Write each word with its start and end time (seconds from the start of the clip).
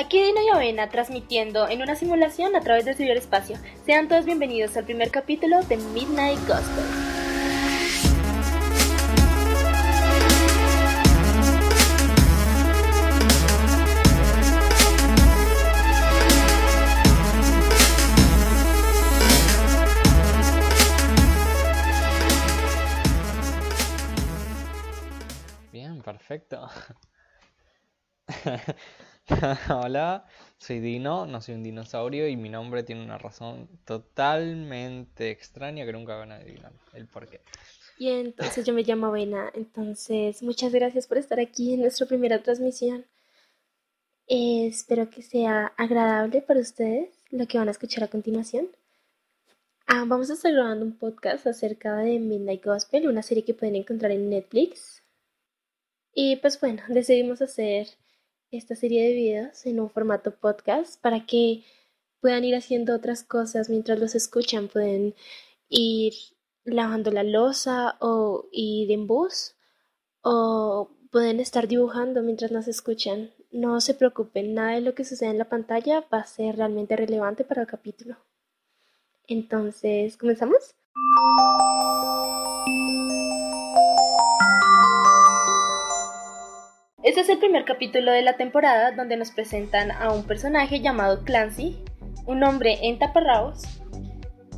Aquí 0.00 0.18
Dino 0.18 0.40
y 0.40 0.48
Avena 0.48 0.88
transmitiendo 0.88 1.68
en 1.68 1.82
una 1.82 1.94
simulación 1.94 2.56
a 2.56 2.60
través 2.60 2.86
del 2.86 2.96
ciberespacio. 2.96 3.58
Sean 3.84 4.08
todos 4.08 4.24
bienvenidos 4.24 4.74
al 4.78 4.86
primer 4.86 5.10
capítulo 5.10 5.62
de 5.64 5.76
Midnight 5.76 6.38
Gospel. 6.48 6.84
Bien, 25.70 26.00
perfecto. 26.00 26.70
Hola, 29.70 30.24
soy 30.58 30.80
Dino, 30.80 31.26
no 31.26 31.40
soy 31.40 31.54
un 31.54 31.62
dinosaurio 31.62 32.26
y 32.28 32.36
mi 32.36 32.48
nombre 32.48 32.82
tiene 32.82 33.04
una 33.04 33.18
razón 33.18 33.68
totalmente 33.84 35.30
extraña 35.30 35.84
que 35.84 35.92
nunca 35.92 36.16
van 36.16 36.32
a 36.32 36.36
adivinar 36.36 36.72
el 36.94 37.06
porqué. 37.06 37.40
Y 37.98 38.08
entonces 38.08 38.64
yo 38.64 38.72
me 38.72 38.82
llamo 38.82 39.06
Avena, 39.06 39.50
entonces 39.54 40.42
muchas 40.42 40.72
gracias 40.72 41.06
por 41.06 41.18
estar 41.18 41.38
aquí 41.38 41.74
en 41.74 41.80
nuestra 41.80 42.06
primera 42.06 42.42
transmisión. 42.42 43.06
Eh, 44.26 44.66
espero 44.66 45.10
que 45.10 45.22
sea 45.22 45.72
agradable 45.76 46.42
para 46.42 46.60
ustedes 46.60 47.10
lo 47.30 47.46
que 47.46 47.58
van 47.58 47.68
a 47.68 47.72
escuchar 47.72 48.04
a 48.04 48.08
continuación. 48.08 48.68
Ah, 49.86 50.04
vamos 50.06 50.30
a 50.30 50.34
estar 50.34 50.52
grabando 50.52 50.84
un 50.84 50.96
podcast 50.96 51.46
acerca 51.46 51.96
de 51.96 52.18
Midnight 52.18 52.64
Gospel, 52.64 53.08
una 53.08 53.22
serie 53.22 53.44
que 53.44 53.54
pueden 53.54 53.76
encontrar 53.76 54.12
en 54.12 54.30
Netflix. 54.30 55.02
Y 56.14 56.36
pues 56.36 56.60
bueno, 56.60 56.82
decidimos 56.88 57.42
hacer 57.42 57.86
esta 58.50 58.74
serie 58.74 59.08
de 59.08 59.14
videos 59.14 59.66
en 59.66 59.80
un 59.80 59.90
formato 59.90 60.34
podcast 60.34 61.00
para 61.00 61.24
que 61.24 61.64
puedan 62.20 62.44
ir 62.44 62.54
haciendo 62.54 62.94
otras 62.94 63.22
cosas 63.22 63.68
mientras 63.68 63.98
los 63.98 64.14
escuchan. 64.14 64.68
Pueden 64.68 65.14
ir 65.68 66.14
lavando 66.64 67.10
la 67.10 67.22
losa 67.22 67.96
o 68.00 68.48
ir 68.52 68.90
en 68.90 69.06
bus 69.06 69.54
o 70.22 70.90
pueden 71.10 71.40
estar 71.40 71.68
dibujando 71.68 72.22
mientras 72.22 72.50
nos 72.50 72.68
escuchan. 72.68 73.32
No 73.50 73.80
se 73.80 73.94
preocupen, 73.94 74.54
nada 74.54 74.72
de 74.72 74.80
lo 74.80 74.94
que 74.94 75.04
sucede 75.04 75.30
en 75.30 75.38
la 75.38 75.48
pantalla 75.48 76.04
va 76.12 76.18
a 76.18 76.26
ser 76.26 76.56
realmente 76.56 76.96
relevante 76.96 77.44
para 77.44 77.62
el 77.62 77.68
capítulo. 77.68 78.16
Entonces, 79.26 80.16
¿comenzamos? 80.16 80.74
Este 87.02 87.22
es 87.22 87.30
el 87.30 87.38
primer 87.38 87.64
capítulo 87.64 88.12
de 88.12 88.20
la 88.20 88.36
temporada 88.36 88.92
donde 88.92 89.16
nos 89.16 89.30
presentan 89.30 89.90
a 89.90 90.12
un 90.12 90.24
personaje 90.24 90.80
llamado 90.80 91.24
Clancy, 91.24 91.78
un 92.26 92.44
hombre 92.44 92.78
en 92.82 92.98
taparrabos, 92.98 93.62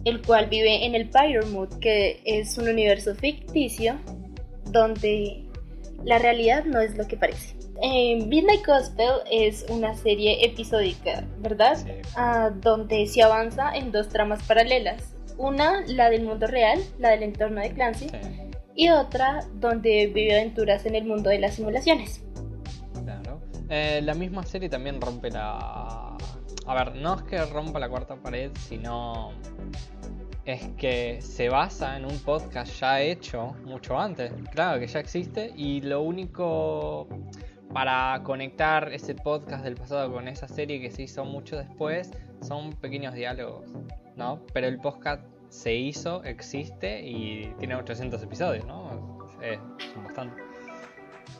el 0.04 0.22
cual 0.22 0.46
vive 0.48 0.84
en 0.84 0.96
el 0.96 1.08
Pyramid, 1.08 1.68
que 1.80 2.20
es 2.24 2.58
un 2.58 2.66
universo 2.66 3.14
ficticio 3.14 3.94
donde 4.64 5.44
la 6.02 6.18
realidad 6.18 6.64
no 6.64 6.80
es 6.80 6.96
lo 6.96 7.06
que 7.06 7.16
parece. 7.16 7.54
Eh, 7.80 8.24
Midnight 8.26 8.66
Gospel 8.66 9.20
es 9.30 9.64
una 9.68 9.94
serie 9.94 10.44
episódica, 10.44 11.24
¿verdad? 11.38 11.76
Sí. 11.76 11.92
Ah, 12.16 12.50
donde 12.52 13.06
se 13.06 13.22
avanza 13.22 13.72
en 13.72 13.92
dos 13.92 14.08
tramas 14.08 14.42
paralelas. 14.48 15.14
Una, 15.38 15.82
la 15.86 16.10
del 16.10 16.24
mundo 16.24 16.48
real, 16.48 16.80
la 16.98 17.10
del 17.10 17.22
entorno 17.22 17.60
de 17.60 17.70
Clancy, 17.70 18.08
Sí, 18.08 18.51
y 18.74 18.88
otra 18.88 19.46
donde 19.54 20.06
vive 20.06 20.34
aventuras 20.34 20.86
en 20.86 20.94
el 20.94 21.04
mundo 21.04 21.30
de 21.30 21.38
las 21.38 21.54
simulaciones. 21.54 22.24
claro. 23.04 23.40
Eh, 23.68 24.00
la 24.02 24.14
misma 24.14 24.44
serie 24.44 24.68
también 24.68 25.00
rompe 25.00 25.30
la... 25.30 26.16
A 26.66 26.74
ver, 26.74 26.94
no 26.94 27.14
es 27.14 27.22
que 27.22 27.44
rompa 27.46 27.78
la 27.78 27.88
cuarta 27.88 28.16
pared, 28.16 28.52
sino 28.68 29.32
es 30.44 30.68
que 30.76 31.20
se 31.20 31.48
basa 31.48 31.96
en 31.96 32.04
un 32.04 32.18
podcast 32.18 32.78
ya 32.80 33.00
hecho 33.00 33.54
mucho 33.64 33.98
antes. 33.98 34.32
Claro, 34.52 34.80
que 34.80 34.86
ya 34.86 35.00
existe 35.00 35.52
y 35.56 35.80
lo 35.80 36.02
único 36.02 37.08
para 37.72 38.20
conectar 38.22 38.92
ese 38.92 39.14
podcast 39.14 39.64
del 39.64 39.76
pasado 39.76 40.12
con 40.12 40.28
esa 40.28 40.46
serie 40.46 40.80
que 40.80 40.90
se 40.90 41.02
hizo 41.02 41.24
mucho 41.24 41.56
después 41.56 42.10
son 42.42 42.72
pequeños 42.74 43.14
diálogos, 43.14 43.70
¿no? 44.16 44.44
Pero 44.52 44.66
el 44.66 44.78
podcast 44.78 45.24
se 45.52 45.74
hizo, 45.74 46.24
existe 46.24 47.02
y 47.02 47.54
tiene 47.58 47.74
800 47.74 48.22
episodios, 48.22 48.64
¿no? 48.64 49.18
Eh, 49.42 49.58
son 49.92 50.04
bastante. 50.04 50.42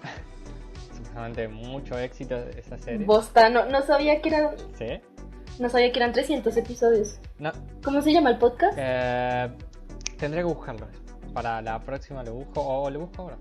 Supuestamente 0.95 1.49
mucho 1.49 1.99
éxito 1.99 2.37
esa 2.37 2.77
serie. 2.77 3.06
Bosta, 3.06 3.49
no, 3.49 3.65
no 3.67 3.81
sabía 3.81 4.21
que 4.21 4.28
eran, 4.28 4.50
¿Sí? 4.77 5.00
no 5.59 5.69
sabía 5.71 5.91
que 5.93 5.99
eran 5.99 6.12
300 6.12 6.55
episodios. 6.59 7.21
No, 7.39 7.53
¿Cómo 7.83 8.03
se 8.03 8.12
llama 8.12 8.31
el 8.31 8.39
podcast? 8.39 8.75
eh, 8.78 9.49
tendré 10.19 10.41
que 10.43 10.47
buscarlo. 10.47 10.87
Para 11.33 11.62
la 11.62 11.81
próxima 11.81 12.23
lo 12.23 12.34
busco 12.34 12.61
o 12.61 12.91
lo 12.91 13.00
busco 13.00 13.23
ahora. 13.23 13.39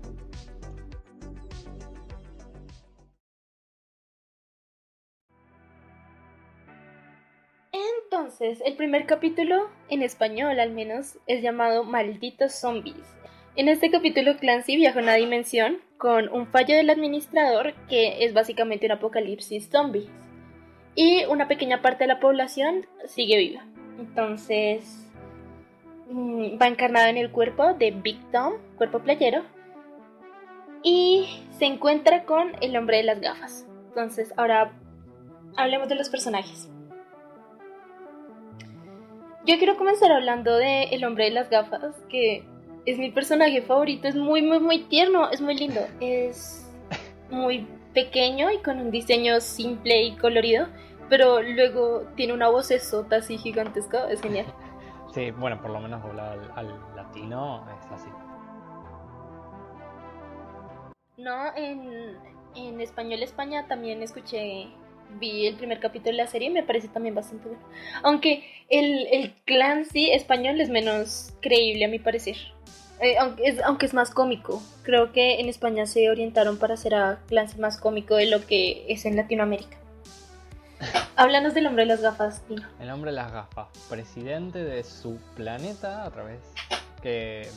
Entonces, 8.04 8.62
el 8.64 8.76
primer 8.76 9.06
capítulo, 9.06 9.68
en 9.88 10.02
español 10.02 10.60
al 10.60 10.70
menos, 10.70 11.18
es 11.26 11.42
llamado 11.42 11.84
Malditos 11.84 12.54
Zombies. 12.54 13.16
En 13.56 13.68
este 13.68 13.90
capítulo, 13.90 14.36
Clancy 14.36 14.76
viaja 14.76 14.98
a 14.98 15.02
una 15.02 15.14
dimensión 15.14 15.78
con 15.98 16.28
un 16.28 16.46
fallo 16.46 16.76
del 16.76 16.90
administrador 16.90 17.74
que 17.88 18.24
es 18.24 18.34
básicamente 18.34 18.86
un 18.86 18.92
apocalipsis 18.92 19.68
zombies. 19.70 20.08
Y 20.94 21.24
una 21.24 21.48
pequeña 21.48 21.82
parte 21.82 22.04
de 22.04 22.08
la 22.08 22.20
población 22.20 22.86
sigue 23.06 23.38
viva. 23.38 23.64
Entonces, 23.98 25.10
mm, 26.10 26.60
va 26.60 26.68
encarnado 26.68 27.08
en 27.08 27.16
el 27.16 27.30
cuerpo 27.30 27.74
de 27.74 27.90
Big 27.90 28.18
Tom, 28.30 28.54
cuerpo 28.76 29.00
playero, 29.00 29.42
y 30.82 31.44
se 31.58 31.66
encuentra 31.66 32.24
con 32.24 32.52
el 32.60 32.76
hombre 32.76 32.98
de 32.98 33.04
las 33.04 33.20
gafas. 33.20 33.66
Entonces, 33.88 34.32
ahora 34.36 34.72
hablemos 35.56 35.88
de 35.88 35.94
los 35.94 36.08
personajes. 36.08 36.71
Yo 39.44 39.58
quiero 39.58 39.76
comenzar 39.76 40.12
hablando 40.12 40.56
de 40.56 40.84
El 40.84 41.04
hombre 41.04 41.24
de 41.24 41.32
las 41.32 41.50
gafas, 41.50 41.96
que 42.08 42.44
es 42.86 42.98
mi 42.98 43.10
personaje 43.10 43.60
favorito, 43.62 44.06
es 44.06 44.14
muy, 44.14 44.40
muy, 44.40 44.60
muy 44.60 44.84
tierno, 44.84 45.30
es 45.30 45.40
muy 45.40 45.56
lindo, 45.56 45.80
es 46.00 46.70
muy 47.28 47.66
pequeño 47.92 48.52
y 48.52 48.58
con 48.58 48.78
un 48.78 48.90
diseño 48.92 49.40
simple 49.40 50.02
y 50.02 50.16
colorido, 50.16 50.68
pero 51.08 51.42
luego 51.42 52.04
tiene 52.14 52.32
una 52.34 52.48
voz 52.48 52.70
esota 52.70 53.16
así 53.16 53.36
gigantesca, 53.38 54.10
es 54.10 54.20
genial. 54.20 54.46
Sí, 55.12 55.30
bueno, 55.30 55.60
por 55.60 55.70
lo 55.70 55.78
menos 55.78 56.02
doblado 56.02 56.40
al, 56.40 56.52
al 56.56 56.96
latino 56.96 57.66
es 57.78 57.86
así. 57.92 58.08
No, 61.18 61.54
en, 61.54 62.16
en 62.54 62.80
español 62.80 63.22
España 63.22 63.66
también 63.68 64.02
escuché, 64.02 64.70
vi 65.18 65.46
el 65.46 65.56
primer 65.56 65.80
capítulo 65.80 66.12
de 66.12 66.22
la 66.22 66.26
serie 66.26 66.48
y 66.48 66.52
me 66.52 66.62
parece 66.62 66.88
también 66.88 67.14
bastante 67.14 67.48
bueno. 67.48 67.64
Aunque 68.02 68.44
el, 68.68 69.06
el 69.10 69.34
Clancy 69.44 70.10
español 70.10 70.60
es 70.60 70.68
menos 70.68 71.34
creíble 71.40 71.84
a 71.84 71.88
mi 71.88 71.98
parecer. 71.98 72.36
Eh, 73.00 73.16
aunque, 73.18 73.48
es, 73.48 73.60
aunque 73.62 73.86
es 73.86 73.94
más 73.94 74.10
cómico. 74.10 74.62
Creo 74.84 75.12
que 75.12 75.40
en 75.40 75.48
España 75.48 75.86
se 75.86 76.08
orientaron 76.08 76.58
para 76.58 76.74
hacer 76.74 76.94
a 76.94 77.20
Clancy 77.26 77.58
más 77.58 77.78
cómico 77.78 78.14
de 78.14 78.26
lo 78.26 78.46
que 78.46 78.86
es 78.88 79.04
en 79.04 79.16
Latinoamérica. 79.16 79.76
Háblanos 81.16 81.52
del 81.54 81.66
hombre 81.66 81.82
de 81.82 81.88
las 81.88 82.00
gafas, 82.00 82.42
Tino. 82.46 82.62
El 82.80 82.90
hombre 82.90 83.10
de 83.10 83.16
las 83.16 83.32
gafas, 83.32 83.68
presidente 83.88 84.62
de 84.62 84.84
su 84.84 85.18
planeta 85.34 86.04
a 86.04 86.10
través 86.10 86.40
que 87.02 87.48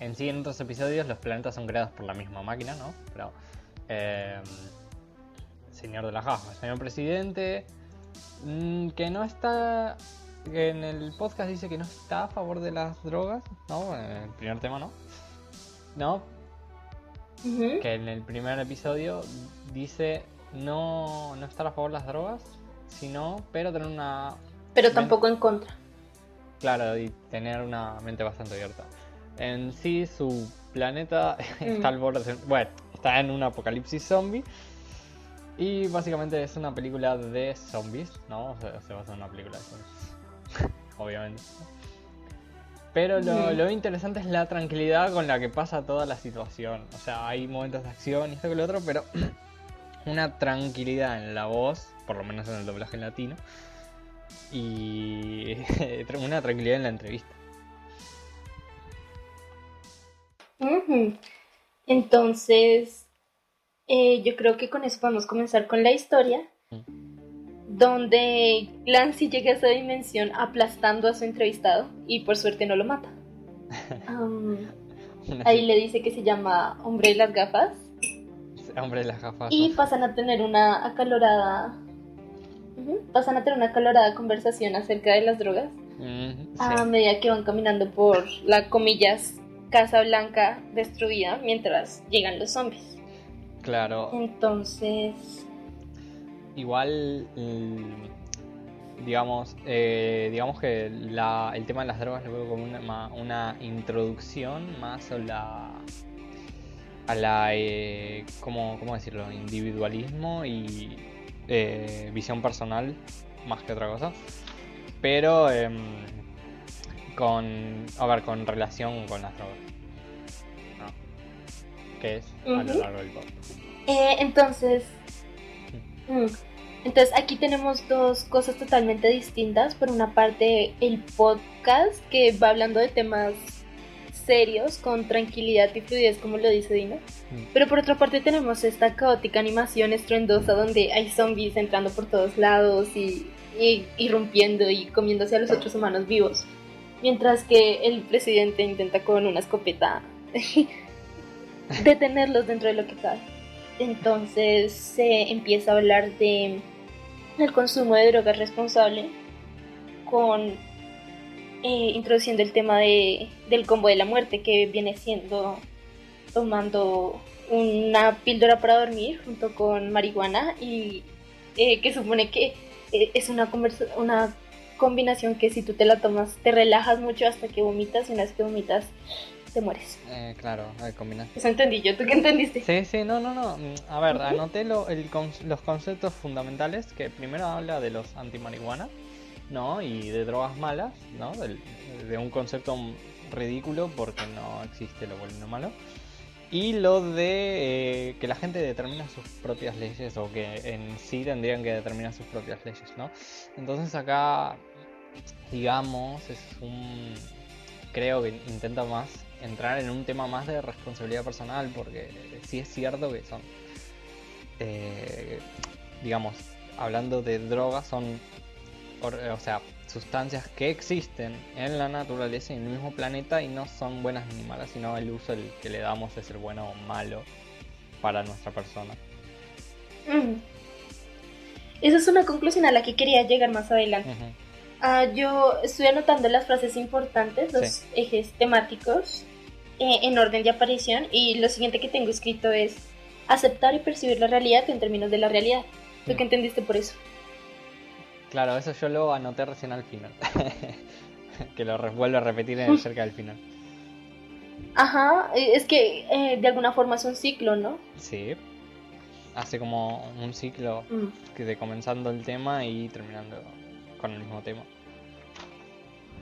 en 0.00 0.16
sí 0.16 0.28
en 0.28 0.40
otros 0.40 0.60
episodios 0.60 1.06
los 1.06 1.18
planetas 1.18 1.54
son 1.54 1.66
creados 1.66 1.90
por 1.92 2.04
la 2.04 2.14
misma 2.14 2.42
máquina, 2.42 2.74
¿no? 2.74 2.92
Pero 3.12 3.32
eh, 3.88 4.40
señor 5.80 6.06
de 6.06 6.12
las 6.12 6.24
gafas, 6.24 6.56
señor 6.58 6.78
presidente, 6.78 7.66
mm, 8.44 8.90
que 8.90 9.10
no 9.10 9.24
está 9.24 9.96
que 10.44 10.70
en 10.70 10.84
el 10.84 11.12
podcast 11.18 11.50
dice 11.50 11.68
que 11.68 11.76
no 11.76 11.84
está 11.84 12.24
a 12.24 12.28
favor 12.28 12.60
de 12.60 12.70
las 12.70 13.02
drogas, 13.02 13.44
¿no? 13.68 13.94
En 13.94 14.10
el 14.10 14.30
primer 14.30 14.58
tema, 14.58 14.78
¿no? 14.78 14.90
No, 15.96 16.22
que 17.42 17.94
en 17.94 18.08
el 18.08 18.22
primer 18.22 18.58
episodio 18.58 19.22
dice 19.72 20.22
no, 20.52 21.34
no 21.36 21.46
estar 21.46 21.66
a 21.66 21.72
favor 21.72 21.90
de 21.90 21.98
las 21.98 22.06
drogas, 22.06 22.42
sino, 22.88 23.42
pero 23.52 23.72
tener 23.72 23.88
una 23.88 24.34
Pero 24.74 24.92
tampoco 24.92 25.28
en 25.28 25.36
contra. 25.36 25.74
Claro, 26.60 26.98
y 26.98 27.08
tener 27.30 27.62
una 27.62 27.98
mente 28.00 28.22
bastante 28.22 28.54
abierta. 28.54 28.84
En 29.38 29.72
sí, 29.72 30.06
su 30.06 30.50
planeta 30.72 31.38
está 31.60 31.88
al 31.88 31.98
borde. 31.98 32.34
Bueno, 32.46 32.70
está 32.92 33.20
en 33.20 33.30
un 33.30 33.42
apocalipsis 33.42 34.04
zombie. 34.04 34.44
Y 35.60 35.88
básicamente 35.88 36.42
es 36.42 36.56
una 36.56 36.74
película 36.74 37.18
de 37.18 37.54
zombies, 37.54 38.10
¿no? 38.30 38.52
O 38.52 38.56
sea, 38.62 38.80
se 38.80 38.94
basa 38.94 39.12
en 39.12 39.18
una 39.18 39.28
película 39.28 39.58
de 39.58 39.62
zombies. 39.62 40.72
Obviamente. 40.98 41.42
Pero 42.94 43.20
lo, 43.20 43.52
lo 43.52 43.70
interesante 43.70 44.20
es 44.20 44.26
la 44.26 44.48
tranquilidad 44.48 45.12
con 45.12 45.26
la 45.26 45.38
que 45.38 45.50
pasa 45.50 45.82
toda 45.82 46.06
la 46.06 46.16
situación. 46.16 46.86
O 46.94 46.96
sea, 46.96 47.28
hay 47.28 47.46
momentos 47.46 47.84
de 47.84 47.90
acción 47.90 48.30
y 48.30 48.36
esto 48.36 48.48
que 48.48 48.54
lo 48.54 48.64
otro, 48.64 48.80
pero 48.86 49.04
una 50.06 50.38
tranquilidad 50.38 51.22
en 51.22 51.34
la 51.34 51.44
voz, 51.44 51.88
por 52.06 52.16
lo 52.16 52.24
menos 52.24 52.48
en 52.48 52.54
el 52.54 52.64
doblaje 52.64 52.96
latino, 52.96 53.36
y 54.50 55.58
una 56.18 56.40
tranquilidad 56.40 56.76
en 56.76 56.82
la 56.84 56.88
entrevista. 56.88 57.34
Entonces, 61.86 63.09
eh, 63.92 64.22
yo 64.22 64.36
creo 64.36 64.56
que 64.56 64.70
con 64.70 64.84
eso 64.84 65.00
podemos 65.00 65.26
comenzar 65.26 65.66
con 65.66 65.82
la 65.82 65.90
historia, 65.90 66.40
mm. 66.70 67.76
donde 67.76 68.68
Clancy 68.84 69.28
llega 69.28 69.50
a 69.50 69.54
esa 69.54 69.66
dimensión 69.66 70.30
aplastando 70.32 71.08
a 71.08 71.14
su 71.14 71.24
entrevistado 71.24 71.88
y 72.06 72.20
por 72.20 72.36
suerte 72.36 72.66
no 72.66 72.76
lo 72.76 72.84
mata. 72.84 73.08
ahí 75.44 75.66
le 75.66 75.74
dice 75.74 76.02
que 76.02 76.12
se 76.12 76.22
llama 76.22 76.78
Hombre 76.84 77.08
de 77.08 77.14
las 77.16 77.32
gafas. 77.32 77.72
Hombre 78.80 79.00
de 79.00 79.06
las 79.06 79.20
gafas. 79.20 79.48
Y 79.50 79.70
pasan 79.70 80.04
a 80.04 80.14
tener 80.14 80.40
una 80.40 80.86
acalorada. 80.86 81.76
Pasan 83.12 83.38
a 83.38 83.42
tener 83.42 83.56
una 83.58 83.70
acalorada 83.70 84.14
conversación 84.14 84.76
acerca 84.76 85.14
de 85.14 85.22
las 85.22 85.36
drogas. 85.40 85.68
A 86.60 86.84
medida 86.84 87.18
que 87.18 87.28
van 87.28 87.42
caminando 87.42 87.90
por 87.90 88.24
la 88.44 88.70
comillas 88.70 89.34
Casa 89.70 90.02
Blanca 90.02 90.62
destruida 90.74 91.38
mientras 91.42 92.04
llegan 92.08 92.38
los 92.38 92.52
zombies. 92.52 92.89
Claro. 93.62 94.10
Entonces. 94.12 95.46
Igual. 96.56 97.26
digamos, 99.04 99.56
eh, 99.66 100.28
digamos 100.30 100.60
que 100.60 100.86
el 100.86 101.66
tema 101.66 101.82
de 101.82 101.86
las 101.86 102.00
drogas 102.00 102.24
lo 102.24 102.32
veo 102.32 102.48
como 102.48 102.64
una, 102.64 103.56
introducción 103.60 104.80
más 104.80 105.10
a 105.12 105.18
la. 105.18 105.70
a 107.06 107.14
la. 107.14 107.54
Eh, 107.54 108.24
¿cómo, 108.40 108.78
decirlo? 108.94 109.30
Individualismo 109.32 110.44
y 110.44 110.96
eh, 111.48 112.10
visión 112.12 112.42
personal, 112.42 112.96
más 113.46 113.62
que 113.62 113.72
otra 113.72 113.88
cosa. 113.88 114.12
Pero. 115.00 115.50
Em, 115.50 115.78
con. 117.14 117.86
a 117.98 118.06
ver, 118.06 118.22
con 118.22 118.46
relación 118.46 119.06
con 119.06 119.22
las 119.22 119.36
drogas 119.36 119.69
que 122.00 122.16
es 122.16 122.24
a 122.46 122.62
lo 122.62 122.74
largo 122.74 122.98
del 122.98 123.10
podcast. 123.10 123.50
Eh, 123.86 124.16
entonces, 124.18 124.84
mm, 126.08 126.26
entonces 126.84 127.10
aquí 127.16 127.36
tenemos 127.36 127.86
dos 127.88 128.24
cosas 128.24 128.56
totalmente 128.56 129.08
distintas. 129.08 129.74
Por 129.74 129.90
una 129.90 130.14
parte, 130.14 130.74
el 130.80 130.98
podcast 131.16 132.00
que 132.10 132.32
va 132.32 132.50
hablando 132.50 132.80
de 132.80 132.88
temas 132.88 133.34
serios 134.26 134.78
con 134.78 135.08
tranquilidad 135.08 135.74
y 135.74 135.80
fluidez, 135.80 136.18
como 136.18 136.38
lo 136.38 136.48
dice 136.48 136.74
Dino. 136.74 136.96
Mm. 137.30 137.44
Pero 137.52 137.66
por 137.66 137.80
otra 137.80 137.96
parte 137.96 138.20
tenemos 138.20 138.64
esta 138.64 138.94
caótica 138.94 139.40
animación 139.40 139.92
estruendosa 139.92 140.52
donde 140.54 140.92
hay 140.92 141.10
zombies 141.10 141.56
entrando 141.56 141.90
por 141.90 142.06
todos 142.06 142.38
lados 142.38 142.88
y, 142.94 143.26
y 143.58 143.86
irrumpiendo 143.98 144.68
y 144.70 144.86
comiéndose 144.86 145.36
a 145.36 145.40
los 145.40 145.50
otros 145.50 145.74
humanos 145.74 146.06
vivos. 146.06 146.44
Mientras 147.02 147.44
que 147.44 147.86
el 147.86 148.02
presidente 148.02 148.62
intenta 148.62 149.02
con 149.02 149.26
una 149.26 149.40
escopeta 149.40 150.02
detenerlos 151.84 152.46
dentro 152.46 152.68
de 152.68 152.74
lo 152.74 152.86
que 152.86 152.94
cabe. 152.96 153.20
Entonces 153.78 154.72
se 154.72 155.30
empieza 155.30 155.72
a 155.72 155.76
hablar 155.76 156.10
de 156.18 156.60
el 157.38 157.52
consumo 157.52 157.94
de 157.94 158.12
drogas 158.12 158.38
responsable 158.38 159.08
con 160.04 160.48
eh, 161.62 161.92
introduciendo 161.94 162.42
el 162.42 162.52
tema 162.52 162.78
de, 162.78 163.28
del 163.48 163.66
combo 163.66 163.88
de 163.88 163.96
la 163.96 164.04
muerte 164.04 164.42
que 164.42 164.66
viene 164.66 164.96
siendo 164.96 165.58
tomando 166.34 167.20
una 167.50 168.18
píldora 168.18 168.60
para 168.60 168.78
dormir 168.78 169.20
junto 169.24 169.54
con 169.54 169.90
marihuana 169.90 170.54
y 170.60 171.02
eh, 171.56 171.80
que 171.80 171.92
supone 171.92 172.30
que 172.30 172.54
eh, 172.92 173.10
es 173.14 173.28
una, 173.28 173.50
una 173.96 174.34
combinación 174.76 175.34
que 175.34 175.50
si 175.50 175.62
tú 175.62 175.74
te 175.74 175.84
la 175.84 176.00
tomas 176.00 176.36
te 176.42 176.52
relajas 176.52 177.00
mucho 177.00 177.26
hasta 177.26 177.48
que 177.48 177.62
vomitas 177.62 178.08
y 178.08 178.12
una 178.12 178.22
vez 178.22 178.32
que 178.32 178.42
vomitas 178.42 178.86
te 179.52 179.60
mueres. 179.60 179.98
Eh, 180.08 180.34
claro, 180.38 180.64
hay 180.80 180.92
combinación. 180.92 181.36
Eso 181.36 181.48
entendí 181.48 181.82
yo, 181.82 181.96
¿tú 181.96 182.04
qué 182.04 182.12
entendiste? 182.12 182.62
Sí, 182.62 182.84
sí, 182.84 183.04
no, 183.04 183.20
no, 183.20 183.34
no. 183.34 183.56
Mm, 183.56 183.74
a 183.88 184.00
ver, 184.00 184.20
anoté 184.22 184.64
lo, 184.64 184.86
los 185.44 185.60
conceptos 185.60 186.12
fundamentales, 186.14 186.86
que 186.92 187.10
primero 187.10 187.46
habla 187.46 187.80
de 187.80 187.90
los 187.90 188.16
anti-marihuana, 188.16 188.88
¿no? 189.50 189.82
Y 189.82 190.10
de 190.10 190.24
drogas 190.24 190.56
malas, 190.56 190.94
¿no? 191.18 191.32
De, 191.32 192.18
un 192.18 192.30
concepto 192.30 192.76
ridículo 193.30 193.90
porque 193.96 194.22
no 194.34 194.62
existe 194.64 195.06
lo 195.06 195.16
bueno 195.16 195.34
y 195.36 195.40
lo 195.40 195.48
malo. 195.48 195.72
Y 196.52 196.72
lo 196.72 197.00
de 197.00 198.08
eh, 198.08 198.16
que 198.20 198.26
la 198.26 198.34
gente 198.34 198.58
determina 198.58 199.08
sus 199.08 199.24
propias 199.40 199.76
leyes 199.76 200.16
o 200.16 200.32
que 200.32 200.56
en 200.64 200.98
sí 200.98 201.22
tendrían 201.22 201.62
que 201.62 201.72
determinar 201.72 202.12
sus 202.12 202.26
propias 202.26 202.64
leyes, 202.64 202.92
¿no? 202.96 203.10
Entonces 203.56 203.94
acá, 203.94 204.56
digamos, 205.52 206.28
es 206.28 206.40
un... 206.60 207.14
Creo 207.92 208.22
que 208.22 208.28
intenta 208.48 208.84
más 208.84 209.08
entrar 209.42 209.78
en 209.78 209.90
un 209.90 210.04
tema 210.04 210.26
más 210.26 210.46
de 210.46 210.60
responsabilidad 210.60 211.24
personal, 211.24 211.70
porque 211.74 212.10
sí 212.46 212.58
es 212.58 212.68
cierto 212.68 213.12
que 213.12 213.22
son, 213.24 213.40
eh, 214.58 215.38
digamos, 216.02 216.34
hablando 216.78 217.22
de 217.22 217.38
drogas, 217.38 217.86
son, 217.86 218.20
o 219.02 219.38
sea, 219.38 219.60
sustancias 219.86 220.48
que 220.48 220.70
existen 220.70 221.34
en 221.56 221.78
la 221.78 221.88
naturaleza 221.88 222.52
y 222.52 222.56
en 222.56 222.64
el 222.64 222.68
mismo 222.70 222.92
planeta 222.92 223.42
y 223.42 223.48
no 223.48 223.66
son 223.66 224.02
buenas 224.02 224.24
ni 224.34 224.44
malas, 224.44 224.70
sino 224.70 224.96
el 224.96 225.10
uso 225.10 225.32
el 225.32 225.52
que 225.60 225.68
le 225.68 225.78
damos 225.78 226.16
es 226.16 226.30
el 226.30 226.36
bueno 226.36 226.70
o 226.70 226.74
malo 226.86 227.22
para 228.00 228.22
nuestra 228.22 228.52
persona. 228.52 228.94
Esa 231.82 231.96
es 231.96 232.08
una 232.08 232.24
conclusión 232.24 232.66
a 232.66 232.72
la 232.72 232.82
que 232.82 232.94
quería 232.94 233.22
llegar 233.26 233.50
más 233.50 233.70
adelante. 233.70 234.10
Ah, 234.82 235.04
yo 235.04 235.60
estoy 235.62 235.86
anotando 235.86 236.28
las 236.28 236.46
frases 236.46 236.76
importantes, 236.76 237.52
los 237.52 237.84
ejes 237.94 238.32
temáticos 238.32 239.24
eh, 239.80 240.00
en 240.02 240.18
orden 240.18 240.42
de 240.42 240.50
aparición 240.50 241.06
y 241.10 241.36
lo 241.38 241.48
siguiente 241.48 241.80
que 241.80 241.88
tengo 241.88 242.10
escrito 242.10 242.52
es 242.52 242.76
aceptar 243.28 243.74
y 243.74 243.78
percibir 243.78 244.20
la 244.20 244.26
realidad 244.26 244.68
en 244.68 244.78
términos 244.78 245.10
de 245.10 245.16
la 245.16 245.30
realidad. 245.30 245.62
¿Tú 246.04 246.12
qué 246.12 246.18
mm. 246.18 246.26
entendiste 246.26 246.60
por 246.60 246.76
eso? 246.76 246.94
Claro, 248.30 248.58
eso 248.58 248.72
yo 248.72 248.90
lo 248.90 249.14
anoté 249.14 249.46
recién 249.46 249.72
al 249.72 249.82
final. 249.84 250.12
que 251.56 251.64
lo 251.64 251.78
vuelvo 251.92 252.18
a 252.18 252.20
repetir 252.20 252.60
en 252.60 252.76
cerca 252.78 253.02
del 253.02 253.12
final. 253.12 253.36
Ajá, 254.74 255.30
eh, 255.34 255.52
es 255.54 255.64
que 255.64 256.06
eh, 256.10 256.36
de 256.38 256.48
alguna 256.48 256.72
forma 256.72 256.96
es 256.96 257.04
un 257.06 257.16
ciclo, 257.16 257.56
¿no? 257.56 257.78
Sí. 257.96 258.34
Hace 259.34 259.58
como 259.58 260.12
un 260.20 260.34
ciclo 260.34 260.84
mm. 260.90 261.34
que 261.34 261.44
de 261.44 261.56
comenzando 261.56 262.10
el 262.10 262.22
tema 262.22 262.66
y 262.66 262.88
terminando 262.88 263.42
con 263.98 264.12
el 264.12 264.18
mismo 264.18 264.42
tema. 264.42 264.62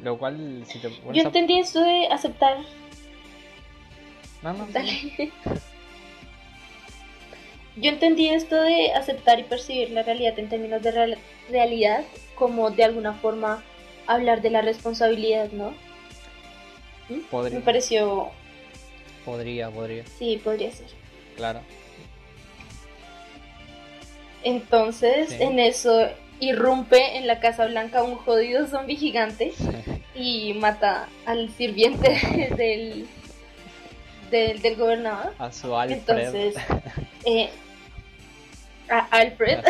Lo 0.02 0.16
cual, 0.16 0.62
si 0.66 0.78
te 0.78 0.90
Yo 1.12 1.22
entendí 1.22 1.58
eso 1.58 1.80
de 1.80 2.06
aceptar 2.06 2.58
Yo 7.76 7.90
entendí 7.90 8.28
esto 8.28 8.60
de 8.60 8.92
aceptar 8.92 9.38
y 9.38 9.44
percibir 9.44 9.90
la 9.90 10.02
realidad 10.02 10.38
en 10.38 10.48
términos 10.48 10.82
de 10.82 11.16
realidad 11.48 12.04
como 12.34 12.70
de 12.70 12.84
alguna 12.84 13.14
forma 13.14 13.62
hablar 14.06 14.42
de 14.42 14.50
la 14.50 14.62
responsabilidad, 14.62 15.52
¿no? 15.52 15.74
¿Mm? 17.08 17.20
Podría. 17.30 17.58
Me 17.58 17.64
pareció... 17.64 18.30
Podría, 19.24 19.70
podría. 19.70 20.04
Sí, 20.18 20.40
podría 20.42 20.72
ser. 20.72 20.88
Claro. 21.36 21.60
Entonces, 24.42 25.30
en 25.40 25.58
eso 25.58 26.08
irrumpe 26.40 27.16
en 27.16 27.26
la 27.26 27.40
Casa 27.40 27.66
Blanca 27.66 28.02
un 28.02 28.16
jodido 28.16 28.66
zombie 28.66 28.96
gigante 28.96 29.52
y 30.14 30.54
mata 30.54 31.08
al 31.26 31.50
sirviente 31.50 32.10
del, 32.56 33.06
del, 34.30 34.60
del 34.62 34.76
gobernador. 34.76 35.34
A 35.38 35.52
su 35.52 35.74
Alfred. 35.74 35.98
Entonces, 35.98 36.54
eh, 37.24 37.50
a 38.88 38.98
Alfred. 39.10 39.60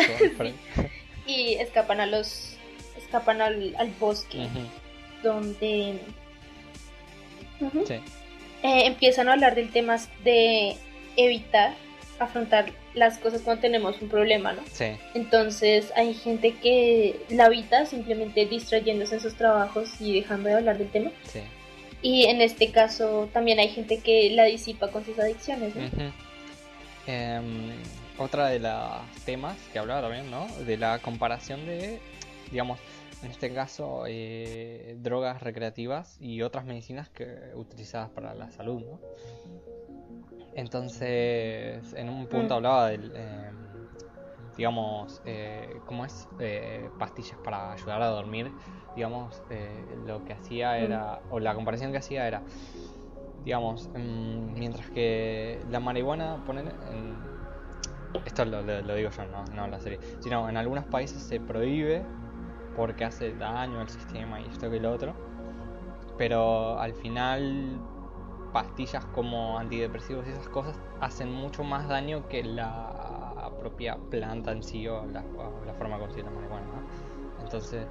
y 1.25 1.55
escapan 1.55 2.01
a 2.01 2.05
los. 2.05 2.57
Escapan 2.97 3.41
al, 3.41 3.75
al 3.77 3.89
bosque. 3.99 4.47
Donde. 5.23 5.99
Eh, 7.61 8.85
empiezan 8.85 9.29
a 9.29 9.33
hablar 9.33 9.55
del 9.55 9.71
tema 9.71 9.97
de 10.23 10.77
evitar 11.17 11.73
afrontar 12.19 12.71
las 12.93 13.17
cosas 13.17 13.41
cuando 13.41 13.61
tenemos 13.61 14.01
un 14.01 14.09
problema, 14.09 14.53
¿no? 14.53 14.61
Sí. 14.71 14.97
Entonces 15.13 15.91
hay 15.95 16.13
gente 16.13 16.53
que 16.55 17.19
la 17.29 17.45
evita 17.45 17.85
simplemente 17.85 18.45
distrayéndose 18.45 19.15
en 19.15 19.21
sus 19.21 19.35
trabajos 19.35 19.89
y 19.99 20.19
dejando 20.19 20.49
de 20.49 20.55
hablar 20.55 20.77
del 20.77 20.89
tema. 20.89 21.11
Sí. 21.23 21.39
Y 22.01 22.25
en 22.25 22.41
este 22.41 22.71
caso 22.71 23.29
también 23.33 23.59
hay 23.59 23.69
gente 23.69 23.99
que 23.99 24.29
la 24.31 24.45
disipa 24.45 24.89
con 24.89 25.03
sus 25.03 25.19
adicciones. 25.19 25.73
Em, 27.07 27.71
otra 28.17 28.47
de 28.47 28.59
los 28.59 29.25
temas 29.25 29.57
que 29.73 29.79
hablaba 29.79 30.01
también, 30.01 30.29
¿no? 30.29 30.47
De 30.65 30.77
la 30.77 30.99
comparación 30.99 31.65
de, 31.65 31.99
digamos, 32.51 32.79
en 33.23 33.31
este 33.31 33.53
caso, 33.53 34.03
eh, 34.07 34.95
drogas 34.99 35.41
recreativas 35.41 36.17
y 36.21 36.41
otras 36.41 36.65
medicinas 36.65 37.09
que 37.09 37.25
utilizadas 37.55 38.09
para 38.09 38.33
la 38.33 38.49
salud, 38.51 38.81
¿no? 38.81 38.99
Entonces, 40.55 41.93
en 41.93 42.09
un 42.09 42.27
punto 42.27 42.53
mm. 42.53 42.57
hablaba 42.57 42.89
del, 42.89 43.11
em, 43.15 43.68
digamos, 44.59 45.21
eh, 45.23 45.79
¿cómo 45.85 46.03
es? 46.03 46.27
Eh, 46.37 46.89
pastillas 46.99 47.37
para 47.39 47.71
ayudar 47.71 48.01
a 48.01 48.07
dormir, 48.07 48.51
digamos, 48.93 49.41
eh, 49.49 49.97
lo 50.05 50.25
que 50.25 50.33
hacía 50.33 50.77
era, 50.77 51.21
o 51.29 51.39
la 51.39 51.55
comparación 51.55 51.93
que 51.93 51.99
hacía 51.99 52.27
era, 52.27 52.43
digamos, 53.45 53.87
mm, 53.95 54.59
mientras 54.59 54.89
que 54.89 55.63
la 55.69 55.79
marihuana, 55.79 56.43
poner 56.45 56.75
esto 58.25 58.43
lo, 58.43 58.61
digo 58.95 59.09
yo, 59.09 59.25
no, 59.27 59.45
no 59.55 59.67
la 59.67 59.79
serie, 59.79 60.01
sino 60.19 60.49
en 60.49 60.57
algunos 60.57 60.83
países 60.83 61.23
se 61.23 61.39
prohíbe 61.39 62.03
porque 62.75 63.05
hace 63.05 63.35
daño 63.35 63.79
al 63.79 63.87
sistema 63.87 64.41
y 64.41 64.47
esto 64.47 64.69
que 64.69 64.81
lo 64.81 64.91
otro, 64.91 65.13
pero 66.17 66.77
al 66.77 66.93
final 66.95 67.79
pastillas 68.51 69.05
como 69.05 69.57
antidepresivos 69.57 70.27
y 70.27 70.31
esas 70.31 70.49
cosas 70.49 70.77
hacen 70.99 71.31
mucho 71.31 71.63
más 71.63 71.87
daño 71.87 72.27
que 72.27 72.43
la 72.43 72.98
propia 73.59 73.97
planta 74.09 74.51
en 74.51 74.63
sí 74.63 74.87
o 74.87 75.05
la, 75.05 75.23
forma 75.77 75.95
de 75.95 76.01
conseguir 76.01 76.25
la 76.25 76.31
marihuana. 76.31 76.65
Entonces, 77.41 77.85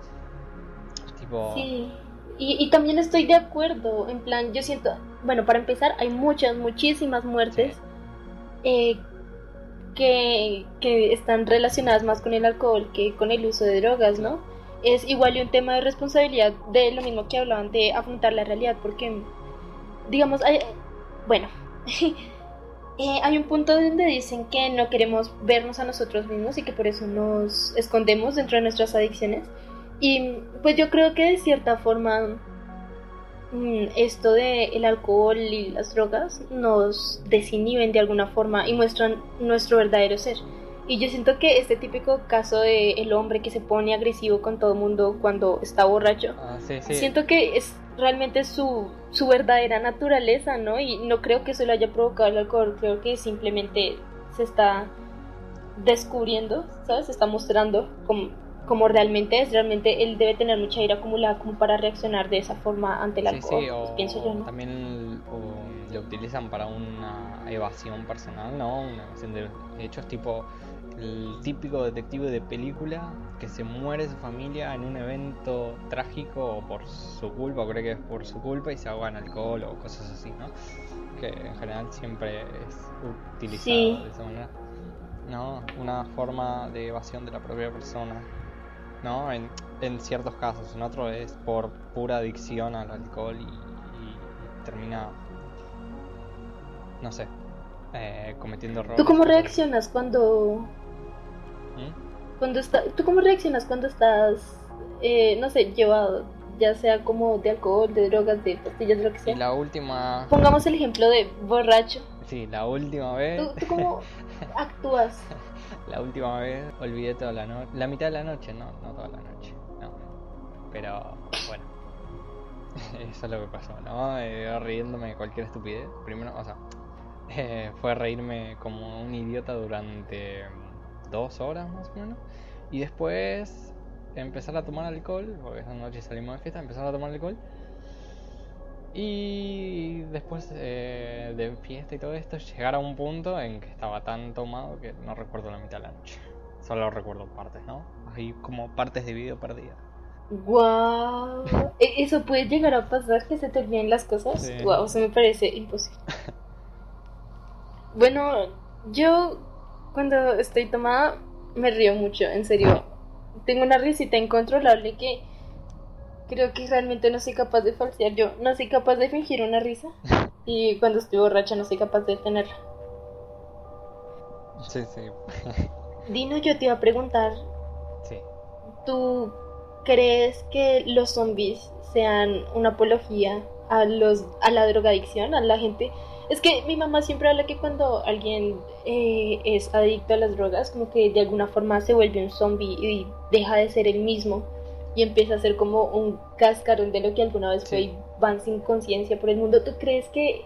tipo... 1.19 1.53
Sí, 1.55 1.91
y, 2.41 2.71
también 2.71 2.99
estoy 2.99 3.27
de 3.27 3.35
acuerdo, 3.35 4.09
en 4.09 4.21
plan, 4.21 4.53
yo 4.53 4.63
siento, 4.63 4.91
bueno, 5.25 5.45
para 5.45 5.59
empezar, 5.59 5.95
hay 5.99 6.09
muchas, 6.09 6.57
muchísimas 6.57 7.25
muertes 7.25 7.77
eh, 8.63 8.97
que, 9.97 10.65
que 10.81 11.13
están 11.13 11.47
relacionadas 11.47 12.05
más 12.05 12.21
con 12.21 12.35
el 12.35 12.45
alcohol 12.45 12.89
que 12.93 13.13
con 13.17 13.33
el 13.33 13.45
uso 13.45 13.65
de 13.65 13.81
drogas, 13.81 14.21
¿no? 14.21 14.39
Es 14.85 15.09
igual 15.09 15.37
y 15.37 15.41
un 15.41 15.51
tema 15.51 15.75
de 15.75 15.81
responsabilidad 15.81 16.53
de 16.73 16.93
lo 16.93 17.03
mismo 17.03 17.27
que 17.27 17.39
hablaban 17.39 17.73
de 17.73 17.93
afrontar 17.93 18.33
la 18.33 18.45
realidad, 18.45 18.77
porque 18.81 19.21
digamos, 20.09 20.41
hay, 20.45 20.61
bueno, 21.27 21.49
hay 23.23 23.37
un 23.37 23.45
punto 23.45 23.75
donde 23.75 24.07
dicen 24.07 24.47
que 24.47 24.71
no 24.71 24.91
queremos 24.91 25.33
vernos 25.43 25.79
a 25.79 25.85
nosotros 25.85 26.27
mismos 26.27 26.59
y 26.59 26.63
que 26.63 26.73
por 26.73 26.87
eso 26.87 27.07
nos 27.07 27.75
escondemos 27.77 28.35
dentro 28.35 28.57
de 28.57 28.63
nuestras 28.63 28.95
adicciones. 28.95 29.45
Y 30.01 30.39
pues 30.63 30.77
yo 30.77 30.91
creo 30.91 31.15
que 31.15 31.25
de 31.25 31.39
cierta 31.39 31.79
forma 31.79 32.39
mm, 33.53 33.85
esto 33.97 34.33
de 34.33 34.65
el 34.67 34.85
alcohol 34.85 35.39
y 35.39 35.71
las 35.71 35.95
drogas 35.95 36.43
nos 36.51 37.23
desinhiben 37.29 37.93
de 37.93 38.01
alguna 38.01 38.29
forma 38.29 38.69
y 38.69 38.75
muestran 38.75 39.23
nuestro 39.41 39.79
verdadero 39.79 40.19
ser. 40.19 40.37
Y 40.89 40.99
yo 40.99 41.11
siento 41.11 41.39
que 41.39 41.59
este 41.59 41.77
típico 41.77 42.23
caso 42.27 42.61
de 42.61 42.93
el 42.93 43.13
hombre 43.13 43.41
que 43.43 43.51
se 43.51 43.61
pone 43.61 43.95
agresivo 43.95 44.41
con 44.41 44.59
todo 44.59 44.73
el 44.73 44.79
mundo 44.79 45.19
cuando 45.21 45.61
está 45.63 45.85
borracho, 45.85 46.35
ah, 46.39 46.59
siento 46.61 47.27
que 47.27 47.59
es 47.59 47.77
realmente 47.99 48.43
su, 48.45 48.89
su 49.11 49.29
verdadera 49.29 49.81
naturaleza, 49.81 50.57
¿no? 50.57 50.81
Y 50.81 50.97
no 50.99 51.21
creo 51.21 51.45
que 51.45 51.51
eso 51.51 51.67
lo 51.67 51.73
haya 51.73 51.93
provocado 51.93 52.31
el 52.31 52.39
alcohol, 52.39 52.77
creo 52.81 53.03
que 53.03 53.19
simplemente 53.19 53.97
se 54.35 54.45
está 54.45 54.87
descubriendo, 55.85 56.65
¿sabes? 56.87 57.07
Se 57.07 57.13
está 57.13 57.27
mostrando 57.27 57.91
como, 58.07 58.31
como 58.67 58.89
realmente 58.89 59.43
es, 59.43 59.53
realmente 59.53 60.03
él 60.03 60.17
debe 60.17 60.37
tener 60.37 60.57
mucha 60.59 60.81
ira 60.81 60.97
acumulada 60.97 61.39
como 61.39 61.59
para 61.59 61.77
reaccionar 61.77 62.31
de 62.31 62.39
esa 62.39 62.55
forma 62.55 63.03
ante 63.03 63.21
el 63.21 63.27
alcohol, 63.27 63.61
sí, 63.61 63.69
pues, 63.71 63.91
pienso 63.91 64.25
yo, 64.25 64.35
¿no? 64.35 64.45
También 64.47 65.21
lo 65.93 66.01
utilizan 66.01 66.49
para 66.49 66.67
una 66.67 67.45
evasión 67.49 68.05
personal, 68.07 68.57
¿no? 68.57 68.83
Una 68.83 69.05
evasión 69.05 69.35
de 69.35 69.49
hechos 69.79 70.07
tipo 70.07 70.45
el 71.01 71.39
típico 71.43 71.85
detective 71.85 72.31
de 72.31 72.41
película 72.41 73.13
que 73.39 73.49
se 73.49 73.63
muere 73.63 74.09
su 74.09 74.17
familia 74.17 74.75
en 74.75 74.85
un 74.85 74.97
evento 74.97 75.77
trágico 75.89 76.45
o 76.45 76.67
por 76.67 76.87
su 76.87 77.33
culpa, 77.33 77.63
o 77.63 77.69
cree 77.69 77.83
que 77.83 77.93
es 77.93 77.99
por 77.99 78.27
su 78.27 78.41
culpa 78.41 78.73
y 78.73 78.77
se 78.77 78.89
ahoga 78.89 79.09
en 79.09 79.17
alcohol 79.17 79.63
o 79.65 79.75
cosas 79.79 80.11
así, 80.11 80.31
¿no? 80.33 80.51
Que 81.21 81.29
en 81.29 81.55
general 81.57 81.87
siempre 81.91 82.43
es 82.43 82.91
utilizado 83.37 84.05
de 84.05 84.11
esa 84.11 84.23
manera. 84.25 84.49
¿No? 85.31 85.63
Una 85.79 86.05
forma 86.17 86.71
de 86.71 86.89
evasión 86.89 87.27
de 87.27 87.31
la 87.31 87.41
propia 87.41 87.71
persona, 87.71 88.23
¿no? 89.05 89.31
En, 89.31 89.51
en 89.83 90.01
ciertos 90.01 90.35
casos, 90.37 90.75
en 90.75 90.83
otros 90.83 91.13
es 91.13 91.33
por 91.45 91.71
pura 91.95 92.17
adicción 92.17 92.75
al 92.75 92.91
alcohol 92.91 93.37
y, 93.39 93.69
termina, 94.65 95.09
no 97.03 97.13
sé, 97.13 97.27
eh, 97.93 98.37
cometiendo 98.39 98.81
errores. 98.81 98.97
¿Tú 98.97 99.05
cómo 99.05 99.25
reaccionas 99.25 99.89
cuando 99.89 100.67
cuando 102.39 102.61
está, 102.61 102.85
¿Tú 102.97 103.05
cómo 103.05 103.21
reaccionas 103.21 103.65
cuando 103.65 103.87
estás, 103.87 104.61
eh, 105.03 105.37
no 105.41 105.51
sé, 105.51 105.73
llevado, 105.73 106.25
ya 106.59 106.75
sea 106.75 107.05
como 107.05 107.39
de 107.39 107.51
alcohol, 107.51 107.93
de 107.93 108.09
drogas, 108.09 108.43
de 108.45 108.57
pastillas, 108.57 108.99
de 108.99 109.05
lo 109.05 109.13
que 109.13 109.19
sea? 109.19 109.37
la 109.37 109.53
última... 109.53 110.27
Pongamos 110.31 110.67
el 110.67 110.75
ejemplo 110.75 111.09
de 111.09 111.29
borracho. 111.43 112.01
Sí, 112.27 112.47
la 112.47 112.67
última 112.67 113.15
vez... 113.15 113.41
¿Tú, 113.41 113.67
cómo 113.67 114.01
actúas? 114.57 115.21
La 115.89 116.01
última 116.03 116.41
vez 116.41 116.65
olvidé 116.81 117.15
toda 117.15 117.33
la 117.33 117.47
noche, 117.47 117.71
la 117.75 117.87
mitad 117.87 118.07
de 118.07 118.13
la 118.13 118.25
noche, 118.25 118.53
no, 118.53 118.67
no 118.83 118.93
toda 118.93 119.09
la 119.09 119.19
noche, 119.19 119.55
no. 119.81 119.91
Pero 120.71 121.17
bueno, 121.49 121.65
eso 123.11 123.27
es 123.27 123.33
lo 123.33 123.41
que 123.41 123.47
pasó, 123.47 123.73
¿no? 123.81 124.19
Eh, 124.19 124.59
riéndome 124.61 125.09
de 125.09 125.15
cualquier 125.15 125.47
estupidez. 125.47 125.89
Primero, 126.05 126.33
o 126.37 126.45
sea, 126.45 126.57
eh, 127.31 127.73
fue 127.81 127.95
reírme 127.95 128.57
como 128.61 129.03
un 129.03 129.15
idiota 129.15 129.55
durante 129.55 130.45
dos 131.11 131.41
horas 131.41 131.69
más 131.71 131.89
o 131.89 131.95
menos. 131.95 132.19
Y 132.71 132.81
después 132.81 133.73
empezar 134.15 134.57
a 134.57 134.65
tomar 134.65 134.87
alcohol, 134.87 135.39
porque 135.43 135.61
esa 135.61 135.75
noche 135.75 136.03
salimos 136.03 136.37
de 136.37 136.43
fiesta, 136.43 136.61
empezar 136.61 136.87
a 136.87 136.93
tomar 136.93 137.11
alcohol. 137.11 137.37
Y 138.95 140.01
después 140.13 140.51
eh, 140.55 141.35
de 141.37 141.57
fiesta 141.57 141.95
y 141.95 141.99
todo 141.99 142.15
esto, 142.15 142.39
llegar 142.39 142.75
a 142.75 142.79
un 142.79 142.97
punto 142.97 143.39
en 143.41 143.61
que 143.61 143.69
estaba 143.69 144.03
tan 144.03 144.35
tomado 144.35 144.81
que 144.81 144.93
no 145.05 145.15
recuerdo 145.15 145.51
la 145.51 145.59
mitad 145.59 145.79
de 145.79 145.85
la 145.85 145.93
noche. 145.93 146.19
Solo 146.61 146.91
recuerdo 146.91 147.27
partes, 147.27 147.63
¿no? 147.67 147.83
Hay 148.15 148.33
como 148.43 148.75
partes 148.75 149.07
de 149.07 149.13
video 149.13 149.39
perdidas. 149.39 149.77
¡Guau! 150.31 151.45
¿E-, 151.79 152.03
¿Eso 152.03 152.23
puede 152.23 152.47
llegar 152.49 152.75
a 152.75 152.89
pasar 152.89 153.27
que 153.29 153.39
se 153.39 153.49
te 153.49 153.61
olviden 153.61 153.89
las 153.89 154.05
cosas? 154.05 154.51
¡Guau! 154.63 154.85
Eso 154.85 154.99
me 154.99 155.09
parece 155.11 155.47
imposible. 155.49 155.99
bueno, 157.95 158.49
yo 158.91 159.39
cuando 159.99 160.35
estoy 160.35 160.67
tomada 160.67 161.17
me 161.57 161.73
río 161.73 161.93
mucho, 161.93 162.23
en 162.23 162.45
serio. 162.45 162.85
Tengo 163.47 163.65
una 163.65 163.79
risita 163.79 164.17
incontrolable 164.17 164.97
que 164.97 165.21
creo 166.29 166.53
que 166.53 166.69
realmente 166.69 167.11
no 167.11 167.19
soy 167.19 167.35
capaz 167.35 167.63
de 167.63 167.73
falsear. 167.73 168.15
Yo 168.15 168.31
no 168.41 168.55
soy 168.55 168.69
capaz 168.69 168.95
de 168.95 169.11
fingir 169.11 169.43
una 169.43 169.59
risa 169.59 169.89
y 170.47 170.79
cuando 170.79 171.01
estoy 171.01 171.19
borracha 171.19 171.57
no 171.57 171.65
soy 171.65 171.79
capaz 171.79 172.03
de 172.03 172.17
tenerla. 172.17 172.55
Sí, 174.69 174.85
sí. 174.95 175.01
Dino, 176.13 176.37
yo 176.37 176.57
te 176.57 176.67
iba 176.67 176.75
a 176.75 176.81
preguntar. 176.81 177.33
Sí. 178.05 178.19
¿Tú 178.87 179.33
crees 179.85 180.45
que 180.53 180.85
los 180.87 181.11
zombies 181.11 181.73
sean 181.93 182.45
una 182.55 182.69
apología 182.69 183.43
a 183.69 183.85
los 183.85 184.25
a 184.43 184.53
la 184.53 184.65
drogadicción, 184.69 185.35
a 185.35 185.41
la 185.41 185.59
gente 185.59 185.91
es 186.29 186.41
que 186.41 186.63
mi 186.67 186.77
mamá 186.77 187.03
siempre 187.03 187.29
habla 187.29 187.47
que 187.47 187.57
cuando 187.57 188.05
alguien 188.05 188.61
eh, 188.85 189.41
es 189.45 189.75
adicto 189.75 190.15
a 190.15 190.19
las 190.19 190.37
drogas, 190.37 190.71
como 190.71 190.91
que 190.91 191.11
de 191.11 191.21
alguna 191.21 191.47
forma 191.47 191.81
se 191.81 191.95
vuelve 191.95 192.23
un 192.23 192.31
zombie 192.31 192.77
y 192.81 193.07
deja 193.33 193.57
de 193.57 193.69
ser 193.69 193.87
el 193.87 194.01
mismo 194.01 194.43
y 194.95 195.03
empieza 195.03 195.37
a 195.37 195.39
ser 195.39 195.57
como 195.57 195.85
un 195.85 196.19
cascarón 196.37 196.93
de 196.93 197.01
lo 197.01 197.15
que 197.15 197.23
alguna 197.23 197.51
vez 197.51 197.69
fue 197.69 197.81
y 197.83 197.99
van 198.19 198.41
sin 198.41 198.61
conciencia 198.61 199.19
por 199.19 199.31
el 199.31 199.37
mundo. 199.37 199.63
¿Tú 199.63 199.73
crees 199.79 200.09
que 200.09 200.45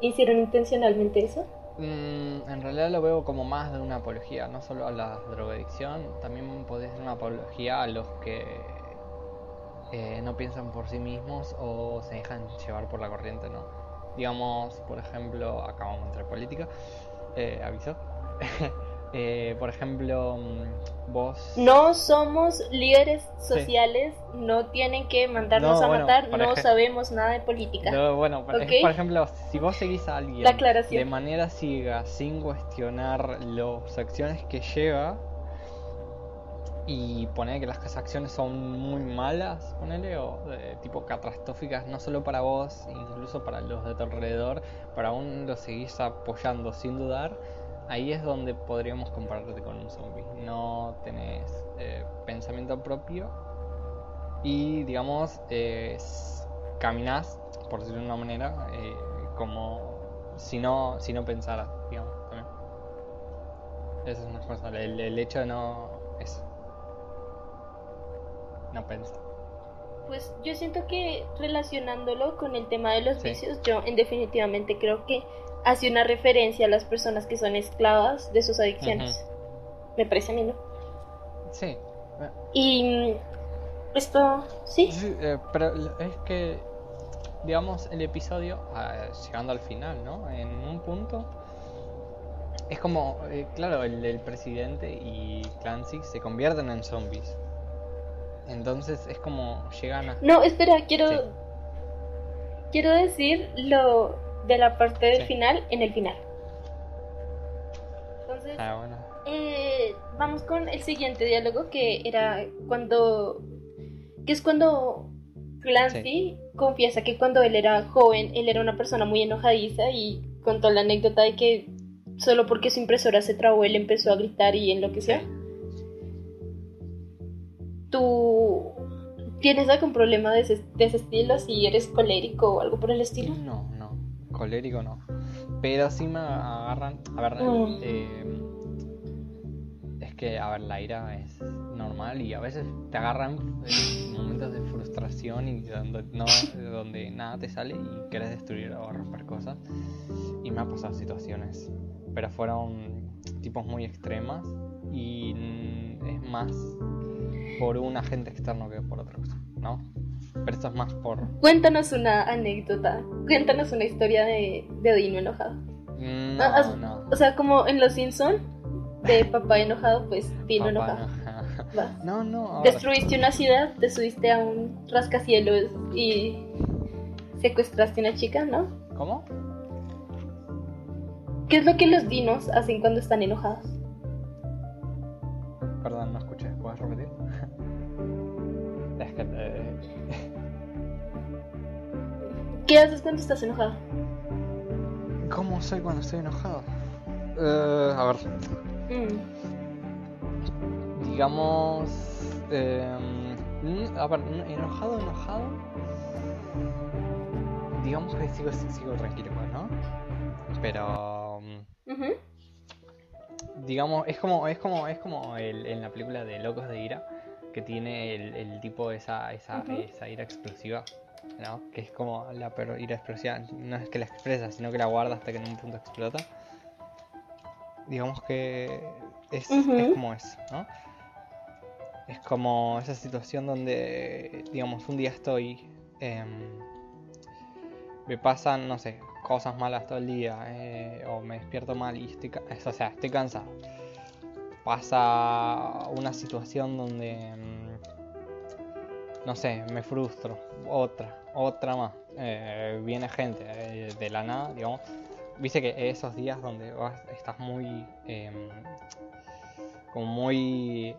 hicieron 0.00 0.38
intencionalmente 0.38 1.24
eso? 1.24 1.46
Mm, 1.78 2.48
en 2.48 2.62
realidad 2.62 2.90
lo 2.90 3.02
veo 3.02 3.24
como 3.24 3.44
más 3.44 3.72
de 3.72 3.80
una 3.80 3.96
apología, 3.96 4.46
no 4.46 4.62
solo 4.62 4.86
a 4.86 4.92
la 4.92 5.18
drogadicción, 5.30 6.06
también 6.20 6.64
puede 6.66 6.88
ser 6.90 7.00
una 7.00 7.12
apología 7.12 7.82
a 7.82 7.86
los 7.88 8.06
que 8.22 8.44
eh, 9.92 10.20
no 10.22 10.36
piensan 10.36 10.70
por 10.70 10.88
sí 10.88 11.00
mismos 11.00 11.56
o 11.58 12.00
se 12.02 12.16
dejan 12.16 12.46
llevar 12.64 12.88
por 12.88 13.00
la 13.00 13.08
corriente, 13.08 13.48
¿no? 13.50 13.73
Digamos, 14.16 14.74
por 14.88 14.98
ejemplo, 14.98 15.62
acabamos 15.62 16.02
de 16.02 16.06
entrar 16.08 16.26
política, 16.26 16.68
eh, 17.36 17.60
aviso. 17.64 17.96
Eh, 19.16 19.54
por 19.60 19.68
ejemplo, 19.68 20.38
mm, 20.38 21.12
vos... 21.12 21.52
No 21.56 21.94
somos 21.94 22.60
líderes 22.72 23.22
sociales, 23.38 24.12
no 24.34 24.66
tienen 24.66 25.06
que 25.06 25.28
mandarnos 25.28 25.80
a 25.80 25.86
matar, 25.86 26.28
no 26.36 26.56
sabemos 26.56 27.12
nada 27.12 27.30
de 27.30 27.38
política. 27.38 27.92
No, 27.92 28.16
bueno, 28.16 28.44
por 28.44 28.60
ejemplo, 28.60 29.28
si 29.52 29.60
vos 29.60 29.76
seguís 29.76 30.08
a 30.08 30.16
alguien 30.16 30.42
de 30.42 31.04
manera 31.04 31.48
ciega, 31.48 32.04
sin 32.06 32.40
cuestionar 32.40 33.38
las 33.44 33.96
acciones 33.96 34.44
que 34.46 34.60
lleva, 34.60 35.16
y 36.86 37.26
poner 37.28 37.60
que 37.60 37.66
las 37.66 37.96
acciones 37.96 38.32
son 38.32 38.78
muy 38.78 39.02
malas, 39.02 39.74
ponele, 39.80 40.18
o 40.18 40.38
tipo 40.82 41.06
catastróficas, 41.06 41.86
no 41.86 41.98
solo 41.98 42.22
para 42.22 42.42
vos, 42.42 42.86
incluso 42.90 43.42
para 43.44 43.60
los 43.60 43.84
de 43.84 43.94
tu 43.94 44.02
alrededor, 44.02 44.62
para 44.94 45.08
aún 45.08 45.46
lo 45.46 45.56
seguís 45.56 45.98
apoyando 46.00 46.72
sin 46.72 46.98
dudar, 46.98 47.38
ahí 47.88 48.12
es 48.12 48.22
donde 48.22 48.54
podríamos 48.54 49.10
compararte 49.10 49.60
con 49.62 49.76
un 49.76 49.90
zombie. 49.90 50.24
No 50.44 50.96
tenés 51.04 51.64
eh, 51.78 52.04
pensamiento 52.26 52.82
propio 52.82 53.30
y, 54.42 54.84
digamos, 54.84 55.40
eh, 55.50 55.96
caminás, 56.78 57.40
por 57.70 57.80
decirlo 57.80 58.00
de 58.00 58.06
una 58.06 58.16
manera, 58.16 58.66
eh, 58.72 58.94
como 59.36 59.94
si 60.36 60.58
no, 60.58 60.96
si 61.00 61.12
no 61.12 61.24
pensaras, 61.24 61.68
digamos, 61.90 62.14
también. 62.28 62.46
Esa 64.06 64.22
es 64.22 64.26
una 64.26 64.40
cosa. 64.40 64.68
El, 64.68 65.18
hecho 65.18 65.40
de 65.40 65.46
no. 65.46 65.88
Eso. 66.20 66.43
No 68.74 68.86
pensar. 68.86 69.16
Pues 70.06 70.34
yo 70.44 70.54
siento 70.54 70.86
que 70.86 71.24
relacionándolo 71.38 72.36
con 72.36 72.54
el 72.56 72.68
tema 72.68 72.92
de 72.92 73.00
los 73.00 73.22
Sí. 73.22 73.28
vicios, 73.30 73.62
yo 73.62 73.80
en 73.86 73.96
definitivamente 73.96 74.76
creo 74.78 75.06
que 75.06 75.22
hace 75.64 75.90
una 75.90 76.04
referencia 76.04 76.66
a 76.66 76.68
las 76.68 76.84
personas 76.84 77.26
que 77.26 77.38
son 77.38 77.56
esclavas 77.56 78.30
de 78.34 78.42
sus 78.42 78.60
adicciones. 78.60 79.24
Me 79.96 80.04
parece 80.04 80.32
a 80.32 80.34
mí, 80.34 80.42
¿no? 80.44 80.54
Sí. 81.52 81.78
Y 82.52 82.84
mm, 82.84 83.96
esto, 83.96 84.44
sí, 84.64 84.92
Sí, 84.92 85.16
eh, 85.20 85.38
pero 85.52 85.72
es 85.98 86.16
que, 86.26 86.58
digamos, 87.44 87.88
el 87.90 88.02
episodio, 88.02 88.58
ah, 88.74 89.06
llegando 89.24 89.52
al 89.52 89.60
final, 89.60 90.04
¿no? 90.04 90.28
En 90.30 90.48
un 90.48 90.80
punto, 90.80 91.24
es 92.68 92.78
como, 92.78 93.18
eh, 93.30 93.46
claro, 93.54 93.84
el, 93.84 94.04
el 94.04 94.20
presidente 94.20 94.90
y 94.90 95.42
Clancy 95.62 96.00
se 96.02 96.20
convierten 96.20 96.70
en 96.70 96.82
zombies. 96.84 97.36
Entonces 98.48 99.06
es 99.08 99.18
como 99.18 99.68
llegan 99.80 100.10
a... 100.10 100.16
No, 100.22 100.42
espera, 100.42 100.84
quiero. 100.86 101.08
Sí. 101.08 101.16
Quiero 102.72 102.90
decir 102.90 103.48
lo 103.56 104.16
de 104.46 104.58
la 104.58 104.76
parte 104.76 105.06
del 105.06 105.22
Sí. 105.22 105.26
final 105.26 105.64
en 105.70 105.82
el 105.82 105.92
final. 105.94 106.16
Entonces, 108.22 108.56
Ah, 108.58 108.76
bueno. 108.78 108.96
eh, 109.26 109.94
vamos 110.18 110.42
con 110.42 110.68
el 110.68 110.82
siguiente 110.82 111.24
diálogo 111.24 111.70
que 111.70 112.02
era 112.04 112.44
cuando. 112.68 113.40
que 114.26 114.32
es 114.32 114.42
cuando 114.42 115.08
Clancy 115.60 116.36
confiesa 116.56 117.02
que 117.02 117.16
cuando 117.18 117.42
él 117.42 117.56
era 117.56 117.84
joven, 117.84 118.32
él 118.34 118.48
era 118.48 118.60
una 118.60 118.76
persona 118.76 119.04
muy 119.04 119.22
enojadiza 119.22 119.90
y 119.90 120.22
contó 120.42 120.70
la 120.70 120.82
anécdota 120.82 121.22
de 121.22 121.36
que 121.36 121.66
solo 122.18 122.46
porque 122.46 122.70
su 122.70 122.80
impresora 122.80 123.22
se 123.22 123.34
trabó, 123.34 123.64
él 123.64 123.76
empezó 123.76 124.12
a 124.12 124.16
gritar 124.16 124.54
y 124.54 124.70
enloqueció. 124.72 125.16
¿Tú 127.94 128.72
tienes 129.40 129.68
algún 129.68 129.92
problema 129.92 130.32
de 130.32 130.40
ese, 130.40 130.64
de 130.74 130.84
ese 130.86 130.96
estilo? 130.96 131.38
Si 131.38 131.64
eres 131.64 131.86
colérico 131.86 132.54
o 132.56 132.60
algo 132.60 132.80
por 132.80 132.90
el 132.90 133.00
estilo. 133.00 133.32
No, 133.36 133.70
no, 133.78 133.96
colérico 134.32 134.82
no. 134.82 134.98
Pero 135.62 135.88
sí 135.92 136.08
me 136.08 136.18
agarran. 136.18 136.98
A 137.16 137.22
ver, 137.22 137.34
Mm. 137.36 137.78
eh, 137.82 138.40
es 140.00 140.14
que, 140.16 140.40
a 140.40 140.50
ver, 140.50 140.62
la 140.62 140.80
ira 140.80 141.16
es 141.20 141.40
normal 141.76 142.20
y 142.20 142.34
a 142.34 142.40
veces 142.40 142.66
te 142.90 142.98
agarran 142.98 143.36
en 143.64 144.12
momentos 144.12 144.52
de 144.52 144.60
frustración 144.62 145.46
y 145.46 145.60
donde, 145.60 146.02
no, 146.12 146.24
donde 146.72 147.12
nada 147.12 147.38
te 147.38 147.48
sale 147.48 147.74
y 147.76 148.10
quieres 148.10 148.30
destruir 148.30 148.72
o 148.72 148.90
romper 148.92 149.24
cosas. 149.24 149.56
Y 150.42 150.50
me 150.50 150.60
ha 150.60 150.64
pasado 150.68 150.94
situaciones, 150.94 151.70
pero 152.12 152.28
fueron 152.28 153.20
tipos 153.40 153.64
muy 153.64 153.84
extremas 153.84 154.44
y 154.92 155.30
es 156.08 156.28
más 156.28 156.50
por 157.58 157.76
un 157.78 157.96
agente 157.96 158.30
externo 158.30 158.68
que 158.70 158.80
por 158.82 159.00
otra 159.00 159.14
cosa, 159.16 159.36
¿no? 159.60 159.80
Pero 160.32 160.50
esto 160.56 160.68
es 160.68 160.74
más 160.74 160.92
por. 160.94 161.26
Cuéntanos 161.40 161.92
una 161.92 162.22
anécdota, 162.24 163.02
cuéntanos 163.26 163.72
una 163.72 163.84
historia 163.84 164.24
de, 164.24 164.66
de 164.82 164.94
Dino 164.96 165.18
enojado. 165.18 165.54
No, 165.98 166.42
Ah, 166.42 166.52
has- 166.56 166.76
no. 166.76 167.04
O 167.10 167.16
sea, 167.16 167.34
como 167.36 167.66
en 167.66 167.78
Los 167.80 167.92
Simpson, 167.94 168.36
de 169.04 169.24
papá 169.26 169.58
enojado, 169.58 170.08
pues 170.08 170.32
Dino 170.46 170.68
enojado. 170.68 171.06
no. 171.06 172.04
No, 172.04 172.24
no, 172.24 172.62
Destruiste 172.62 173.16
una 173.18 173.30
ciudad, 173.32 173.72
te 173.80 173.88
subiste 173.90 174.30
a 174.32 174.38
un 174.38 174.86
rascacielos 174.90 175.70
y 175.94 176.36
secuestraste 177.38 178.00
a 178.00 178.08
una 178.10 178.16
chica, 178.18 178.44
¿no? 178.44 178.66
¿Cómo? 178.96 179.24
¿Qué 181.48 181.58
es 181.58 181.64
lo 181.64 181.76
que 181.76 181.86
los 181.86 182.08
dinos 182.08 182.48
hacen 182.50 182.80
cuando 182.80 183.00
están 183.00 183.22
enojados? 183.22 183.64
Perdón, 185.84 186.12
no 186.14 186.18
escuché. 186.18 186.48
¿Puedes 186.60 186.80
repetir? 186.80 187.08
es 189.00 189.12
que. 189.14 189.22
eh, 189.22 189.76
¿Qué 192.66 192.78
haces 192.78 193.02
cuando 193.02 193.20
estás 193.20 193.42
enojado? 193.42 193.74
¿Cómo 195.30 195.60
soy 195.60 195.80
cuando 195.80 196.00
estoy 196.00 196.20
enojado? 196.20 196.62
Eh, 197.38 197.94
a 197.96 198.04
ver, 198.04 198.16
Mm. 198.88 199.18
digamos. 201.10 201.90
eh, 202.50 202.96
mm, 203.62 203.98
a 203.98 204.06
ver, 204.06 204.20
enojado, 204.48 204.98
enojado. 205.00 205.42
Digamos 207.82 208.14
que 208.14 208.28
sigo, 208.30 208.50
sigo 208.52 208.92
tranquilo, 208.94 209.30
¿no? 209.52 209.68
Pero. 210.62 211.40
Ujú. 211.86 212.14
Digamos, 213.56 214.06
es 214.08 214.18
como, 214.18 214.48
es 214.48 214.58
como, 214.58 214.88
es 214.88 214.98
como 214.98 215.36
el, 215.36 215.66
en 215.66 215.80
la 215.80 215.90
película 215.90 216.24
de 216.24 216.38
Locos 216.38 216.68
de 216.68 216.80
Ira, 216.80 217.06
que 217.52 217.62
tiene 217.62 218.14
el, 218.14 218.34
el 218.34 218.60
tipo 218.60 218.90
esa, 218.90 219.32
esa, 219.32 219.64
esa 219.68 220.08
ira 220.08 220.24
explosiva, 220.24 220.84
¿no? 221.38 221.60
Que 221.72 221.82
es 221.82 221.90
como 221.90 222.30
la 222.32 222.50
peor 222.50 222.80
ira 222.80 222.96
explosiva, 222.96 223.38
no 223.52 223.76
es 223.76 223.88
que 223.88 223.98
la 223.98 224.06
expresa, 224.06 224.50
sino 224.50 224.72
que 224.72 224.78
la 224.78 224.86
guarda 224.86 225.14
hasta 225.14 225.32
que 225.32 225.38
en 225.38 225.48
un 225.48 225.56
punto 225.56 225.76
explota. 225.76 226.18
Digamos 227.86 228.22
que 228.22 228.80
es, 229.30 229.50
es 229.50 229.92
como 229.92 230.14
eso, 230.14 230.38
¿no? 230.50 230.66
Es 232.08 232.18
como 232.20 232.78
esa 232.82 232.94
situación 232.94 233.46
donde, 233.46 234.44
digamos, 234.52 234.88
un 234.88 234.96
día 234.96 235.10
estoy... 235.10 235.68
em, 236.00 236.58
me 238.06 238.18
pasan, 238.18 238.68
no 238.68 238.78
sé, 238.78 239.00
cosas 239.24 239.56
malas 239.56 239.86
todo 239.86 239.98
el 239.98 240.06
día, 240.06 240.36
eh, 240.48 241.02
o 241.08 241.20
me 241.20 241.38
despierto 241.38 241.74
mal 241.74 241.96
y 241.96 242.04
estoy, 242.12 242.30
o 242.64 242.72
sea, 242.72 242.88
estoy 242.88 243.10
cansado. 243.10 243.46
Pasa 244.62 245.88
una 245.96 246.12
situación 246.12 246.76
donde, 246.76 247.34
mm, 247.36 249.26
no 249.26 249.34
sé, 249.34 249.64
me 249.72 249.82
frustro, 249.82 250.38
otra, 250.68 251.18
otra 251.34 251.74
más. 251.74 251.92
Eh, 252.16 252.80
viene 252.84 253.08
gente 253.08 253.44
eh, 253.46 253.92
de 253.98 254.10
la 254.10 254.22
nada, 254.22 254.52
digamos. 254.52 254.80
Viste 255.38 255.60
que 255.60 255.90
esos 255.90 256.14
días 256.14 256.40
donde 256.40 256.72
vas- 256.72 257.02
estás 257.12 257.38
muy, 257.40 257.84
em, 258.06 258.48
como 259.92 260.06
muy 260.06 260.94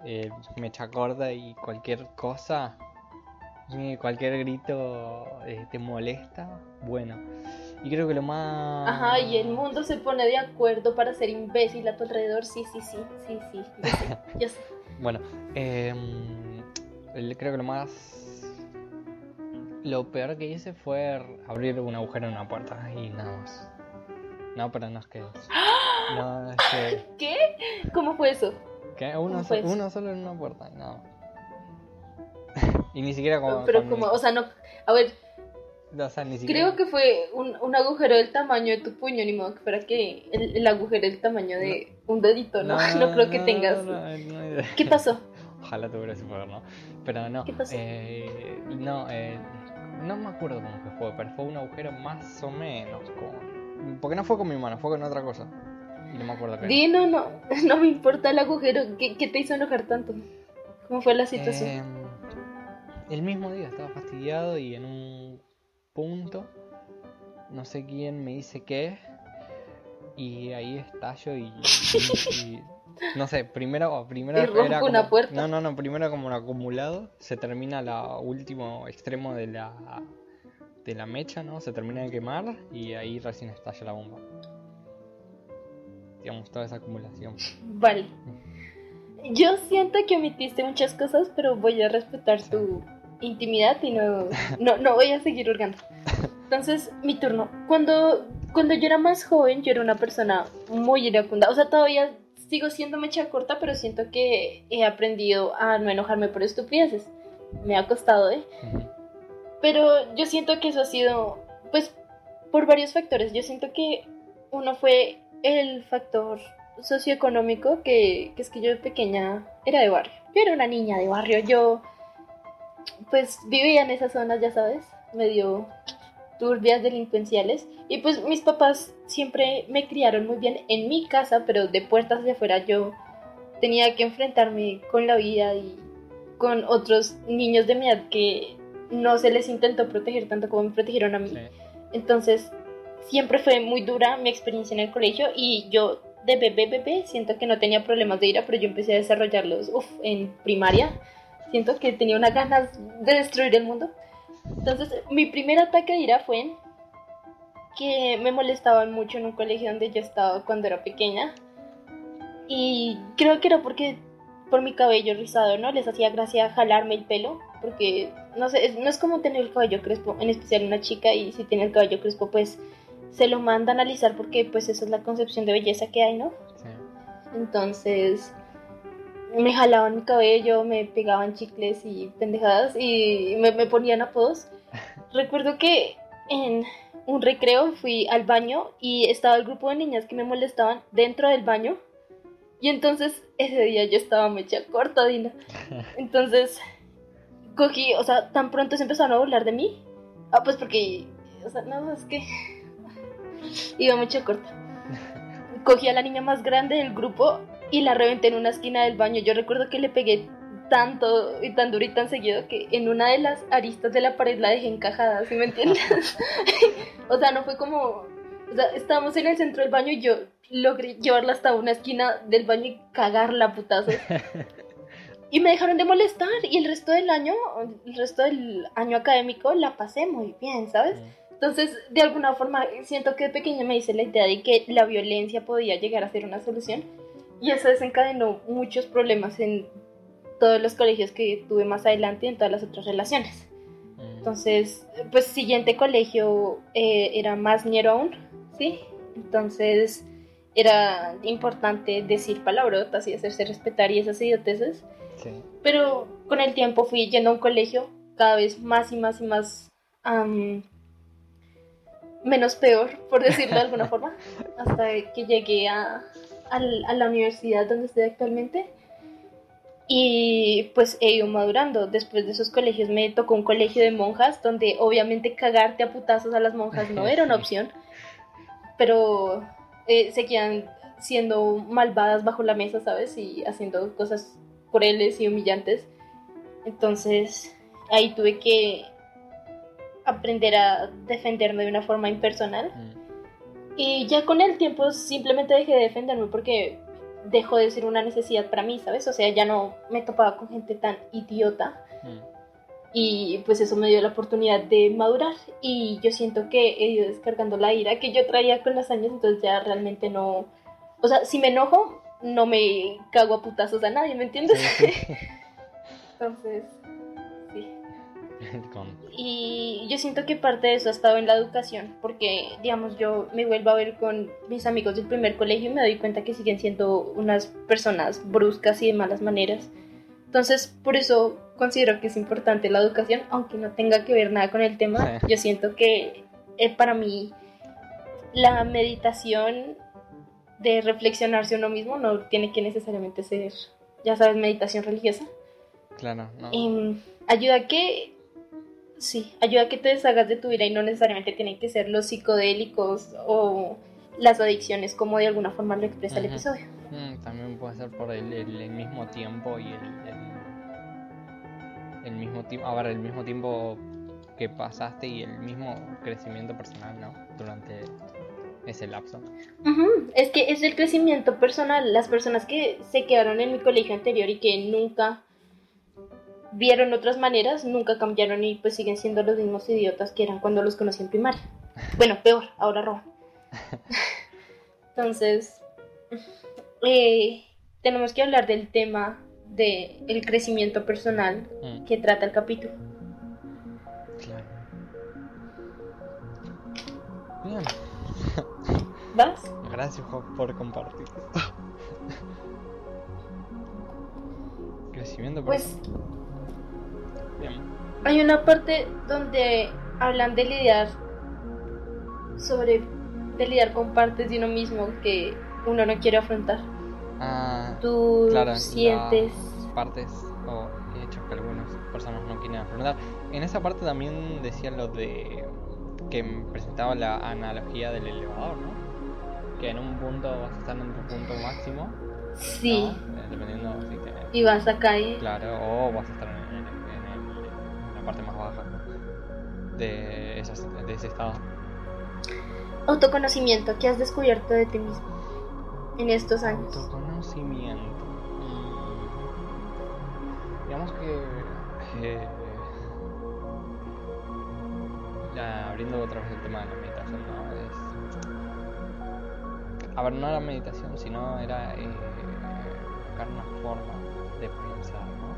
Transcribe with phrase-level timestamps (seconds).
[0.58, 2.76] mecha corta y cualquier cosa,
[3.74, 6.48] eh, cualquier grito eh, te molesta,
[6.82, 7.18] bueno.
[7.84, 8.90] Y creo que lo más...
[8.90, 12.46] Ajá, y el mundo se pone de acuerdo para ser imbécil a tu alrededor.
[12.46, 12.98] Sí, sí, sí,
[13.28, 13.64] sí, sí.
[13.84, 14.18] Yo sé.
[14.40, 14.60] Yo sé.
[15.00, 15.20] Bueno,
[15.54, 16.64] em,
[17.38, 18.42] creo que lo más...
[19.84, 23.70] Lo peor que hice fue abrir un agujero en una puerta y nada más.
[24.56, 25.22] No, pero no es que...
[26.16, 27.06] No, es que...
[27.18, 27.38] ¿Qué?
[27.92, 28.54] ¿Cómo fue eso?
[28.96, 31.15] que uno, uno solo en una puerta y nada más.
[32.96, 33.64] Y ni siquiera como...
[33.66, 34.46] Pero con como, o sea, no.
[34.88, 35.12] A ver,
[36.04, 36.62] o sea, ni siquiera...
[36.62, 39.80] creo que fue un, un agujero del tamaño de tu puño, ni modo que fuera
[39.82, 42.78] que el, el agujero del tamaño de un dedito, ¿no?
[43.00, 43.84] No, creo que no, tengas.
[43.84, 44.64] no, no, no.
[44.76, 45.20] ¿Qué pasó?
[45.62, 46.62] Ojalá tuviera ese poder, ¿no?
[47.06, 47.44] Pero no.
[47.44, 47.76] ¿Qué pasó?
[47.78, 49.38] eh, no, eh,
[50.04, 53.10] no me acuerdo cómo que fue, pero fue un agujero más o menos.
[53.12, 53.98] Con...
[54.00, 55.48] Porque no fue con mi mano, fue con otra cosa.
[56.14, 56.68] Y no me acuerdo qué.
[56.68, 57.28] Dino, no,
[57.66, 58.98] no me importa el agujero.
[58.98, 60.14] ¿Qué, qué te hizo enojar tanto?
[60.88, 61.70] ¿Cómo fue la situación?
[61.70, 61.84] Eh,
[63.10, 65.42] el mismo día estaba fastidiado y en un
[65.94, 66.46] punto,
[67.50, 68.98] no sé quién me dice qué,
[70.18, 72.62] y ahí estallo y, y- y-
[73.18, 75.34] no sé, primero, primero Y era una como- puerta.
[75.34, 79.74] No, no, no, primero como un acumulado, se termina la último extremo de la
[80.86, 81.62] de la mecha, ¿no?
[81.62, 84.20] Se termina de quemar y ahí recién estalla la bomba.
[86.22, 87.36] Digamos, toda esa acumulación.
[87.64, 88.06] Vale.
[89.34, 92.84] Yo siento que omitiste muchas cosas, pero voy a respetar tu
[93.22, 95.78] intimidad y no, no, no voy a seguir hurgando.
[96.46, 97.50] Entonces, mi turno.
[97.68, 101.50] Cuando, cuando yo era más joven, yo era una persona muy iracunda.
[101.50, 102.12] O sea, todavía
[102.50, 107.08] sigo siendo mecha corta, pero siento que he aprendido a no enojarme por estupideces.
[107.66, 108.44] Me ha costado, ¿eh?
[109.62, 111.40] Pero yo siento que eso ha sido,
[111.72, 111.96] pues,
[112.52, 113.34] por varios factores.
[113.34, 114.06] Yo siento que
[114.52, 116.40] uno fue el factor
[116.82, 120.14] socioeconómico, que, que es que yo de pequeña era de barrio.
[120.36, 121.40] Yo era una niña de barrio.
[121.40, 121.82] Yo,
[123.10, 125.68] pues, vivía en esas zonas, ya sabes, medio
[126.40, 127.68] turbias delincuenciales.
[127.88, 132.24] Y pues mis papás siempre me criaron muy bien en mi casa, pero de puertas
[132.24, 132.94] de afuera yo
[133.62, 135.76] tenía que enfrentarme con la vida y
[136.38, 138.58] con otros niños de mi edad que
[138.92, 141.32] no se les intentó proteger tanto como me protegieron a mí.
[141.94, 142.52] Entonces,
[143.08, 147.38] siempre fue muy dura mi experiencia en el colegio y yo de bebé, bebé, siento
[147.38, 149.72] que no tenía problemas de ira, pero yo empecé a desarrollarlos
[150.02, 151.00] en primaria.
[151.52, 152.70] Siento que tenía unas ganas
[153.02, 153.90] de destruir el mundo.
[154.58, 156.52] Entonces, mi primer ataque de ira fue
[157.78, 161.34] que me molestaban mucho en un colegio donde yo estaba cuando era pequeña.
[162.48, 163.98] Y creo que era porque
[164.50, 165.72] por mi cabello rizado, ¿no?
[165.72, 169.82] Les hacía gracia jalarme el pelo, porque no sé, no es como tener el cabello
[169.82, 172.60] crespo, en especial una chica, y si tiene el cabello crespo, pues
[173.12, 176.18] se lo manda a analizar porque pues esa es la concepción de belleza que hay,
[176.18, 176.32] ¿no?
[176.58, 176.68] Sí.
[177.36, 178.34] Entonces,
[179.38, 184.48] me jalaban mi cabello, me pegaban chicles y pendejadas y me, me ponían apodos.
[185.14, 185.96] Recuerdo que
[186.30, 186.64] en
[187.06, 191.30] un recreo fui al baño y estaba el grupo de niñas que me molestaban dentro
[191.30, 191.78] del baño.
[192.62, 195.32] Y entonces ese día yo estaba mecha corta, Dina.
[195.98, 196.60] Entonces
[197.56, 199.84] cogí, o sea, tan pronto se empezaron a burlar de mí.
[200.32, 201.06] Ah, pues porque,
[201.46, 202.24] o sea, no, es que
[203.78, 204.50] iba mecha corta.
[205.64, 207.40] Cogí a la niña más grande del grupo
[207.72, 209.22] y la reventé en una esquina del baño.
[209.22, 210.28] Yo recuerdo que le pegué
[210.70, 214.18] tanto y tan duro y tan seguido que en una de las aristas de la
[214.18, 215.80] pared la dejé encajada, ¿sí me entiendes?
[217.10, 220.16] o sea, no fue como, o sea, estábamos en el centro del baño y yo
[220.50, 223.92] logré llevarla hasta una esquina del baño y cagarla putazo.
[225.32, 227.34] Y me dejaron de molestar y el resto del año,
[227.86, 230.98] el resto del año académico la pasé muy bien, ¿sabes?
[231.32, 234.86] Entonces, de alguna forma, siento que de pequeña me hice la idea de que la
[234.86, 236.86] violencia podía llegar a ser una solución
[237.42, 239.68] y eso desencadenó muchos problemas en
[240.40, 243.48] todos los colegios que tuve más adelante y en todas las otras relaciones.
[243.98, 244.18] Mm.
[244.18, 248.16] Entonces, pues siguiente colegio eh, era más ñero aún,
[248.58, 248.80] ¿sí?
[249.16, 250.06] Entonces
[250.56, 254.84] era importante decir palabrotas y hacerse respetar y esas idioteces.
[255.18, 255.32] Sí.
[255.64, 259.26] Pero con el tiempo fui yendo a un colegio cada vez más y más y
[259.26, 259.70] más
[262.24, 264.16] menos peor, por decirlo de alguna forma,
[264.58, 266.04] hasta que llegué a,
[266.50, 268.68] a la universidad donde estoy actualmente
[269.88, 271.88] y pues he ido madurando.
[271.88, 276.34] Después de esos colegios me tocó un colegio de monjas donde obviamente cagarte a putazos
[276.34, 277.70] a las monjas no era una opción,
[278.78, 279.44] pero
[279.88, 280.66] eh, seguían
[281.00, 283.18] siendo malvadas bajo la mesa, ¿sabes?
[283.18, 284.36] Y haciendo cosas
[284.72, 285.86] crueles y humillantes.
[286.66, 287.56] Entonces
[287.92, 288.86] ahí tuve que
[290.04, 292.72] aprender a defenderme de una forma impersonal.
[292.76, 293.05] Mm.
[293.78, 296.80] Y ya con el tiempo simplemente dejé de defenderme porque
[297.26, 299.08] dejó de ser una necesidad para mí, ¿sabes?
[299.08, 301.84] O sea, ya no me topaba con gente tan idiota.
[302.04, 302.36] Mm.
[302.94, 305.34] Y pues eso me dio la oportunidad de madurar.
[305.62, 309.12] Y yo siento que he ido descargando la ira que yo traía con los años,
[309.12, 310.46] entonces ya realmente no...
[311.02, 314.60] O sea, si me enojo, no me cago a putazos a nadie, ¿me entiendes?
[316.14, 316.64] entonces,
[319.18, 323.30] Y yo siento que parte de eso ha estado en la educación, porque, digamos, yo
[323.34, 326.34] me vuelvo a ver con mis amigos del primer colegio y me doy cuenta que
[326.34, 329.70] siguen siendo unas personas bruscas y de malas maneras.
[330.26, 334.52] Entonces, por eso considero que es importante la educación, aunque no tenga que ver nada
[334.52, 335.22] con el tema.
[335.30, 336.26] Yo siento que
[336.58, 337.32] eh, para mí
[338.34, 339.78] la meditación
[340.60, 343.54] de reflexionarse uno mismo no tiene que necesariamente ser,
[344.04, 345.26] ya sabes, meditación religiosa.
[345.98, 346.50] Claro, no.
[346.52, 348.15] Em, ayuda a que
[348.98, 351.90] Sí, ayuda a que te deshagas de tu vida y no necesariamente tienen que ser
[351.90, 353.78] los psicodélicos o
[354.18, 356.66] las adicciones como de alguna forma lo expresa el episodio.
[356.92, 358.26] Mm, también puede ser por el,
[358.70, 359.80] mismo tiempo y el,
[362.06, 363.78] el, mismo tiempo, a ver, el mismo tiempo
[364.38, 367.14] que pasaste y el mismo crecimiento personal, ¿no?
[367.38, 367.82] Durante
[368.66, 369.22] ese lapso.
[370.16, 371.94] Es que es el crecimiento personal.
[371.94, 375.22] Las personas que se quedaron en mi colegio anterior y que nunca
[376.56, 380.64] vieron otras maneras, nunca cambiaron y pues siguen siendo los mismos idiotas que eran cuando
[380.64, 381.42] los conocí en primaria.
[381.98, 383.04] Bueno, peor, ahora roban.
[384.96, 385.60] Entonces,
[386.86, 387.44] eh,
[387.84, 391.84] tenemos que hablar del tema del el crecimiento personal mm.
[391.84, 392.74] que trata el capítulo.
[394.24, 394.46] Claro.
[397.44, 397.64] Bien.
[399.16, 399.42] ¿Vas?
[399.70, 401.08] Gracias por compartir.
[404.94, 406.04] crecimiento Pues personal.
[406.08, 406.25] Bien.
[408.04, 409.70] Hay una parte donde
[410.00, 410.88] hablan de lidiar
[412.38, 412.84] sobre
[413.38, 416.60] de lidiar con partes de uno mismo que uno no quiere afrontar.
[417.20, 419.34] Ah, Tú claro, sientes
[419.74, 420.10] partes
[420.48, 420.68] o
[421.04, 422.96] hechos que algunas personas no quieren afrontar.
[423.32, 425.44] En esa parte también decía lo de
[426.10, 429.60] que presentaba la analogía del elevador, ¿no?
[429.60, 431.90] Que en un punto vas a estar en tu punto máximo,
[432.36, 433.20] sí ¿no?
[433.22, 435.18] Eh, dependiendo si te y vas a caer.
[435.20, 436.35] Claro, o vas a estar en,
[438.06, 438.64] parte más baja
[439.78, 441.34] de, esas- de ese estado.
[442.88, 445.04] Autoconocimiento, ¿qué has descubierto de ti mismo
[445.98, 446.76] en estos años?
[446.78, 448.06] Autoconocimiento.
[448.40, 448.76] Mm,
[450.68, 451.46] Digamos que.
[451.96, 452.28] eh,
[455.36, 457.52] ya abriendo otra vez el tema de la meditación, ¿no?
[457.52, 457.72] Es.
[459.98, 461.88] A ver, no era meditación, sino era eh,
[463.10, 463.94] buscar una forma
[464.40, 465.36] de pensar, ¿no?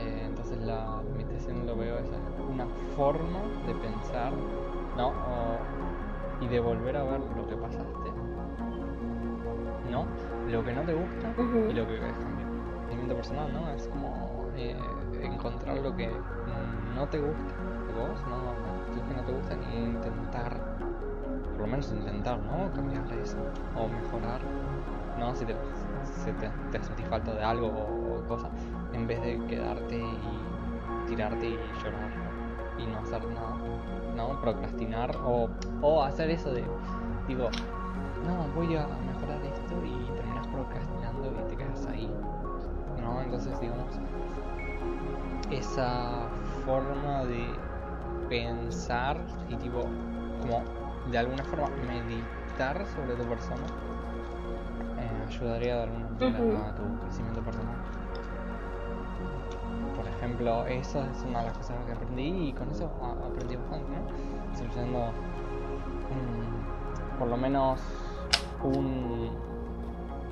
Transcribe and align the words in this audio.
Eh, 0.00 0.22
entonces 0.26 0.58
la 0.60 1.02
meditación 1.14 1.66
lo 1.66 1.76
veo 1.76 1.98
es 1.98 2.06
una 2.48 2.66
forma 2.96 3.42
de 3.66 3.74
pensar, 3.74 4.32
¿no? 4.96 5.08
O- 5.08 5.60
y 6.40 6.48
de 6.48 6.58
volver 6.58 6.96
a 6.96 7.04
ver 7.04 7.20
lo 7.36 7.46
que 7.46 7.54
pasaste, 7.56 8.12
¿no? 9.90 10.06
Lo 10.48 10.64
que 10.64 10.72
no 10.72 10.82
te 10.82 10.94
gusta 10.94 11.32
y 11.68 11.74
lo 11.74 11.86
que 11.86 11.98
querés 12.00 12.16
cambiar. 12.16 12.48
Crecimiento 12.86 13.16
personal, 13.16 13.52
¿no? 13.52 13.70
Es 13.70 13.86
como 13.88 14.48
eh, 14.56 14.74
encontrar 15.22 15.76
lo 15.78 15.94
que 15.94 16.10
no 16.94 17.06
te 17.08 17.18
gusta 17.18 17.54
de 17.86 17.92
vos, 17.92 18.18
¿no? 18.26 18.54
Lo 18.96 19.06
que 19.06 19.14
no 19.14 19.22
te 19.22 19.32
gusta 19.32 19.54
y 19.54 19.76
intentar, 19.76 20.56
por 21.52 21.60
lo 21.60 21.66
menos 21.66 21.90
intentar, 21.92 22.38
¿no? 22.40 22.70
Cambiar 22.72 23.12
eso 23.12 23.36
o 23.74 23.88
mejorar, 23.88 24.40
¿no? 25.18 25.34
Si 25.36 25.44
te, 25.44 25.54
te, 26.24 26.50
te 26.72 26.84
sentís 26.84 27.06
falta 27.08 27.32
de 27.34 27.42
algo 27.42 27.68
o, 27.68 28.18
o 28.18 28.26
cosa, 28.26 28.48
en 28.92 29.06
vez 29.06 29.20
de 29.22 29.38
quedarte 29.46 29.96
y 29.96 31.08
tirarte 31.08 31.46
y 31.46 31.58
llorar 31.82 32.10
y 32.78 32.86
no 32.86 33.00
hacer 33.00 33.26
nada, 33.28 33.56
¿no? 34.16 34.40
Procrastinar 34.40 35.16
o, 35.24 35.48
o 35.82 36.02
hacer 36.02 36.30
eso 36.30 36.52
de, 36.52 36.64
digo, 37.26 37.50
no, 38.24 38.46
voy 38.54 38.76
a 38.76 38.86
mejorar 38.86 39.40
esto 39.44 39.74
y 39.84 40.16
terminas 40.16 40.46
procrastinando 40.48 41.32
y 41.32 41.48
te 41.50 41.56
quedas 41.56 41.86
ahí. 41.86 42.10
¿No? 43.02 43.22
Entonces, 43.22 43.58
digamos, 43.60 43.86
esa 45.50 46.28
forma 46.64 47.24
de 47.24 47.54
pensar 48.28 49.20
y 49.48 49.56
tipo, 49.56 49.80
como 50.40 50.62
de 51.10 51.18
alguna 51.18 51.42
forma 51.44 51.68
meditar 51.88 52.86
sobre 52.86 53.16
tu 53.16 53.24
persona, 53.24 53.66
ayudaría 55.30 55.76
de 55.76 55.82
alguna 55.84 56.08
manera 56.08 56.40
Ujú. 56.40 56.56
a 56.56 56.74
tu 56.74 57.00
crecimiento 57.00 57.40
personal. 57.42 57.76
Por 59.96 60.06
ejemplo, 60.06 60.66
eso 60.66 61.02
es 61.04 61.22
una 61.24 61.40
de 61.40 61.46
las 61.48 61.56
cosas 61.58 61.84
que 61.86 61.92
aprendí 61.92 62.48
y 62.48 62.52
con 62.52 62.70
eso 62.70 62.90
a- 63.02 63.26
aprendí 63.26 63.56
bastante, 63.56 63.90
¿no? 63.90 64.56
Solucionando 64.56 65.12
mm, 66.10 67.18
por 67.18 67.28
lo 67.28 67.36
menos 67.36 67.80
un 68.62 69.30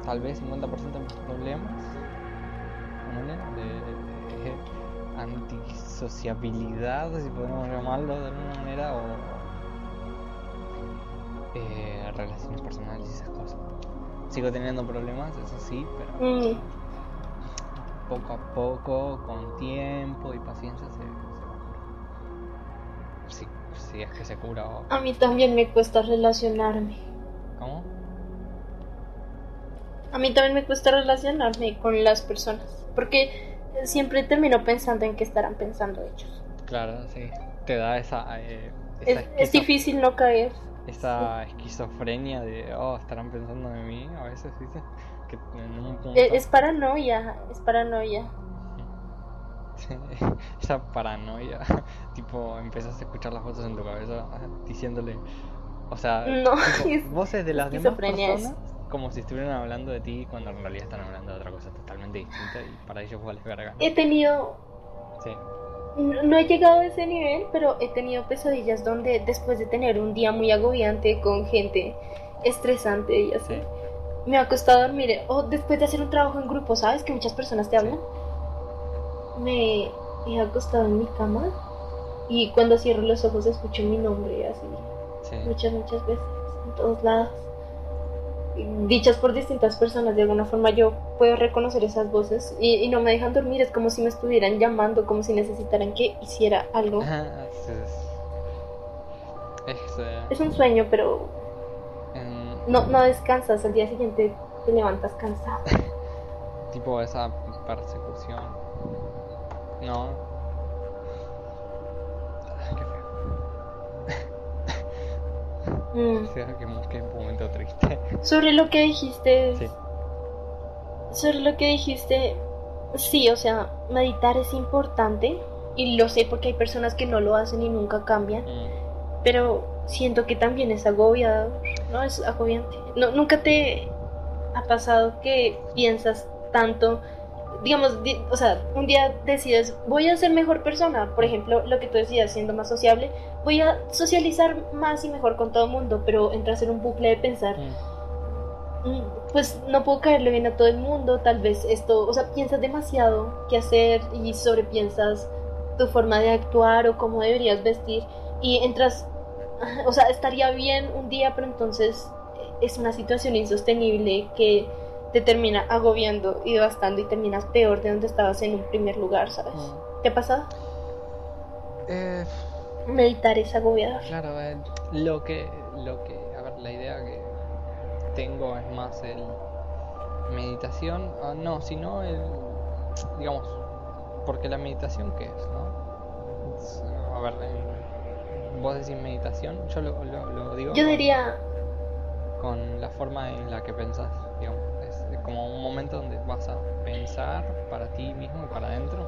tal 0.05 0.21
vez 0.21 0.39
50% 0.39 0.93
de 0.99 1.01
mis 1.05 1.13
problemas 1.15 1.73
de 3.57 3.83
antisociabilidad, 5.19 7.11
si 7.21 7.29
podemos 7.31 7.69
llamarlo 7.69 8.21
de 8.21 8.29
alguna 8.29 8.55
manera, 8.55 8.95
o 8.95 9.17
eh, 11.55 12.11
relaciones 12.15 12.61
personales 12.61 13.09
y 13.09 13.13
esas 13.15 13.29
cosas. 13.31 13.57
Sigo 14.31 14.53
teniendo 14.53 14.85
problemas, 14.87 15.33
eso 15.38 15.59
sí, 15.59 15.87
pero 15.97 16.12
Mm, 16.21 16.59
poco 18.09 18.33
a 18.35 18.55
poco, 18.55 19.23
con 19.27 19.57
tiempo 19.59 20.35
y 20.35 20.38
paciencia 20.38 20.87
se, 20.91 20.99
se 20.99 21.03
va 21.03 21.55
a 21.55 21.59
curar. 21.59 23.29
Si, 23.29 23.47
si 23.91 24.03
es 24.03 24.11
que 24.12 24.25
se 24.25 24.37
cura 24.37 24.67
o... 24.67 24.85
a 24.91 25.01
mí 25.01 25.14
también 25.14 25.55
me 25.55 25.69
cuesta 25.71 26.03
relacionarme. 26.03 26.97
¿Cómo? 27.59 27.83
A 30.12 30.19
mí 30.19 30.33
también 30.33 30.55
me 30.55 30.64
cuesta 30.64 30.91
relacionarme 30.91 31.79
con 31.79 32.03
las 32.03 32.23
personas, 32.23 32.85
porque 32.95 33.57
siempre 33.85 34.23
termino 34.23 34.64
pensando 34.64 35.05
en 35.05 35.17
qué 35.17 35.25
estarán 35.25 35.55
pensando 35.55 36.03
ellos. 36.03 36.43
Claro, 36.67 37.07
sí. 37.14 37.31
Te 37.67 37.77
da 37.77 37.99
esa... 37.99 38.27
eh, 38.41 38.71
Es, 39.03 39.09
esa 39.09 39.21
es 39.21 39.49
esquizo- 39.51 39.61
difícil 39.61 40.01
no 40.01 40.17
caer. 40.17 40.53
Esa 40.88 41.44
esquizofrenia 41.44 42.40
de, 42.40 42.74
oh, 42.74 42.96
estarán 42.96 43.31
pensando 43.31 43.74
en 43.74 43.87
mí, 43.87 44.09
a 44.18 44.24
veces, 44.24 44.53
¿viste? 44.59 44.81
Que 45.29 45.37
en 45.61 45.79
un 45.79 45.96
punto... 45.96 46.14
Es, 46.14 46.33
es 46.33 46.46
paranoia, 46.46 47.37
es 47.51 47.59
paranoia. 47.61 48.24
Sí, 49.77 49.94
esa 50.62 50.81
paranoia, 50.92 51.61
tipo, 52.14 52.59
empiezas 52.59 52.96
a 52.96 53.05
escuchar 53.05 53.33
las 53.33 53.44
voces 53.44 53.64
en 53.64 53.77
tu 53.77 53.85
cabeza 53.85 54.27
diciéndole, 54.66 55.16
o 55.90 55.96
sea, 55.96 56.24
No, 56.42 56.53
tipo, 56.53 56.88
es- 56.88 57.12
voces 57.12 57.44
de 57.44 57.55
las 57.55 57.70
demás 57.70 57.94
personas 57.94 58.55
como 58.90 59.11
si 59.11 59.20
estuvieran 59.20 59.51
hablando 59.53 59.92
de 59.92 60.01
ti 60.01 60.27
cuando 60.31 60.48
en 60.51 60.62
realidad 60.62 60.85
están 60.85 61.01
hablando 61.03 61.33
de 61.33 61.38
otra 61.38 61.51
cosa 61.51 61.70
totalmente 61.70 62.18
distinta 62.18 62.62
y 62.62 62.87
para 62.87 63.03
ellos 63.03 63.22
vales 63.22 63.44
verga. 63.44 63.74
He 63.79 63.94
tenido, 63.94 64.57
Sí, 65.22 65.31
no 65.99 66.23
no 66.23 66.39
he 66.39 66.45
llegado 66.45 66.81
a 66.81 66.87
ese 66.87 67.07
nivel, 67.07 67.47
pero 67.53 67.77
he 67.81 67.89
tenido 67.89 68.23
pesadillas 68.25 68.85
donde 68.85 69.21
después 69.21 69.59
de 69.59 69.67
tener 69.67 70.01
un 70.01 70.15
día 70.15 70.33
muy 70.33 70.51
agobiante 70.51 71.21
con 71.21 71.47
gente 71.47 71.95
estresante 72.45 73.21
y 73.21 73.35
así, 73.35 73.55
sí, 73.55 73.61
me 74.27 74.39
ha 74.39 74.49
costado 74.49 74.83
dormir. 74.83 75.21
O 75.27 75.43
después 75.43 75.79
de 75.79 75.87
hacer 75.87 76.01
un 76.01 76.11
trabajo 76.11 76.39
en 76.39 76.49
grupo, 76.49 76.77
¿sabes? 76.77 77.03
Que 77.03 77.13
muchas 77.13 77.33
personas 77.33 77.69
te 77.69 77.77
hablan. 77.77 77.99
Me 79.39 79.91
he 80.27 80.41
acostado 80.41 80.85
en 80.85 80.99
mi 80.99 81.07
cama 81.17 81.51
y 82.29 82.51
cuando 82.51 82.79
cierro 82.79 83.03
los 83.03 83.25
ojos 83.25 83.47
escucho 83.47 83.83
mi 83.83 83.99
nombre 83.99 84.47
así. 84.47 84.67
sí. 85.23 85.37
muchas, 85.47 85.73
muchas 85.73 86.07
veces, 86.07 86.25
en 86.67 86.75
todos 86.75 87.03
lados. 87.03 87.31
Dichas 88.87 89.16
por 89.16 89.33
distintas 89.33 89.77
personas, 89.77 90.16
de 90.16 90.23
alguna 90.23 90.44
forma 90.44 90.71
yo 90.71 90.92
puedo 91.18 91.37
reconocer 91.37 91.85
esas 91.85 92.11
voces 92.11 92.57
y, 92.61 92.77
y 92.77 92.88
no 92.88 93.01
me 93.01 93.12
dejan 93.12 93.33
dormir, 93.33 93.61
es 93.61 93.71
como 93.71 93.90
si 93.90 94.03
me 94.03 94.09
estuvieran 94.09 94.59
llamando, 94.59 95.07
como 95.07 95.23
si 95.23 95.33
necesitaran 95.33 95.94
que 95.94 96.16
hiciera 96.21 96.66
algo. 96.73 97.03
Es, 100.31 100.40
un 100.40 100.53
sueño, 100.53 100.87
pero 100.90 101.29
no, 102.66 102.87
no 102.87 103.03
descansas, 103.03 103.64
al 103.64 103.73
día 103.73 103.88
siguiente 103.88 104.35
te 104.64 104.73
levantas 104.73 105.12
cansado. 105.14 105.64
tipo 106.73 107.01
esa 107.01 107.31
persecución, 107.66 108.42
¿no? 109.83 110.28
Mm. 115.94 116.27
Momento 117.14 117.48
triste. 117.51 117.98
Sobre 118.22 118.53
lo 118.53 118.68
que 118.70 118.83
dijiste, 118.83 119.57
Sí. 119.57 119.66
sobre 121.12 121.40
lo 121.40 121.57
que 121.57 121.66
dijiste, 121.68 122.37
sí, 122.94 123.29
o 123.31 123.37
sea, 123.37 123.70
meditar 123.90 124.37
es 124.37 124.53
importante 124.53 125.38
y 125.77 125.96
lo 125.96 126.09
sé 126.09 126.27
porque 126.29 126.48
hay 126.48 126.55
personas 126.55 126.94
que 126.94 127.07
no 127.07 127.20
lo 127.20 127.35
hacen 127.37 127.62
y 127.62 127.68
nunca 127.68 128.05
cambian. 128.05 128.42
Mm. 128.44 128.68
pero 129.24 129.64
siento 129.87 130.27
que 130.27 130.37
también 130.37 130.70
es 130.70 130.87
agobiador, 130.87 131.51
¿no? 131.90 132.03
Es 132.03 132.22
agobiante. 132.22 132.77
No, 132.94 133.11
¿Nunca 133.11 133.42
te 133.42 133.88
ha 134.55 134.62
pasado 134.62 135.20
que 135.20 135.59
piensas 135.74 136.27
tanto, 136.53 137.01
digamos, 137.64 138.03
di- 138.03 138.21
o 138.31 138.37
sea, 138.37 138.62
un 138.75 138.87
día 138.87 139.14
decides, 139.25 139.77
voy 139.87 140.09
a 140.09 140.16
ser 140.16 140.31
mejor 140.33 140.62
persona, 140.62 141.12
por 141.14 141.25
ejemplo, 141.25 141.66
lo 141.66 141.79
que 141.81 141.87
tú 141.88 141.99
decías, 141.99 142.33
siendo 142.33 142.53
más 142.55 142.68
sociable, 142.68 143.11
voy 143.44 143.61
a 143.61 143.79
socializar 143.90 144.57
más 144.73 145.05
y 145.05 145.09
mejor 145.09 145.37
con 145.37 145.53
todo 145.53 145.64
el 145.64 145.71
mundo, 145.71 146.03
pero 146.07 146.33
entras 146.33 146.62
en 146.62 146.71
un 146.71 146.83
bucle 146.83 147.09
de 147.11 147.16
pensar, 147.16 147.57
Mm. 147.59 148.88
"Mm, 148.88 149.03
pues 149.33 149.61
no 149.68 149.83
puedo 149.85 150.01
caerle 150.01 150.31
bien 150.31 150.47
a 150.47 150.57
todo 150.57 150.68
el 150.68 150.79
mundo, 150.79 151.18
tal 151.21 151.40
vez 151.40 151.64
esto, 151.68 152.07
o 152.07 152.12
sea, 152.12 152.33
piensas 152.33 152.61
demasiado 152.61 153.47
qué 153.51 153.59
hacer 153.59 154.01
y 154.23 154.33
sobrepiensas 154.35 155.29
tu 155.79 155.87
forma 155.88 156.21
de 156.21 156.31
actuar 156.31 156.88
o 156.88 156.97
cómo 156.97 157.21
deberías 157.21 157.62
vestir 157.62 158.05
y 158.40 158.59
entras, 158.64 159.07
o 159.87 159.92
sea, 159.92 160.05
estaría 160.05 160.51
bien 160.53 160.88
un 160.94 161.09
día, 161.09 161.33
pero 161.35 161.47
entonces 161.49 162.09
es 162.61 162.79
una 162.79 162.92
situación 162.92 163.37
insostenible 163.37 164.29
que 164.37 164.66
te 165.12 165.21
termina 165.21 165.61
agobiando 165.68 166.42
y 166.44 166.55
devastando 166.55 167.01
y 167.01 167.05
terminas 167.05 167.44
peor 167.47 167.81
de 167.81 167.90
donde 167.90 168.07
estabas 168.07 168.42
en 168.42 168.55
un 168.55 168.62
primer 168.64 168.97
lugar, 168.97 169.31
¿sabes? 169.31 169.55
Mm. 169.55 170.03
¿Te 170.03 170.09
ha 170.11 170.14
pasado? 170.14 170.44
Eh, 171.88 172.25
Meditar 172.87 173.38
es 173.38 173.55
agobiador. 173.55 174.03
claro, 174.03 174.40
eh, 174.40 174.57
lo 174.92 175.23
que, 175.25 175.51
lo 175.77 176.03
que, 176.05 176.18
a 176.38 176.42
ver, 176.42 176.59
la 176.59 176.71
idea 176.73 177.05
que 177.05 177.21
tengo 178.14 178.57
es 178.57 178.66
más 178.71 179.03
el 179.03 179.23
meditación, 180.35 181.11
ah, 181.23 181.35
no, 181.37 181.61
sino 181.61 182.03
el, 182.03 182.21
digamos, 183.18 183.47
porque 184.27 184.49
la 184.49 184.59
meditación 184.59 185.12
qué 185.16 185.25
es, 185.27 185.49
¿no? 185.53 186.55
Es, 186.57 186.83
a 187.14 187.21
ver, 187.21 187.35
eh, 187.42 188.61
vos 188.61 188.75
decís 188.75 189.01
meditación, 189.03 189.66
yo 189.68 189.81
lo, 189.81 190.05
lo, 190.05 190.27
lo 190.27 190.55
digo 190.55 190.75
Yo 190.75 190.83
con- 190.83 190.90
diría, 190.90 191.37
con 192.40 192.81
la 192.81 192.90
forma 192.90 193.31
en 193.33 193.51
la 193.51 193.62
que 193.62 193.73
pensás, 193.73 194.11
como 195.29 195.47
un 195.55 195.62
momento 195.62 195.97
donde 195.99 196.19
vas 196.27 196.49
a 196.49 196.57
pensar 196.85 197.45
para 197.69 197.87
ti 197.88 198.14
mismo 198.14 198.45
y 198.45 198.47
para 198.47 198.69
adentro. 198.69 199.07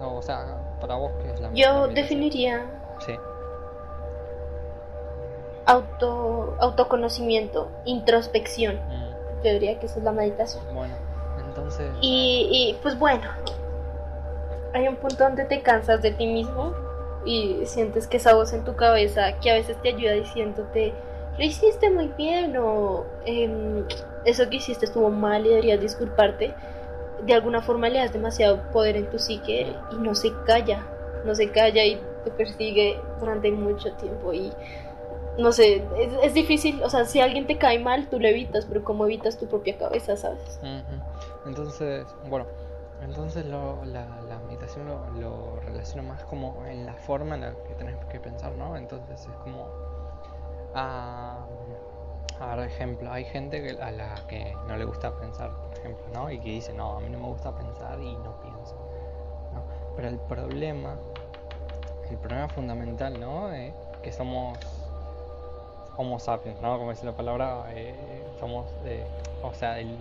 O, 0.00 0.18
o 0.18 0.22
sea, 0.22 0.56
para 0.80 0.94
vos, 0.94 1.10
¿qué 1.20 1.32
es 1.32 1.40
la 1.40 1.52
yo 1.52 1.88
definiría 1.88 2.64
Sí, 3.00 3.16
auto, 5.66 6.56
autoconocimiento, 6.60 7.68
introspección. 7.84 8.76
mm, 8.76 9.44
Yo 9.44 9.52
diría 9.54 9.80
que 9.80 9.86
eso 9.86 9.98
es 9.98 10.04
la 10.04 10.12
meditación. 10.12 10.62
bueno, 10.72 10.94
entonces. 11.44 11.90
Y, 12.00 12.48
y, 12.52 12.78
pues 12.82 12.96
bueno, 12.96 13.28
hay 14.74 14.86
un 14.86 14.94
punto 14.96 15.24
donde 15.24 15.44
te 15.44 15.60
cansas 15.60 16.02
de 16.02 16.12
ti 16.12 16.26
mismo 16.28 16.72
y 17.24 17.66
sientes 17.66 18.06
que 18.06 18.18
esa 18.18 18.34
voz 18.34 18.52
en 18.52 18.62
tu 18.64 18.76
cabeza 18.76 19.38
que 19.40 19.50
a 19.50 19.54
veces 19.54 19.76
te 19.82 19.88
ayuda 19.88 20.12
diciéndote, 20.12 20.94
lo 21.36 21.44
hiciste 21.44 21.90
muy 21.90 22.08
bien 22.16 22.56
o 22.56 23.04
em, 23.24 23.84
eso 24.24 24.48
que 24.48 24.56
hiciste 24.56 24.86
estuvo 24.86 25.10
mal 25.10 25.46
y 25.46 25.50
deberías 25.50 25.80
disculparte, 25.80 26.54
de 27.24 27.34
alguna 27.34 27.62
forma 27.62 27.88
le 27.88 27.98
das 27.98 28.12
demasiado 28.12 28.62
poder 28.72 28.96
en 28.96 29.08
tu 29.10 29.18
psique 29.18 29.74
y 29.92 29.96
no 29.96 30.14
se 30.14 30.32
calla, 30.44 30.86
no 31.24 31.34
se 31.34 31.50
calla 31.50 31.84
y 31.84 32.00
te 32.24 32.30
persigue 32.30 33.00
durante 33.20 33.50
mucho 33.50 33.92
tiempo 33.94 34.32
y 34.32 34.52
no 35.38 35.50
sé, 35.52 35.76
es, 35.98 36.12
es 36.22 36.34
difícil, 36.34 36.82
o 36.82 36.90
sea, 36.90 37.04
si 37.06 37.20
alguien 37.20 37.46
te 37.46 37.56
cae 37.56 37.78
mal, 37.78 38.08
tú 38.10 38.20
lo 38.20 38.28
evitas, 38.28 38.66
pero 38.66 38.84
¿cómo 38.84 39.04
evitas 39.06 39.38
tu 39.38 39.46
propia 39.46 39.78
cabeza, 39.78 40.16
sabes? 40.16 40.60
Entonces, 41.46 42.06
bueno, 42.28 42.46
entonces 43.02 43.46
lo, 43.46 43.84
la, 43.84 44.06
la 44.28 44.38
meditación 44.46 44.86
lo, 44.86 45.10
lo 45.18 45.60
relaciono 45.60 46.02
más 46.02 46.22
como 46.24 46.64
en 46.66 46.84
la 46.86 46.94
forma 46.94 47.34
en 47.34 47.40
la 47.40 47.54
que 47.66 47.74
tenés 47.74 47.96
que 48.06 48.20
pensar, 48.20 48.52
¿no? 48.52 48.76
Entonces 48.76 49.20
es 49.22 49.36
como. 49.42 49.68
ah, 50.74 51.46
a 52.42 52.56
ver, 52.56 52.66
ejemplo, 52.66 53.12
hay 53.12 53.24
gente 53.24 53.62
que, 53.62 53.80
a 53.80 53.90
la 53.92 54.14
que 54.26 54.56
no 54.66 54.76
le 54.76 54.84
gusta 54.84 55.16
pensar, 55.16 55.50
por 55.52 55.78
ejemplo, 55.78 56.04
¿no? 56.12 56.30
Y 56.30 56.38
que 56.40 56.50
dice, 56.50 56.72
no, 56.72 56.96
a 56.96 57.00
mí 57.00 57.08
no 57.08 57.18
me 57.18 57.28
gusta 57.28 57.54
pensar 57.54 58.00
y 58.00 58.14
no 58.16 58.40
pienso, 58.40 58.74
¿no? 59.54 59.62
Pero 59.94 60.08
el 60.08 60.18
problema, 60.18 60.96
el 62.10 62.16
problema 62.18 62.48
fundamental, 62.48 63.20
¿no? 63.20 63.52
Eh, 63.52 63.72
que 64.02 64.12
somos 64.12 64.58
Homo 65.96 66.18
sapiens, 66.18 66.60
¿no? 66.60 66.78
Como 66.78 66.90
dice 66.90 67.06
la 67.06 67.12
palabra, 67.12 67.66
eh, 67.68 67.94
somos, 68.40 68.66
eh, 68.84 69.06
o 69.42 69.52
sea, 69.54 69.78
el, 69.78 69.96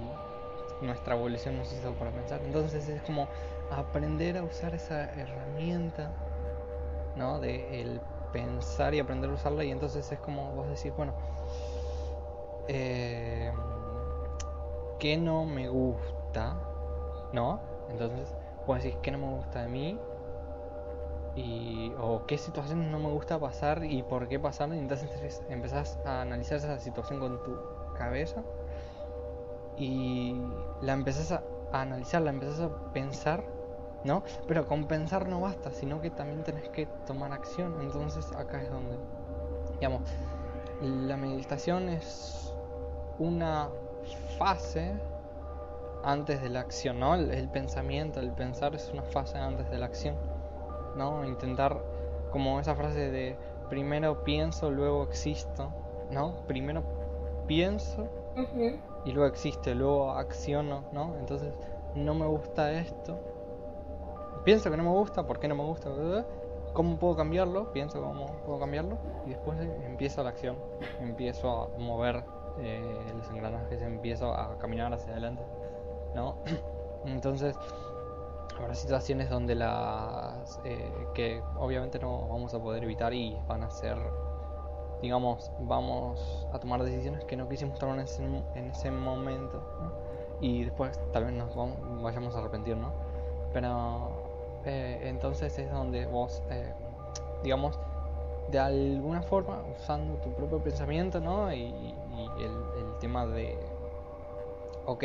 nuestra 0.82 1.15
evolución 1.15 1.58
nos 1.58 1.71
hizo 1.71 1.93
para 1.93 2.12
pensar. 2.12 2.41
Entonces 2.43 2.88
es 2.88 3.01
como 3.04 3.27
aprender 3.69 4.38
a 4.38 4.43
usar 4.43 4.73
esa 4.73 5.04
herramienta, 5.12 6.12
¿no? 7.15 7.39
De 7.39 7.82
el 7.82 8.01
pensar 8.34 8.93
y 8.93 8.99
aprender 8.99 9.30
a 9.30 9.34
usarla 9.34 9.63
y 9.63 9.71
entonces 9.71 10.12
es 10.12 10.19
como 10.19 10.51
vos 10.54 10.67
decís, 10.69 10.93
bueno, 10.95 11.13
eh, 12.67 13.52
¿qué 15.00 15.17
no 15.17 15.45
me 15.45 15.69
gusta? 15.69 16.58
¿No? 17.34 17.60
Entonces 17.89 18.34
vos 18.65 18.82
decís, 18.82 18.97
¿qué 19.02 19.12
no 19.12 19.17
me 19.17 19.36
gusta 19.36 19.63
de 19.63 19.69
mí? 19.69 20.00
y 21.36 21.93
o 21.97 22.26
qué 22.26 22.38
situaciones 22.38 22.89
no 22.89 23.00
me 23.00 23.10
gusta 23.10 23.39
pasar 23.39 23.86
y 23.86 24.04
por 24.04 24.28
qué 24.28 24.39
pasar 24.39 24.74
y 24.74 24.78
entonces 24.78 25.41
empezás 25.50 25.97
a 26.06 26.21
analizar 26.21 26.58
esa 26.58 26.78
situación 26.80 27.19
con 27.19 27.41
tu 27.43 27.58
cabeza 27.97 28.43
y 29.78 30.36
la 30.82 30.93
empezás 30.93 31.32
a 31.32 31.43
analizar, 31.71 32.21
la 32.21 32.32
empezás 32.32 32.60
a 32.60 32.93
pensar, 32.93 33.43
¿no? 34.04 34.24
Pero 34.47 34.67
con 34.67 34.86
pensar 34.86 35.28
no 35.28 35.39
basta, 35.39 35.71
sino 35.71 36.02
que 36.02 36.10
también 36.12 36.43
tenés 36.43 36.69
que 36.69 36.86
tomar 37.08 37.32
acción. 37.32 37.82
Entonces 37.82 38.32
acá 38.36 38.62
es 38.62 38.69
donde, 38.69 38.97
digamos, 39.80 40.02
la 40.82 41.17
meditación 41.17 41.89
es 41.89 42.54
una 43.20 43.70
fase 44.38 44.94
antes 46.04 46.41
de 46.41 46.50
la 46.50 46.62
acción, 46.62 47.00
¿no? 47.00 47.15
El, 47.15 47.32
el 47.32 47.50
pensamiento, 47.50 48.20
el 48.20 48.32
pensar 48.32 48.74
es 48.76 48.89
una 48.91 49.04
fase 49.04 49.38
antes 49.38 49.70
de 49.70 49.78
la 49.78 49.86
acción. 49.86 50.15
¿no? 50.96 51.26
Intentar, 51.26 51.82
como 52.32 52.60
esa 52.60 52.76
frase 52.76 53.12
de 53.12 53.38
primero 53.70 54.24
pienso, 54.24 54.72
luego 54.72 55.04
existo, 55.04 55.72
¿no? 56.12 56.36
Primero 56.48 56.84
pienso 57.48 58.08
y 59.06 59.12
luego 59.12 59.28
existe, 59.30 59.76
luego 59.76 60.12
acciono, 60.12 60.86
¿no? 60.91 61.15
Entonces, 61.20 61.54
no 61.96 62.13
me 62.13 62.26
gusta 62.26 62.72
esto. 62.74 63.20
Pienso 64.44 64.72
que 64.72 64.78
no 64.78 64.84
me 64.84 64.89
gusta, 64.89 65.26
¿por 65.26 65.39
qué 65.39 65.48
no 65.48 65.56
me 65.56 65.63
gusta? 65.63 65.89
¿Cómo 66.73 66.97
puedo 66.97 67.15
cambiarlo? 67.15 67.65
Pienso 67.73 68.01
cómo 68.01 68.27
puedo 68.45 68.60
cambiarlo 68.60 68.97
y 69.25 69.29
después 69.29 69.60
empiezo 69.60 70.23
la 70.23 70.29
acción. 70.29 70.55
Empiezo 70.99 71.49
a 71.75 71.77
mover 71.77 72.23
eh, 72.57 73.12
los 73.15 73.29
engranajes, 73.29 73.81
empiezo 73.81 74.34
a 74.34 74.57
caminar 74.57 74.93
hacia 74.93 75.12
adelante, 75.12 75.43
¿no? 76.15 76.36
Entonces, 77.05 77.57
habrá 78.57 78.75
situaciones 78.75 79.29
donde 79.29 79.55
las 79.55 80.60
eh, 80.63 81.07
que 81.13 81.41
obviamente 81.57 81.99
no 81.99 82.27
vamos 82.27 82.53
a 82.53 82.60
poder 82.60 82.84
evitar 82.84 83.13
y 83.13 83.38
van 83.47 83.63
a 83.63 83.69
ser 83.69 83.97
digamos 85.01 85.51
vamos 85.60 86.47
a 86.53 86.60
tomar 86.60 86.84
decisiones 86.84 87.25
que 87.25 87.36
no 87.36 87.49
quisimos 87.49 87.79
tomar 87.79 87.95
en 87.97 88.05
ese, 88.05 88.23
en 88.23 88.69
ese 88.69 88.91
momento 88.91 89.57
¿no? 89.79 89.91
y 90.39 90.63
después 90.63 90.99
tal 91.12 91.25
vez 91.25 91.34
nos 91.34 91.55
vamos- 91.55 92.01
vayamos 92.01 92.36
a 92.36 92.39
arrepentir 92.39 92.77
no 92.77 92.91
pero 93.53 94.20
eh, 94.65 95.02
entonces 95.04 95.58
es 95.58 95.71
donde 95.71 96.06
vos 96.06 96.43
eh, 96.50 96.74
digamos 97.43 97.80
de 98.52 98.60
alguna 98.60 99.21
forma 99.21 99.63
usando 99.78 100.15
tu 100.15 100.32
propio 100.34 100.60
pensamiento 100.60 101.19
no 101.19 101.54
y, 101.54 101.95
el, 102.39 102.45
el 102.45 103.00
tema 103.00 103.26
de 103.26 103.58
ok 104.86 105.04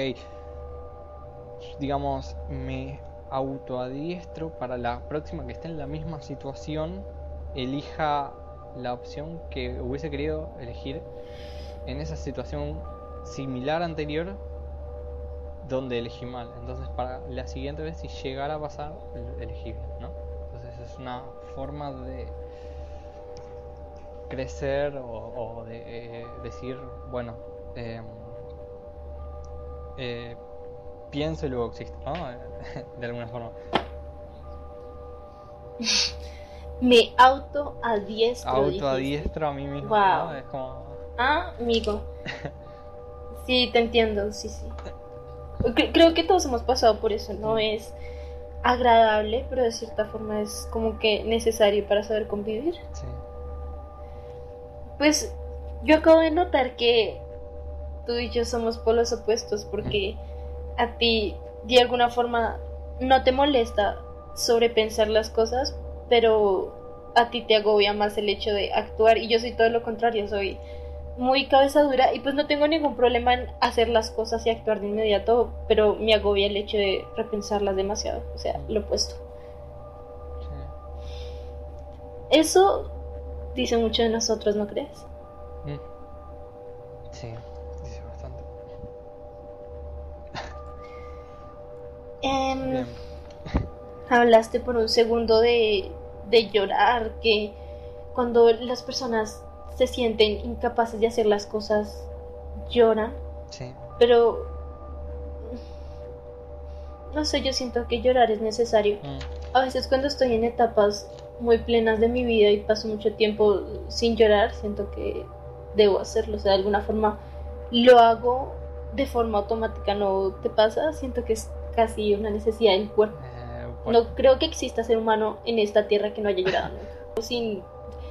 digamos, 1.79 2.37
me 2.49 3.01
autoadiestro 3.31 4.51
para 4.59 4.77
la 4.77 5.01
próxima 5.09 5.45
que 5.47 5.53
esté 5.53 5.69
en 5.69 5.79
la 5.79 5.87
misma 5.87 6.21
situación, 6.23 7.05
elija 7.55 8.33
la 8.77 8.93
opción 8.93 9.41
que 9.51 9.81
hubiese 9.81 10.11
querido 10.11 10.51
elegir 10.61 11.01
en 11.87 12.01
esa 12.01 12.17
situación 12.17 12.81
similar 13.25 13.83
anterior 13.83 14.37
donde 15.69 15.99
elegí 15.99 16.27
mal. 16.27 16.51
Entonces, 16.61 16.89
para 16.91 17.21
la 17.29 17.47
siguiente 17.47 17.83
vez, 17.83 17.99
si 17.99 18.09
llegara 18.09 18.55
a 18.55 18.61
pasar, 18.61 18.95
elegí 19.41 19.73
bien, 19.73 19.87
¿no? 20.01 20.11
Entonces, 20.47 20.79
es 20.81 20.99
una 20.99 21.23
forma 21.55 21.93
de 21.93 22.27
crecer 24.29 24.97
o, 24.97 25.33
o 25.61 25.65
de 25.65 25.83
eh, 26.23 26.27
decir, 26.43 26.77
bueno, 27.11 27.35
em, 27.75 28.05
eh, 29.99 30.37
pienso 31.11 31.47
y 31.47 31.49
luego 31.51 31.67
existo, 31.67 31.97
¿no? 32.05 32.13
de 33.01 33.07
alguna 33.07 33.29
forma. 33.29 33.51
Me 36.81 37.15
auto 37.17 37.79
adiestro. 37.83 38.51
Autoadiestro 38.51 39.49
a 39.49 39.53
mí 39.53 39.67
mismo, 39.67 39.89
Wow. 39.89 39.99
¿no? 39.99 40.35
Es 40.35 40.45
como... 40.45 40.85
Ah, 41.19 41.53
amigo. 41.61 42.03
Sí, 43.47 43.71
te 43.73 43.79
entiendo, 43.79 44.33
sí, 44.33 44.49
sí. 44.49 44.67
Cre- 45.61 45.91
Creo 45.93 46.15
que 46.15 46.25
todos 46.25 46.45
hemos 46.47 46.63
pasado 46.63 46.99
por 47.01 47.13
eso, 47.13 47.35
no 47.35 47.59
es 47.59 47.93
agradable, 48.63 49.45
pero 49.49 49.63
de 49.63 49.73
cierta 49.73 50.07
forma 50.07 50.41
es 50.41 50.69
como 50.73 50.99
que 50.99 51.23
necesario 51.25 51.87
para 51.87 52.03
saber 52.03 52.27
convivir. 52.27 52.75
Sí. 52.93 53.07
Pues 54.99 55.35
yo 55.85 55.97
acabo 55.97 56.21
de 56.21 56.31
notar 56.31 56.77
que 56.77 57.21
tú 58.07 58.13
y 58.15 58.31
yo 58.31 58.45
somos 58.45 58.79
polos 58.79 59.13
opuestos 59.13 59.65
porque 59.65 60.17
a 60.79 60.97
ti 60.99 61.37
de 61.65 61.81
alguna 61.81 62.09
forma 62.11 62.59
no 63.01 63.23
te 63.25 63.33
molesta 63.33 63.99
sobrepensar 64.35 65.09
las 65.09 65.31
cosas, 65.31 65.77
pero 66.09 67.13
a 67.15 67.31
ti 67.31 67.43
te 67.43 67.57
agobia 67.57 67.93
más 67.93 68.17
el 68.19 68.29
hecho 68.29 68.51
de 68.51 68.73
actuar 68.73 69.19
y 69.19 69.29
yo 69.29 69.39
soy 69.39 69.53
todo 69.53 69.69
lo 69.69 69.83
contrario, 69.83 70.29
soy 70.29 70.59
muy 71.19 71.47
cabeza 71.49 71.83
dura 71.83 72.13
y 72.15 72.21
pues 72.21 72.35
no 72.35 72.47
tengo 72.47 72.69
ningún 72.69 72.95
problema 72.97 73.35
en 73.35 73.51
hacer 73.61 73.89
las 73.89 74.11
cosas 74.11 74.45
y 74.47 74.51
actuar 74.51 74.81
de 74.81 74.89
inmediato, 74.89 75.51
pero 75.69 75.97
me 75.97 76.15
agobia 76.15 76.47
el 76.47 76.57
hecho 76.57 76.77
de 76.77 77.05
repensarlas 77.17 77.77
demasiado, 77.77 78.23
o 78.35 78.39
sea, 78.39 78.61
lo 78.69 78.81
opuesto. 78.81 79.15
sí. 80.41 82.39
Eso 82.39 82.91
dice 83.55 83.79
mucho 83.79 84.03
de 84.03 84.11
nosotros, 84.11 84.57
¿no 84.57 84.67
crees? 84.67 85.07
Mm. 85.65 85.79
Sí, 87.13 87.33
dice 87.83 88.03
bastante. 88.07 88.43
Em, 92.23 92.87
hablaste 94.11 94.61
por 94.61 94.77
un 94.77 94.89
segundo 94.89 95.41
de, 95.41 95.91
de 96.29 96.51
llorar, 96.51 97.13
que 97.23 97.55
cuando 98.15 98.53
las 98.53 98.83
personas 98.83 99.43
se 99.77 99.87
sienten 99.87 100.33
incapaces 100.45 100.99
de 101.01 101.07
hacer 101.07 101.27
las 101.27 101.47
cosas, 101.47 102.03
lloran, 102.71 103.13
Sí. 103.51 103.73
pero 103.99 104.47
no 107.15 107.25
sé, 107.25 107.41
yo 107.43 107.53
siento 107.53 107.87
que 107.89 108.03
llorar 108.03 108.31
es 108.31 108.41
necesario. 108.41 108.99
Mm, 109.03 109.19
A 109.55 109.61
veces 109.63 109.87
cuando 109.89 110.07
estoy 110.09 110.35
en 110.35 110.45
etapas 110.45 111.09
muy 111.41 111.57
plenas 111.59 111.99
de 112.01 112.09
mi 112.09 112.25
vida 112.25 112.51
y 112.51 112.59
paso 112.61 112.89
mucho 112.89 113.15
tiempo 113.15 113.61
sin 113.89 114.17
llorar, 114.17 114.53
siento 114.55 114.91
que 114.91 115.25
debo 115.77 115.99
hacerlo, 115.99 116.37
o 116.37 116.41
sea, 116.41 116.53
de 116.53 116.59
alguna 116.59 116.81
forma 116.83 117.19
lo 117.71 117.99
hago 117.99 118.53
de 118.95 119.07
forma 119.07 119.39
automática, 119.39 119.95
¿no 119.95 120.33
te 120.43 120.51
pasa? 120.51 120.93
Siento 120.93 121.25
que 121.25 121.33
es 121.35 121.51
casi 121.75 122.15
una 122.15 122.31
necesidad 122.31 122.73
del 122.73 122.91
cuerpo. 122.91 123.17
eh, 123.23 123.91
No 123.93 124.15
creo 124.15 124.39
que 124.39 124.47
exista 124.47 124.85
ser 124.85 124.99
humano 124.99 125.39
en 125.47 125.59
esta 125.59 125.87
tierra 125.89 126.13
que 126.13 126.21
no 126.23 126.29
haya 126.29 126.43
llorado 126.43 126.69
nunca. 126.75 127.23
Sin... 127.23 127.63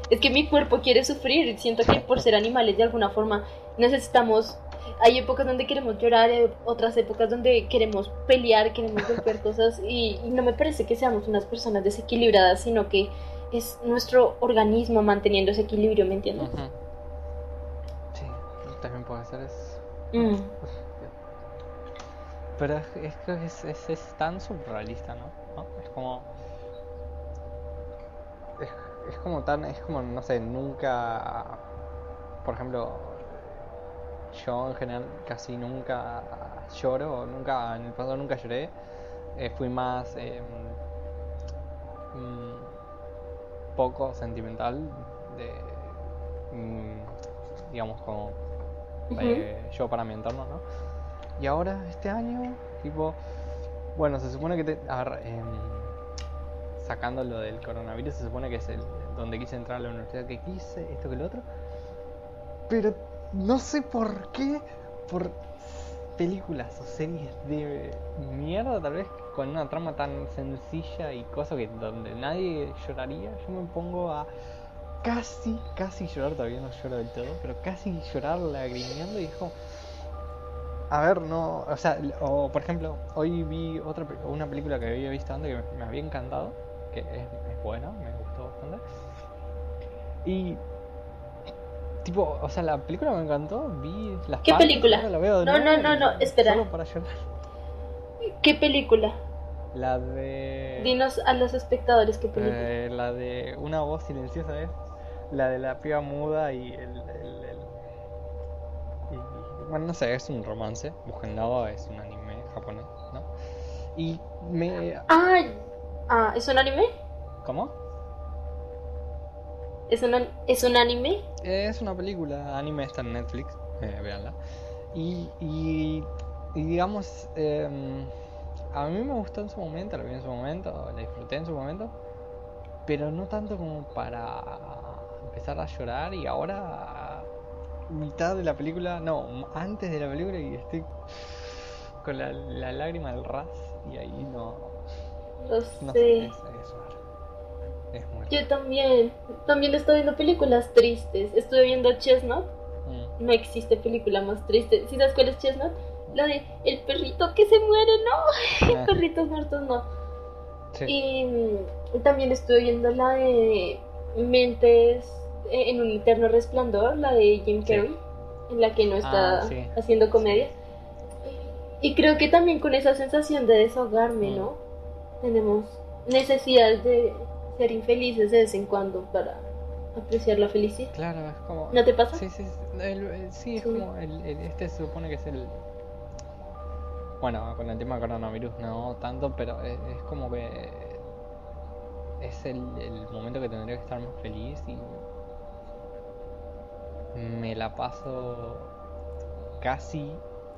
Es 0.09 0.19
que 0.19 0.29
mi 0.29 0.47
cuerpo 0.47 0.81
quiere 0.81 1.03
sufrir. 1.03 1.57
Siento 1.59 1.83
que 1.83 1.99
por 2.01 2.19
ser 2.21 2.35
animales 2.35 2.77
de 2.77 2.83
alguna 2.83 3.09
forma 3.09 3.45
necesitamos... 3.77 4.57
Hay 5.01 5.17
épocas 5.17 5.47
donde 5.47 5.65
queremos 5.65 5.97
llorar, 5.97 6.29
otras 6.63 6.95
épocas 6.95 7.29
donde 7.29 7.67
queremos 7.67 8.11
pelear, 8.27 8.71
queremos 8.71 9.05
golpear 9.07 9.41
cosas 9.41 9.81
y, 9.83 10.19
y 10.23 10.29
no 10.29 10.43
me 10.43 10.53
parece 10.53 10.85
que 10.85 10.95
seamos 10.95 11.27
unas 11.27 11.43
personas 11.45 11.83
desequilibradas, 11.83 12.61
sino 12.61 12.87
que 12.87 13.09
es 13.51 13.79
nuestro 13.83 14.35
organismo 14.41 15.01
manteniendo 15.01 15.51
ese 15.51 15.61
equilibrio, 15.61 16.05
¿me 16.05 16.13
entiendes? 16.13 16.49
Sí, 18.13 18.25
también 18.81 19.03
puede 19.03 19.25
ser 19.25 19.41
eso. 19.41 19.79
Mm. 20.13 20.35
Pero 22.59 22.77
es, 22.77 22.85
es 22.95 23.15
que 23.25 23.33
es, 23.45 23.65
es- 23.65 23.89
es 23.89 23.99
tan 24.17 24.39
surrealista, 24.39 25.15
¿no? 25.15 25.25
¿No? 25.55 25.65
Es 25.83 25.89
como. 25.89 26.21
Es, 28.61 28.69
es 29.09 29.17
como 29.19 29.43
tan. 29.43 29.65
Es 29.65 29.79
como, 29.81 30.01
no 30.01 30.21
sé, 30.21 30.39
nunca. 30.39 31.57
Por 32.43 32.53
ejemplo, 32.55 32.93
yo 34.45 34.69
en 34.69 34.75
general 34.75 35.05
casi 35.27 35.57
nunca 35.57 36.23
lloro, 36.73 37.25
nunca. 37.25 37.75
En 37.75 37.85
el 37.85 37.93
pasado 37.93 38.17
nunca 38.17 38.35
lloré. 38.35 38.69
Eh, 39.37 39.49
fui 39.49 39.69
más. 39.69 40.15
eh, 40.17 40.41
mm, 42.15 43.75
poco 43.75 44.13
sentimental. 44.13 44.89
De. 45.37 45.51
mm, 46.55 47.71
digamos, 47.71 48.01
como. 48.01 48.31
Eh, 49.19 49.69
yo 49.71 49.87
para 49.87 50.03
mi 50.03 50.13
entorno, 50.13 50.45
¿no? 50.45 50.59
Y 51.39 51.47
ahora, 51.47 51.85
este 51.89 52.09
año, 52.09 52.55
tipo, 52.81 53.13
bueno, 53.97 54.19
se 54.19 54.31
supone 54.31 54.55
que 54.55 54.63
te, 54.63 54.79
a 54.89 55.03
ver, 55.03 55.21
em, 55.25 55.45
sacando 56.85 57.23
lo 57.23 57.39
del 57.39 57.59
coronavirus, 57.59 58.13
se 58.13 58.23
supone 58.23 58.49
que 58.49 58.57
es 58.57 58.69
el 58.69 58.81
donde 59.15 59.39
quise 59.39 59.55
entrar 59.55 59.77
a 59.77 59.79
la 59.79 59.89
universidad 59.89 60.25
que 60.25 60.39
quise, 60.39 60.91
esto 60.91 61.09
que 61.09 61.15
lo 61.15 61.25
otro. 61.25 61.41
Pero 62.69 62.95
no 63.33 63.59
sé 63.59 63.81
por 63.81 64.31
qué, 64.31 64.61
por 65.09 65.31
películas 66.17 66.79
o 66.79 66.83
series 66.83 67.31
de 67.47 67.91
mierda, 68.31 68.81
tal 68.81 68.93
vez 68.93 69.07
con 69.35 69.49
una 69.49 69.67
trama 69.69 69.95
tan 69.95 70.27
sencilla 70.35 71.11
y 71.11 71.23
cosa 71.25 71.55
que 71.55 71.67
donde 71.67 72.15
nadie 72.15 72.73
lloraría, 72.87 73.31
yo 73.45 73.49
me 73.49 73.67
pongo 73.67 74.11
a 74.11 74.25
casi, 75.03 75.59
casi 75.75 76.07
llorar, 76.07 76.33
todavía 76.33 76.61
no 76.61 76.69
lloro 76.81 76.97
del 76.97 77.09
todo, 77.09 77.25
pero 77.41 77.55
casi 77.61 78.01
llorar 78.13 78.39
lagrimeando 78.39 79.19
y 79.19 79.25
es 79.25 79.35
como... 79.35 79.51
A 80.89 81.01
ver, 81.01 81.21
no, 81.21 81.61
o 81.61 81.77
sea, 81.77 81.99
o 82.21 82.51
por 82.51 82.61
ejemplo, 82.61 82.95
hoy 83.15 83.43
vi 83.43 83.79
otra 83.79 84.05
una 84.23 84.47
película 84.47 84.79
que 84.79 84.87
había 84.87 85.09
visto 85.09 85.33
antes 85.33 85.63
que 85.63 85.77
me 85.77 85.83
había 85.83 86.01
encantado, 86.01 86.53
que 86.95 86.99
es, 87.01 87.07
es 87.51 87.63
buena, 87.63 87.91
me 87.91 88.11
gustó 88.13 88.45
bastante. 88.45 88.77
Y 90.25 90.57
tipo, 92.03 92.39
o 92.41 92.49
sea, 92.49 92.63
la 92.63 92.77
película 92.79 93.11
me 93.11 93.21
encantó, 93.23 93.67
vi 93.81 94.17
las 94.27 94.41
¿Qué 94.41 94.51
partes, 94.51 94.67
película? 94.67 95.01
la 95.09 95.17
veo 95.17 95.39
de 95.39 95.45
No, 95.45 95.59
no, 95.59 95.77
no, 95.77 95.95
no, 95.99 96.11
espera. 96.19 96.53
Solo 96.53 96.71
para 96.71 96.83
llorar. 96.83 97.09
¿Qué 98.41 98.55
película? 98.55 99.13
La 99.75 99.99
de 99.99 100.81
Dinos 100.83 101.19
a 101.25 101.33
los 101.33 101.53
espectadores 101.53 102.17
qué 102.17 102.27
película. 102.29 102.55
eh, 102.57 102.89
la 102.89 103.11
de 103.11 103.55
una 103.57 103.81
voz 103.81 104.03
silenciosa 104.03 104.61
es 104.61 104.69
la 105.31 105.49
de 105.49 105.59
la 105.59 105.81
piba 105.81 105.99
muda 105.99 106.53
y 106.53 106.73
el, 106.73 106.79
el- 106.79 107.43
el- 107.43 107.59
y- 109.11 109.69
bueno 109.69 109.87
no 109.87 109.93
sé 109.93 110.13
es 110.15 110.29
un 110.29 110.43
romance 110.45 110.93
búsquenlo 111.05 111.67
es 111.67 111.87
un 111.91 111.99
anime 111.99 112.37
japonés 112.53 112.85
no 113.13 113.21
y 113.97 114.17
me 114.49 114.95
Ah, 115.09 115.41
ah, 116.09 116.33
¿es 116.35 116.47
un 116.47 116.57
anime? 116.57 116.83
cómo 117.45 117.71
¿Es 119.89 120.01
un, 120.01 120.15
an- 120.15 120.29
¿Es 120.47 120.63
un 120.63 120.75
anime? 120.77 121.21
es 121.43 121.81
una 121.81 121.95
película 121.95 122.57
anime 122.57 122.83
está 122.83 123.01
en 123.01 123.13
Netflix 123.13 123.55
eh, 123.81 123.99
véanla 124.01 124.33
y, 124.95 125.29
y, 125.39 126.03
y 126.55 126.63
digamos 126.63 127.29
em, 127.35 128.05
a 128.73 128.87
mí 128.87 129.03
me 129.03 129.13
gustó 129.13 129.41
en 129.41 129.49
su 129.49 129.59
momento 129.59 129.97
la 129.97 130.03
vi 130.03 130.13
en 130.13 130.21
su 130.21 130.27
momento 130.27 130.91
la 130.93 131.01
disfruté 131.01 131.35
en 131.35 131.45
su 131.45 131.51
momento 131.53 131.89
pero 132.87 133.11
no 133.11 133.27
tanto 133.27 133.57
como 133.57 133.83
para 133.93 134.41
empezar 135.25 135.59
a 135.59 135.65
llorar 135.65 136.13
y 136.13 136.25
ahora 136.27 137.23
mitad 137.89 138.35
de 138.35 138.43
la 138.43 138.55
película, 138.55 138.99
no, 138.99 139.47
antes 139.53 139.91
de 139.91 139.99
la 139.99 140.07
película 140.07 140.39
y 140.39 140.55
estoy 140.55 140.83
con 142.03 142.17
la, 142.17 142.31
la 142.31 142.71
lágrima 142.71 143.11
del 143.11 143.23
ras 143.23 143.47
y 143.91 143.97
ahí 143.97 144.23
no, 144.31 144.55
Lo 145.49 145.59
no 145.81 145.93
sé, 145.93 146.25
es, 146.25 146.31
es. 146.33 148.01
Es 148.01 148.07
muy 148.09 148.25
Yo 148.29 148.47
también. 148.47 149.11
También 149.45 149.73
estoy 149.75 149.95
viendo 149.95 150.15
películas 150.15 150.73
tristes. 150.73 151.33
Estuve 151.35 151.63
viendo 151.63 151.93
Chestnut. 151.93 152.45
Mm, 152.87 153.25
No 153.25 153.31
existe 153.31 153.77
película 153.77 154.21
más 154.21 154.45
triste. 154.47 154.85
¿Sí 154.89 154.95
sabes 154.97 155.13
cuál 155.13 155.29
es 155.29 155.37
Chestnut? 155.37 155.71
La 156.13 156.25
de 156.27 156.43
el 156.63 156.79
perrito 156.81 157.33
que 157.35 157.45
se 157.45 157.59
muere, 157.59 157.91
no. 158.03 158.75
ah, 158.79 158.85
Perritos 158.85 159.27
muertos, 159.27 159.61
no. 159.63 159.83
sí. 160.73 160.85
Y 160.87 161.25
mm, 161.25 161.99
también 162.03 162.31
estuve 162.31 162.59
viendo 162.61 162.89
la 162.91 163.09
de 163.15 163.79
Mentes 164.17 165.05
eh, 165.51 165.69
en 165.69 165.81
un 165.81 165.91
eterno 165.91 166.27
resplandor, 166.27 166.97
la 166.97 167.13
de 167.13 167.39
Jim 167.45 167.63
Sí. 167.65 167.73
Carrey, 167.75 167.95
en 168.51 168.61
la 168.61 168.73
que 168.75 168.85
no 168.85 168.95
está 168.97 169.39
Ah, 169.39 169.45
sí. 169.47 169.67
haciendo 169.77 170.09
comedia. 170.09 170.47
Y 171.81 171.93
creo 171.95 172.17
que 172.17 172.29
también 172.29 172.59
con 172.59 172.73
esa 172.73 172.95
sensación 172.95 173.45
de 173.47 173.55
desahogarme, 173.59 174.31
Mm. 174.31 174.37
¿no? 174.37 174.64
Tenemos 175.21 175.65
necesidad 176.07 176.77
de 176.83 177.13
ser 177.57 177.71
infelices 177.71 178.31
de 178.31 178.39
vez 178.41 178.53
en 178.53 178.65
cuando 178.65 179.01
para 179.11 179.39
apreciar 179.97 180.39
la 180.39 180.49
felicidad. 180.49 180.91
Claro, 180.93 181.19
es 181.27 181.35
como... 181.47 181.69
¿No 181.71 181.83
te 181.83 181.93
pasa? 181.93 182.15
Sí, 182.17 182.29
sí, 182.29 182.45
el- 182.79 183.07
el- 183.07 183.31
sí, 183.31 183.57
es 183.57 183.63
Sí. 183.63 183.69
como 183.79 183.95
el, 183.97 184.25
este 184.25 184.69
se 184.69 184.85
supone 184.85 185.07
que 185.09 185.15
es 185.15 185.25
el... 185.27 185.47
Bueno, 187.21 187.55
con 187.55 187.69
el 187.69 187.77
tema 187.77 187.99
coronavirus 187.99 188.51
no 188.59 188.97
tanto, 188.97 189.33
pero 189.35 189.61
es, 189.61 189.79
es 189.89 190.01
como 190.09 190.29
que 190.29 190.69
es 192.21 192.45
el, 192.45 192.57
el 192.79 193.07
momento 193.09 193.39
que 193.39 193.47
tendría 193.49 193.77
que 193.77 193.83
estar 193.83 193.99
más 194.01 194.13
feliz 194.21 194.61
y 194.67 194.77
me 197.41 197.55
la 197.55 197.75
paso 197.75 198.57
casi 199.61 200.11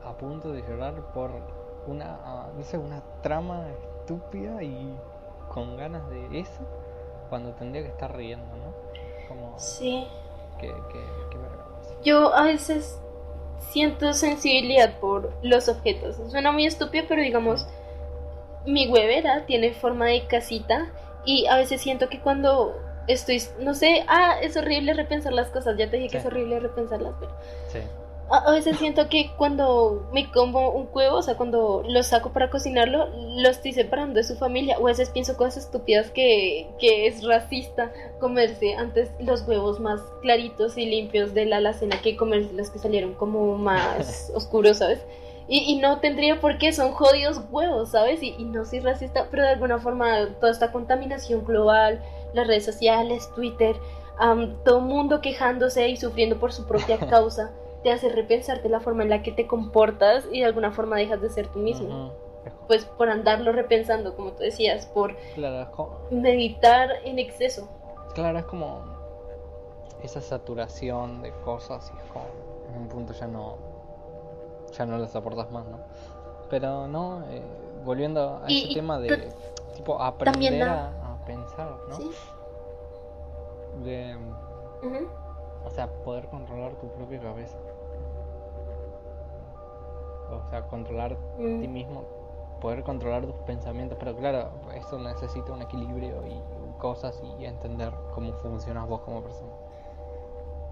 a 0.03 0.13
punto 0.17 0.51
de 0.51 0.61
llorar 0.63 0.95
por 1.13 1.29
una, 1.85 2.19
ah, 2.23 2.49
no 2.55 2.63
sé, 2.63 2.77
una 2.77 3.01
trama 3.21 3.65
estúpida 4.11 4.63
y 4.63 4.95
con 5.49 5.75
ganas 5.75 6.09
de 6.09 6.39
eso 6.39 6.61
cuando 7.29 7.51
tendría 7.53 7.83
que 7.83 7.89
estar 7.89 8.15
riendo, 8.15 8.55
¿no? 8.55 8.73
Como 9.27 9.59
Sí. 9.59 10.07
que 10.59 10.67
vergüenza. 10.67 11.93
Yo 12.03 12.33
a 12.33 12.43
veces 12.43 12.99
siento 13.59 14.13
sensibilidad 14.13 14.97
por 14.99 15.33
los 15.43 15.67
objetos. 15.67 16.15
Suena 16.31 16.51
muy 16.53 16.65
estúpido, 16.65 17.03
pero 17.07 17.21
digamos, 17.21 17.67
mi 18.65 18.87
huevera 18.87 19.45
tiene 19.45 19.73
forma 19.73 20.05
de 20.05 20.25
casita 20.27 20.89
y 21.25 21.45
a 21.47 21.57
veces 21.57 21.81
siento 21.81 22.07
que 22.07 22.21
cuando 22.21 22.79
estoy, 23.07 23.41
no 23.59 23.73
sé, 23.73 24.05
ah, 24.07 24.37
es 24.41 24.55
horrible 24.55 24.93
repensar 24.93 25.33
las 25.33 25.49
cosas, 25.49 25.77
ya 25.77 25.89
te 25.89 25.97
dije 25.97 26.09
que 26.09 26.17
es 26.19 26.25
horrible 26.25 26.59
repensarlas, 26.61 27.13
pero 27.19 27.31
Sí. 27.67 27.79
A, 28.30 28.51
veces 28.51 28.78
siento 28.78 29.07
que 29.09 29.32
cuando 29.38 30.07
me 30.13 30.30
como 30.32 30.69
un 30.71 30.89
huevo, 30.91 31.17
o 31.17 31.21
sea, 31.21 31.36
cuando 31.38 31.84
lo 31.88 32.03
saco 32.03 32.32
para 32.32 32.49
cocinarlo, 32.49 33.07
lo 33.15 33.49
estoy 33.49 33.73
separando 33.73 34.15
de 34.15 34.23
su 34.23 34.36
familia, 34.36 34.78
o 34.80 34.88
a 34.88 34.91
veces 34.91 35.09
pienso 35.09 35.38
cosas 35.38 35.65
estúpidas 35.65 36.11
que, 36.11 36.67
que 36.80 37.07
es 37.07 37.23
racista 37.23 37.91
comerse 38.19 38.75
antes 38.75 39.11
los 39.19 39.47
huevos 39.47 39.80
más 39.80 40.01
claritos 40.21 40.78
y 40.78 40.86
limpios 40.86 41.34
de 41.34 41.45
la 41.45 41.57
alacena 41.57 42.01
que 42.01 42.17
comerse 42.17 42.53
los 42.53 42.69
que 42.69 42.80
salieron 42.80 43.13
como 43.13 43.57
más 43.57 44.32
oscuros, 44.36 44.78
¿sabes? 44.78 44.99
Y, 45.47 45.59
y 45.59 45.78
no 45.78 45.99
tendría 45.99 46.41
por 46.41 46.57
qué, 46.57 46.73
son 46.73 46.91
jodidos 46.91 47.39
huevos, 47.49 47.91
¿sabes? 47.91 48.21
Y, 48.21 48.36
y 48.38 48.43
no 48.43 48.65
soy 48.65 48.82
racista, 48.82 49.28
pero 49.32 49.43
de 49.43 49.49
alguna 49.49 49.80
forma 49.80 50.28
toda 50.41 50.51
esta 50.51 50.73
contaminación 50.73 51.45
global, 51.45 52.01
las 52.34 52.47
redes 52.47 52.65
sociales, 52.65 53.30
Twitter, 53.34 53.75
am, 54.19 54.57
todo 54.65 54.82
mundo 54.82 55.21
quejándose 55.21 55.88
y 55.88 55.95
sufriendo 55.95 56.38
por 56.38 56.51
su 56.51 56.65
propia 56.65 56.97
causa, 57.09 57.51
te 57.84 57.91
hace 57.91 58.09
repensarte 58.09 58.69
la 58.69 58.80
forma 58.80 59.03
en 59.03 59.09
la 59.09 59.21
que 59.23 59.32
te 59.32 59.47
comportas 59.47 60.25
y 60.32 60.39
de 60.39 60.45
alguna 60.45 60.71
forma 60.71 60.97
dejas 60.97 61.21
de 61.21 61.30
ser 61.30 61.47
tú 61.47 61.59
mismo. 61.59 62.11
Pues 62.67 62.86
por 62.86 63.09
andarlo 63.09 63.51
repensando, 63.51 64.15
como 64.15 64.32
tú 64.32 64.43
decías, 64.43 64.86
por 64.88 65.15
Claro, 65.36 65.61
es 65.63 65.67
como, 65.69 65.99
meditar 66.11 66.89
en 67.03 67.19
exceso. 67.19 67.67
claro, 68.13 68.39
es 68.39 68.45
como 68.45 68.82
esa 70.03 70.21
saturación 70.21 71.21
de 71.21 71.32
cosas 71.43 71.91
y 71.93 71.97
es 71.97 72.11
como 72.11 72.25
en 72.73 72.82
un 72.84 72.88
punto 72.88 73.13
ya 73.13 73.28
no 73.28 73.55
ya 74.78 74.86
no 74.86 74.97
lo 74.97 75.07
soportas 75.07 75.49
más, 75.51 75.65
¿no? 75.65 75.80
Pero 76.49 76.88
no, 76.88 77.23
eh, 77.30 77.41
volviendo 77.84 78.41
a 78.43 78.49
Y- 78.51 78.59
ese 78.63 78.71
y 78.71 78.73
tema 78.75 78.99
de 78.99 79.32
tipo 79.75 79.99
aprender 80.01 80.63
a, 80.63 80.88
a 81.13 81.25
pensar, 81.25 81.69
¿no? 81.89 81.95
¿Sí? 81.95 82.11
De, 83.84 84.15
o 85.65 85.69
sea, 85.69 85.88
poder 86.03 86.28
controlar 86.28 86.73
tu 86.75 86.88
propia 86.89 87.19
cabeza. 87.19 87.57
O 90.32 90.49
sea, 90.49 90.61
controlar 90.67 91.17
Mm. 91.38 91.61
ti 91.61 91.67
mismo, 91.67 92.03
poder 92.61 92.84
controlar 92.84 93.25
tus 93.25 93.36
pensamientos, 93.45 93.97
pero 93.99 94.15
claro, 94.15 94.49
eso 94.75 94.97
necesita 94.99 95.51
un 95.51 95.61
equilibrio 95.61 96.25
y 96.28 96.39
cosas 96.80 97.21
y 97.39 97.45
entender 97.45 97.91
cómo 98.13 98.34
funcionas 98.34 98.88
vos 98.88 99.01
como 99.01 99.21
persona. 99.21 99.51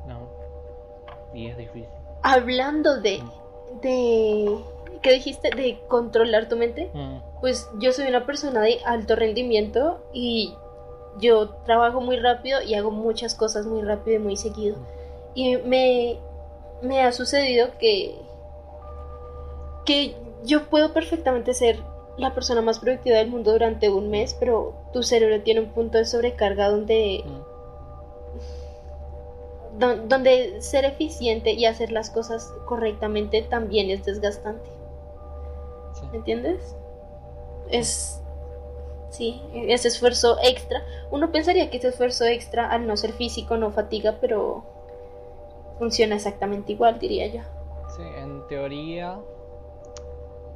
No. 0.08 0.20
Y 1.34 1.48
es 1.48 1.58
difícil. 1.58 1.90
Hablando 2.22 3.02
de, 3.02 3.22
de, 3.82 4.58
¿qué 5.02 5.12
dijiste? 5.14 5.50
De 5.50 5.80
controlar 5.88 6.48
tu 6.48 6.56
mente. 6.56 6.90
Mm, 6.94 7.18
Pues 7.42 7.70
yo 7.80 7.92
soy 7.92 8.08
una 8.08 8.26
persona 8.26 8.62
de 8.62 8.80
alto 8.86 9.16
rendimiento 9.16 10.00
y 10.14 10.54
yo 11.20 11.50
trabajo 11.66 12.02
muy 12.02 12.18
rápido 12.18 12.62
y 12.62 12.74
hago 12.76 12.92
muchas 12.92 13.36
cosas 13.36 13.66
muy 13.68 13.82
rápido 13.84 14.18
y 14.18 14.20
muy 14.20 14.36
seguido. 14.38 14.78
Y 15.36 15.58
me, 15.58 16.18
me 16.82 17.04
ha 17.04 17.12
sucedido 17.12 17.70
que, 17.80 18.16
que 19.86 20.16
yo 20.44 20.70
puedo 20.70 20.94
perfectamente 20.94 21.54
ser 21.54 21.80
la 22.18 22.34
persona 22.34 22.62
más 22.62 22.80
productiva 22.80 23.18
del 23.18 23.30
mundo 23.30 23.52
durante 23.52 23.90
un 23.90 24.10
mes, 24.10 24.36
pero 24.40 24.74
tu 24.94 25.04
cerebro 25.04 25.42
tiene 25.42 25.62
un 25.62 25.70
punto 25.70 25.98
de 25.98 26.06
sobrecarga 26.06 26.70
donde, 26.70 27.24
mm, 27.26 27.42
don- 29.80 30.08
donde 30.08 30.62
ser 30.62 30.86
eficiente 30.86 31.52
y 31.52 31.66
hacer 31.66 31.92
las 31.92 32.10
cosas 32.10 32.54
correctamente 32.66 33.42
también 33.42 33.90
es 33.90 34.06
desgastante. 34.06 34.70
sí. 35.94 36.06
¿Me 36.12 36.18
entiendes? 36.18 36.76
Es. 37.70 38.22
Sí, 39.10 39.42
ese 39.54 39.88
esfuerzo 39.88 40.38
extra. 40.44 40.84
Uno 41.10 41.32
pensaría 41.32 41.70
que 41.70 41.78
ese 41.78 41.88
esfuerzo 41.90 42.26
extra, 42.26 42.70
al 42.70 42.86
no 42.86 42.98
ser 42.98 43.14
físico, 43.14 43.56
no 43.56 43.72
fatiga, 43.72 44.18
pero 44.20 44.64
funciona 45.80 46.16
exactamente 46.16 46.74
igual, 46.74 47.00
diría 47.00 47.28
yo. 47.28 47.42
Sí, 47.96 48.02
en 48.18 48.46
teoría, 48.48 49.18